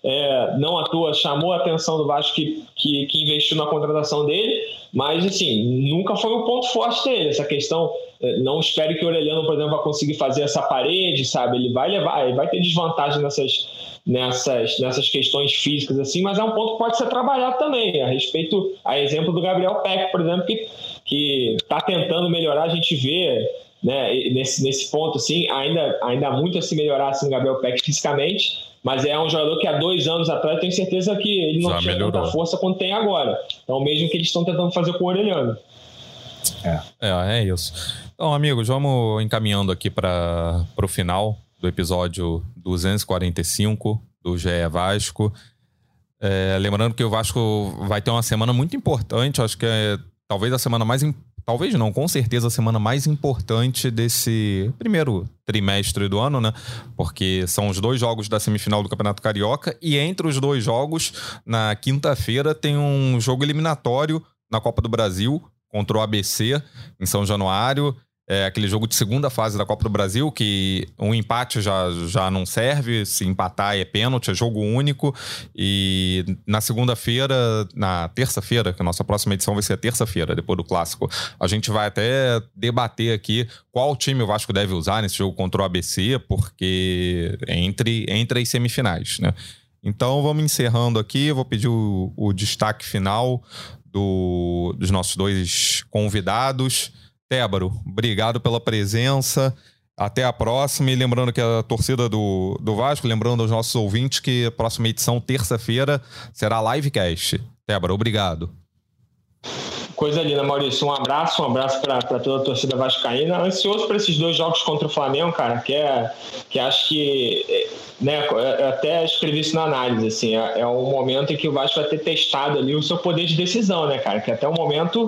é, 0.04 0.58
não 0.58 0.76
à 0.80 0.86
toa 0.86 1.14
chamou 1.14 1.54
a 1.54 1.58
atenção 1.58 2.00
do 2.00 2.08
Vasco 2.08 2.34
que, 2.34 2.64
que, 2.76 3.06
que 3.06 3.22
investiu 3.22 3.58
na 3.58 3.68
contratação 3.68 4.26
dele 4.26 4.82
mas, 4.94 5.26
assim, 5.26 5.90
nunca 5.90 6.16
foi 6.16 6.32
o 6.32 6.46
ponto 6.46 6.68
forte 6.68 7.04
dele. 7.04 7.30
Essa 7.30 7.44
questão, 7.44 7.92
é, 8.22 8.38
não 8.38 8.60
espere 8.60 8.94
que 8.96 9.04
o 9.04 9.08
Orelhano, 9.08 9.44
por 9.44 9.56
exemplo, 9.56 9.72
vá 9.72 9.80
conseguir 9.80 10.14
fazer 10.14 10.44
essa 10.44 10.62
parede, 10.62 11.26
sabe? 11.26 11.58
Ele 11.58 11.74
vai 11.74 11.90
levar, 11.90 12.28
ele 12.28 12.36
vai 12.36 12.48
ter 12.48 12.62
desvantagem 12.62 13.24
nessas, 13.24 14.00
nessas, 14.06 14.80
nessas 14.80 15.10
questões 15.10 15.52
físicas, 15.52 15.98
assim, 16.00 16.22
mas 16.22 16.38
é 16.38 16.44
um 16.44 16.52
ponto 16.52 16.74
que 16.74 16.78
pode 16.78 16.98
ser 16.98 17.08
trabalhado 17.08 17.58
também. 17.58 18.04
A 18.04 18.08
respeito, 18.08 18.74
a 18.86 19.00
exemplo 19.00 19.34
do 19.34 19.42
Gabriel 19.42 19.82
Peck, 19.82 20.12
por 20.12 20.22
exemplo, 20.22 20.46
que 20.46 21.56
está 21.56 21.82
tentando 21.82 22.30
melhorar, 22.30 22.64
a 22.64 22.70
gente 22.70 22.96
vê 22.96 23.50
né, 23.84 24.14
nesse, 24.32 24.64
nesse 24.64 24.90
ponto, 24.90 25.18
assim, 25.18 25.50
ainda, 25.50 26.00
ainda 26.04 26.28
há 26.30 26.32
muito 26.32 26.58
a 26.58 26.62
se 26.62 26.76
melhorar 26.76 27.10
assim, 27.10 27.28
o 27.28 27.30
Gabriel 27.30 27.60
Peck 27.60 27.84
fisicamente, 27.84 28.64
mas 28.82 29.04
é 29.06 29.18
um 29.20 29.30
jogador 29.30 29.60
que 29.60 29.68
há 29.68 29.78
dois 29.78 30.08
anos 30.08 30.30
atrás 30.30 30.56
eu 30.56 30.62
tenho 30.62 30.72
certeza 30.72 31.16
que 31.16 31.42
ele 31.42 31.62
não 31.62 31.72
Já 31.72 31.80
tinha 31.80 31.94
melhorou. 31.94 32.22
tanta 32.22 32.32
força 32.32 32.58
quanto 32.58 32.80
tem 32.80 32.94
agora. 32.94 33.38
Então, 33.64 33.82
mesmo 33.84 34.10
que 34.10 34.18
eles 34.18 34.28
estão 34.28 34.44
tentando 34.44 34.72
fazer 34.72 34.94
com 34.94 35.06
o 35.06 35.08
Orelhano. 35.08 35.58
É. 36.64 36.80
é, 37.02 37.40
é 37.40 37.44
isso. 37.44 37.74
Então, 38.14 38.34
amigos, 38.34 38.68
vamos 38.68 39.22
encaminhando 39.24 39.72
aqui 39.72 39.90
para 39.90 40.66
o 40.82 40.88
final 40.88 41.38
do 41.60 41.68
episódio 41.68 42.44
245 42.58 44.02
do 44.22 44.38
GE 44.38 44.50
Vasco. 44.70 45.34
É, 46.22 46.58
lembrando 46.60 46.94
que 46.94 47.04
o 47.04 47.10
Vasco 47.10 47.74
vai 47.88 48.02
ter 48.02 48.12
uma 48.12 48.24
semana 48.24 48.54
muito 48.54 48.76
importante, 48.76 49.42
acho 49.42 49.58
que 49.58 49.66
é 49.66 49.98
talvez 50.28 50.54
a 50.54 50.58
semana 50.58 50.86
mais 50.86 51.04
talvez 51.46 51.74
não, 51.74 51.92
com 51.92 52.08
certeza 52.08 52.48
a 52.48 52.52
semana 52.52 52.80
mais 52.80 53.08
importante 53.08 53.90
desse 53.92 54.72
primeiro 54.78 55.28
trimestre 55.46 56.08
do 56.08 56.20
ano, 56.20 56.40
né? 56.40 56.54
Porque 56.96 57.46
são 57.48 57.68
os 57.68 57.80
dois 57.80 58.00
jogos 58.00 58.30
da 58.30 58.40
semifinal 58.40 58.82
do 58.82 58.90
Campeonato 58.90 59.22
Carioca 59.22 59.78
e 59.82 59.98
entre 59.98 60.28
os 60.28 60.40
dois 60.40 60.64
jogos, 60.64 61.42
na 61.46 61.76
quinta-feira, 61.76 62.56
tem 62.56 62.78
um 62.78 63.20
jogo 63.20 63.44
eliminatório 63.44 64.24
na 64.52 64.62
Copa 64.62 64.82
do 64.82 64.90
Brasil 64.90 65.42
contra 65.68 65.98
o 65.98 66.02
ABC 66.02 66.62
em 67.00 67.06
São 67.06 67.26
Januário. 67.26 67.96
É 68.26 68.46
aquele 68.46 68.70
jogo 68.70 68.88
de 68.88 68.96
segunda 68.96 69.30
fase 69.30 69.58
da 69.58 69.66
Copa 69.66 69.84
do 69.84 69.90
Brasil, 69.90 70.32
que 70.32 70.88
um 70.98 71.14
empate 71.14 71.62
já, 71.62 71.92
já 72.08 72.32
não 72.32 72.46
serve, 72.46 73.06
se 73.06 73.26
empatar 73.26 73.76
é 73.76 73.84
pênalti, 73.84 74.32
é 74.32 74.34
jogo 74.34 74.62
único. 74.62 75.14
E 75.54 76.24
na 76.48 76.62
segunda-feira, 76.62 77.36
na 77.76 78.08
terça-feira, 78.08 78.72
que 78.72 78.82
a 78.82 78.86
nossa 78.86 79.04
próxima 79.04 79.34
edição 79.34 79.54
vai 79.54 79.62
ser 79.62 79.76
terça-feira, 79.76 80.34
depois 80.34 80.56
do 80.56 80.64
clássico, 80.64 81.12
a 81.38 81.48
gente 81.48 81.70
vai 81.70 81.88
até 81.88 82.42
debater 82.56 83.14
aqui 83.14 83.46
qual 83.72 83.94
time 83.94 84.24
o 84.24 84.28
Vasco 84.28 84.54
deve 84.54 84.74
usar 84.74 85.02
nesse 85.02 85.18
jogo 85.18 85.36
contra 85.36 85.62
o 85.62 85.66
ABC, 85.66 86.18
porque 86.30 87.38
entre, 87.46 88.06
entre 88.08 88.40
as 88.40 88.48
semifinais, 88.48 89.20
né? 89.20 89.34
Então 89.84 90.24
vamos 90.24 90.46
encerrando 90.46 90.98
aqui, 90.98 91.30
vou 91.34 91.44
pedir 91.44 91.68
o, 91.68 92.14
o 92.16 92.32
destaque 92.32 92.86
final 92.86 93.44
do, 93.86 94.74
dos 94.78 94.90
nossos 94.90 95.18
dois 95.18 95.84
convidados. 95.90 96.92
Tébaro, 97.34 97.74
obrigado 97.84 98.40
pela 98.40 98.60
presença. 98.60 99.56
Até 99.98 100.24
a 100.24 100.32
próxima. 100.32 100.92
E 100.92 100.96
lembrando 100.96 101.34
que 101.34 101.42
a 101.42 101.64
torcida 101.64 102.08
do, 102.08 102.56
do 102.62 102.76
Vasco, 102.76 103.08
lembrando 103.08 103.42
aos 103.42 103.50
nossos 103.50 103.74
ouvintes 103.74 104.20
que 104.20 104.46
a 104.46 104.52
próxima 104.52 104.88
edição, 104.88 105.20
terça-feira, 105.20 106.00
será 106.32 106.62
livecast. 106.76 107.42
Tébaro, 107.66 107.96
obrigado. 107.96 108.52
Coisa 110.04 110.22
linda, 110.22 110.44
Maurício. 110.44 110.86
Um 110.86 110.92
abraço, 110.92 111.42
um 111.42 111.46
abraço 111.46 111.80
para 111.80 112.20
toda 112.20 112.42
a 112.42 112.44
torcida 112.44 112.76
vascaína. 112.76 113.40
Ansioso 113.40 113.88
para 113.88 113.96
esses 113.96 114.18
dois 114.18 114.36
jogos 114.36 114.62
contra 114.62 114.86
o 114.86 114.90
Flamengo, 114.90 115.32
cara, 115.32 115.60
que, 115.60 115.74
é, 115.74 116.12
que 116.50 116.60
acho 116.60 116.90
que 116.90 117.70
né, 118.04 118.28
eu 118.30 118.68
até 118.68 119.06
escrevi 119.06 119.40
isso 119.40 119.56
na 119.56 119.64
análise, 119.64 120.08
assim, 120.08 120.36
é, 120.36 120.60
é 120.60 120.68
um 120.68 120.90
momento 120.90 121.32
em 121.32 121.38
que 121.38 121.48
o 121.48 121.54
Vasco 121.54 121.80
vai 121.80 121.90
ter 121.90 122.00
testado 122.00 122.60
ali 122.60 122.76
o 122.76 122.84
seu 122.84 122.98
poder 122.98 123.26
de 123.26 123.36
decisão, 123.36 123.88
né, 123.88 123.98
cara? 123.98 124.20
Que 124.20 124.30
até 124.30 124.46
o 124.46 124.54
momento, 124.54 125.08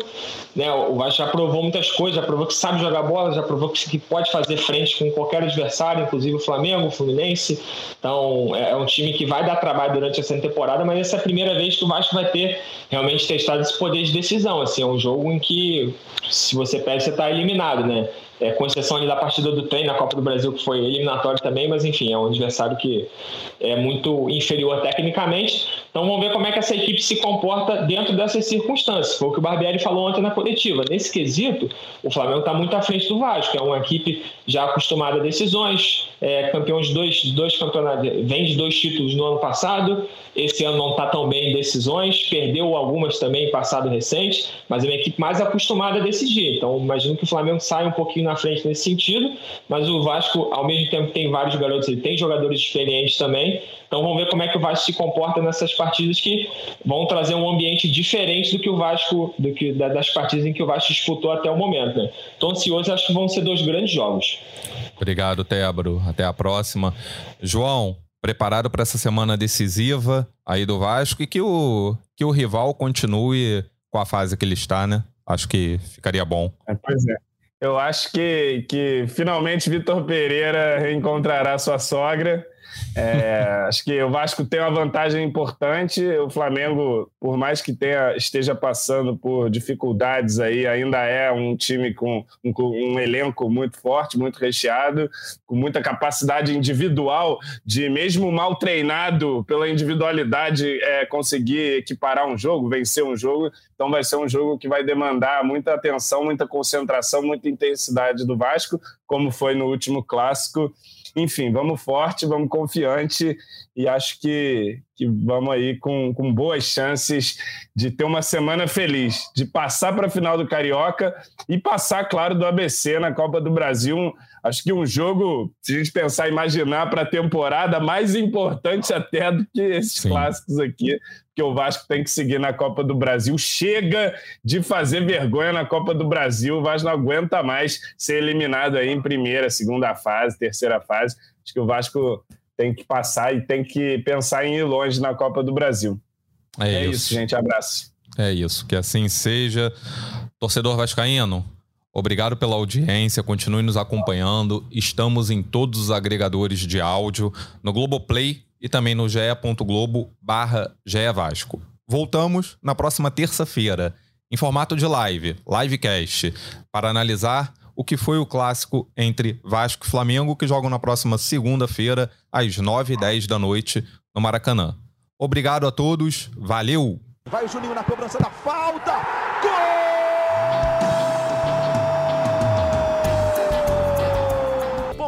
né, 0.56 0.72
o 0.72 0.96
Vasco 0.96 1.18
já 1.18 1.28
provou 1.28 1.62
muitas 1.62 1.91
coisas, 1.91 2.16
já 2.16 2.26
provou 2.26 2.48
que 2.48 2.54
sabe 2.54 2.80
jogar 2.80 3.04
bola, 3.04 3.34
já 3.34 3.43
provou 3.43 3.68
que, 3.70 3.89
que 3.89 4.00
pode 4.00 4.32
fazer 4.32 4.56
frente 4.56 4.98
com 4.98 5.12
qualquer 5.12 5.43
adversário, 5.43 6.04
inclusive 6.04 6.36
o 6.36 6.39
Flamengo, 6.39 6.88
o 6.88 6.91
Fluminense. 6.91 7.62
Então, 8.00 8.56
é, 8.56 8.72
é 8.72 8.76
um 8.78 8.86
time 8.86 9.12
que 9.12 9.26
vai 9.26 9.46
dar 9.46 9.58
trabalho 9.58 9.93
durante 9.93 10.22
essa 10.22 10.38
temporada, 10.38 10.86
mas 10.86 11.00
essa 11.00 11.18
é 11.18 11.20
a 11.20 11.22
primeira 11.22 11.54
vez 11.56 11.76
que 11.76 11.84
o 11.84 11.88
Vasco 11.88 12.16
vai 12.16 12.26
ter 12.32 12.62
realmente 12.89 13.28
testado 13.28 13.62
esse 13.62 13.78
poder 13.78 14.04
de 14.04 14.14
decisão, 14.14 14.62
assim, 14.62 14.84
é 14.86 14.91
um 14.91 14.99
jogo 14.99 15.31
em 15.31 15.39
que 15.39 15.93
se 16.29 16.55
você 16.55 16.79
perde, 16.79 17.03
você 17.03 17.11
está 17.11 17.29
eliminado, 17.29 17.86
né? 17.86 18.07
é, 18.39 18.51
com 18.51 18.65
exceção 18.65 18.97
ali 18.97 19.07
da 19.07 19.15
partida 19.15 19.51
do 19.51 19.63
trem 19.63 19.86
na 19.86 19.93
Copa 19.93 20.15
do 20.15 20.21
Brasil, 20.21 20.51
que 20.51 20.63
foi 20.63 20.79
eliminatório 20.79 21.41
também, 21.41 21.67
mas 21.67 21.86
enfim, 21.86 22.11
é 22.11 22.17
um 22.17 22.27
adversário 22.27 22.75
que 22.77 23.07
é 23.59 23.75
muito 23.75 24.29
inferior 24.29 24.81
tecnicamente. 24.81 25.67
Então 25.89 26.05
vamos 26.05 26.19
ver 26.19 26.33
como 26.33 26.45
é 26.45 26.51
que 26.51 26.59
essa 26.59 26.75
equipe 26.75 27.01
se 27.01 27.17
comporta 27.17 27.83
dentro 27.83 28.15
dessas 28.15 28.45
circunstâncias. 28.45 29.17
Foi 29.17 29.29
o 29.29 29.31
que 29.31 29.39
o 29.39 29.41
Barbieri 29.41 29.79
falou 29.79 30.09
ontem 30.09 30.21
na 30.21 30.31
coletiva. 30.31 30.83
Nesse 30.89 31.11
quesito, 31.11 31.69
o 32.03 32.11
Flamengo 32.11 32.39
está 32.39 32.53
muito 32.53 32.75
à 32.75 32.81
frente 32.81 33.07
do 33.07 33.19
Vasco, 33.19 33.57
é 33.57 33.61
uma 33.61 33.77
equipe 33.77 34.23
já 34.45 34.65
acostumada 34.65 35.19
a 35.19 35.23
decisões, 35.23 36.09
é, 36.22 36.49
campeão 36.49 36.82
de 36.82 36.93
dois, 36.93 37.24
dois 37.32 37.57
campeonatos, 37.57 38.09
vem 38.24 38.45
de 38.45 38.55
dois 38.55 38.80
títulos 38.80 39.16
no 39.16 39.26
ano 39.26 39.39
passado, 39.39 40.07
esse 40.36 40.63
ano 40.66 40.78
não 40.78 40.91
está 40.91 41.07
tão 41.07 41.30
bem 41.30 41.51
em 41.51 41.55
decisões, 41.55 42.24
perdeu 42.30 42.76
algumas 42.76 43.20
também 43.20 43.47
em 43.47 43.51
passado 43.51 43.89
recente, 43.89 44.49
mas 44.68 44.84
é 44.84 44.88
uma 44.88 44.95
equipe 44.95 45.20
mais 45.20 45.39
acostumada 45.39 45.99
a 45.99 46.01
decidir. 46.01 46.57
Então, 46.57 46.78
imagino 46.78 47.16
que 47.16 47.24
o 47.24 47.28
Flamengo 47.28 47.59
saia 47.59 47.88
um 47.88 47.91
pouquinho 47.91 48.26
na 48.26 48.36
frente 48.36 48.68
nesse 48.68 48.84
sentido, 48.84 49.32
mas 49.70 49.89
o 49.89 50.01
Vasco, 50.03 50.49
ao 50.51 50.66
mesmo 50.66 50.89
tempo, 50.89 51.11
tem 51.11 51.30
vários 51.30 51.55
garotos, 51.55 51.88
ele 51.88 52.01
tem 52.01 52.18
jogadores 52.18 52.59
experientes 52.59 53.18
também. 53.18 53.61
Então, 53.96 54.04
vamos 54.04 54.22
ver 54.22 54.30
como 54.30 54.43
é 54.43 54.50
que 54.50 54.58
o 54.58 54.60
Vasco 54.60 54.88
se 54.88 54.91
comporta 54.91 55.41
nessas 55.41 55.74
partidas 55.74 56.20
que 56.20 56.50
vão 56.86 57.08
trazer 57.08 57.34
um 57.34 57.50
ambiente 57.50 57.89
diferente 57.89 58.52
do 58.52 58.62
que 58.62 58.70
o 58.70 58.76
Vasco, 58.76 59.34
do 59.39 59.54
que 59.54 59.72
das 59.72 60.10
partidas 60.10 60.46
em 60.46 60.52
que 60.52 60.62
o 60.62 60.66
Vasco 60.66 60.91
disputou 60.91 61.32
até 61.32 61.50
o 61.50 61.56
momento. 61.56 61.98
Né? 62.00 62.12
Estou 62.34 62.52
ansioso, 62.52 62.91
acho 62.91 63.08
que 63.08 63.14
vão 63.14 63.30
ser 63.30 63.39
dois 63.39 63.62
grandes 63.62 63.91
jogos. 63.91 64.38
Obrigado, 64.98 65.46
Tébaro. 65.46 66.02
Até 66.06 66.26
a 66.26 66.34
próxima. 66.34 66.93
João, 67.41 67.96
preparado 68.22 68.70
para 68.70 68.82
essa 68.82 68.98
semana 68.98 69.38
decisiva 69.38 70.28
aí 70.46 70.66
do 70.66 70.78
Vasco 70.78 71.24
e 71.24 71.28
que 71.28 71.39
o, 71.39 71.96
que 72.18 72.26
o 72.26 72.32
rival 72.32 72.74
continue 72.74 73.64
com 73.89 73.98
a 73.98 74.06
fase 74.06 74.36
que 74.36 74.43
ele 74.43 74.56
está, 74.56 74.86
né? 74.86 75.06
Acho 75.26 75.48
que 75.48 75.80
ficaria 75.93 76.26
bom. 76.26 76.52
É, 76.68 76.76
pois 76.76 77.02
é. 77.08 77.16
Eu 77.62 77.80
acho 77.80 78.12
que, 78.12 78.66
que 78.68 79.06
finalmente 79.08 79.70
Vitor 79.70 80.04
Pereira 80.04 80.80
reencontrará 80.80 81.58
sua 81.58 81.80
sogra. 81.80 82.46
É, 82.96 83.66
acho 83.68 83.84
que 83.84 84.02
o 84.02 84.10
Vasco 84.10 84.46
tem 84.46 84.62
uma 84.62 84.72
vantagem 84.72 85.22
importante. 85.22 86.02
O 86.20 86.30
Flamengo, 86.30 87.12
por 87.20 87.36
mais 87.36 87.62
que 87.62 87.74
tenha, 87.74 88.16
esteja 88.16 88.56
passando 88.56 89.18
por 89.18 89.50
dificuldades 89.50 90.39
aí, 90.39 90.66
ainda 90.66 91.00
é 91.00 91.30
um 91.30 91.58
time 91.58 91.93
com 91.93 92.26
um, 92.41 92.54
um, 92.58 93.00
elenco 93.00 93.50
muito 93.50 93.78
forte, 93.82 94.18
muito 94.18 94.38
recheado, 94.38 95.10
com 95.46 95.56
muita 95.56 95.82
capacidade 95.82 96.56
individual 96.56 97.38
de, 97.66 97.89
mesmo 97.89 98.32
mal 98.32 98.56
treinado 98.56 99.43
pela 99.46 99.68
individualidade, 99.68 100.82
é, 100.82 101.06
conseguir 101.06 101.80
equiparar 101.80 102.26
um 102.26 102.38
jogo, 102.38 102.70
vencer 102.70 103.04
um 103.04 103.18
jogo. 103.18 103.52
Então 103.74 103.91
vai 103.91 104.06
ser 104.06 104.16
um 104.16 104.30
jogo 104.30 104.58
que 104.58 104.70
vai 104.70 104.86
demandar 104.86 105.43
muita 105.43 105.74
atenção, 105.74 106.24
muita 106.24 106.48
concentração, 106.48 107.22
muita 107.22 107.50
intensidade 107.50 108.26
do 108.26 108.38
Vasco, 108.38 108.80
como 109.06 109.32
foi 109.32 109.54
no 109.54 109.66
último 109.66 110.02
clássico. 110.02 110.74
Enfim, 111.16 111.51
vamos 111.51 111.82
forte, 111.82 112.26
vamos 112.26 112.49
confiante 112.49 113.38
e 113.74 113.88
acho 113.88 114.20
que, 114.20 114.80
que 114.95 115.07
vamos 115.07 115.53
aí 115.53 115.78
com, 115.78 116.13
com 116.13 116.34
boas 116.34 116.66
chances 116.66 117.38
de 117.74 117.89
ter 117.89 118.03
uma 118.03 118.22
semana 118.22 118.68
feliz, 118.68 119.32
de 119.34 119.45
passar 119.45 119.95
para 119.95 120.07
a 120.07 120.09
final 120.09 120.38
do 120.38 120.47
Carioca 120.47 121.16
e 121.47 121.57
passar, 121.57 122.03
claro, 122.09 122.36
do 122.36 122.45
ABC 122.45 122.99
na 122.99 123.13
Copa 123.13 123.39
do 123.39 123.49
Brasil. 123.49 124.13
Acho 124.46 124.62
que 124.62 124.72
um 124.72 124.86
jogo, 124.86 125.52
se 125.60 125.74
a 125.74 125.78
gente 125.80 125.91
pensar, 125.91 126.30
imaginar 126.30 126.88
para 126.88 127.02
a 127.02 127.06
temporada, 127.06 127.80
mais 127.80 128.14
importante 128.14 128.93
até 128.93 129.32
do 129.32 129.43
que 129.52 129.60
esses 129.60 129.93
Sim. 129.93 130.10
clássicos 130.10 130.60
aqui, 130.60 131.00
que 131.36 131.41
o 131.41 131.52
Vasco 131.52 131.88
tem 131.88 132.04
que 132.04 132.12
seguir 132.12 132.39
na 132.39 132.54
Copa 132.54 132.84
do 132.84 132.93
Brasil. 132.93 133.36
Chega 133.39 134.14
de 134.43 134.62
fazer 134.62 135.04
vergonha 135.04 135.52
na 135.52 135.66
Copa 135.66 135.96
do 135.96 136.08
Brasil. 136.08 136.60
O 136.60 136.62
Vasco 136.62 136.88
não 136.88 136.93
aguenta 136.93 137.41
mais 137.41 137.82
ser 137.98 138.22
eliminado 138.22 138.78
aí 138.78 138.88
em 138.88 139.02
primeira, 139.02 139.50
segunda 139.50 139.96
fase, 139.96 140.38
terceira 140.38 140.80
fase. 140.80 141.16
Acho 141.43 141.52
que 141.52 141.60
o 141.60 141.66
Vasco 141.66 142.24
tem 142.56 142.72
que 142.72 142.84
passar 142.84 143.36
e 143.36 143.41
tem 143.41 143.64
que 143.64 143.98
pensar 144.06 144.46
em 144.46 144.58
ir 144.58 144.64
longe 144.64 145.02
na 145.02 145.16
Copa 145.16 145.41
do 145.41 145.56
Brasil. 145.56 146.00
É, 146.60 146.72
é 146.72 146.82
isso. 146.84 146.91
isso, 146.91 147.14
gente. 147.16 147.36
Abraço. 147.36 147.91
É 148.16 148.32
isso. 148.32 148.64
Que 148.68 148.76
assim 148.76 149.10
seja. 149.10 149.74
Torcedor 150.39 150.78
Vascaíno, 150.78 151.43
Obrigado 151.98 152.36
pela 152.36 152.56
audiência, 152.56 153.24
continue 153.24 153.64
nos 153.64 153.78
acompanhando. 153.78 154.68
Estamos 154.70 155.30
em 155.30 155.41
todos 155.41 155.80
os 155.80 155.91
agregadores 155.91 156.60
de 156.60 156.82
áudio, 156.82 157.32
no 157.64 157.72
Globoplay 157.72 158.43
e 158.60 158.68
também 158.68 158.93
no 158.93 159.08
ge.globo 159.08 160.12
barra 160.22 160.76
Vasco. 161.14 161.62
Voltamos 161.88 162.58
na 162.62 162.76
próxima 162.76 163.10
terça-feira, 163.10 163.96
em 164.30 164.36
formato 164.36 164.76
de 164.76 164.86
live, 164.86 165.38
livecast, 165.48 166.34
para 166.70 166.89
analisar 166.89 167.54
o 167.74 167.82
que 167.82 167.96
foi 167.96 168.18
o 168.18 168.26
clássico 168.26 168.91
entre 168.98 169.39
Vasco 169.41 169.88
e 169.88 169.89
Flamengo, 169.89 170.36
que 170.36 170.48
jogam 170.48 170.70
na 170.70 170.80
próxima 170.80 171.18
segunda-feira, 171.18 172.12
às 172.30 172.58
9h10 172.58 173.26
da 173.26 173.39
noite, 173.39 173.82
no 174.14 174.22
Maracanã. 174.22 174.76
Obrigado 175.18 175.66
a 175.66 175.72
todos, 175.72 176.30
valeu! 176.36 177.00
Vai 177.30 177.46
o 177.46 177.48
Juninho 177.48 177.74
na 177.74 177.86
cobrança 177.86 178.20
da 178.20 178.30
falta! 178.30 178.91
Gol! 179.41 179.84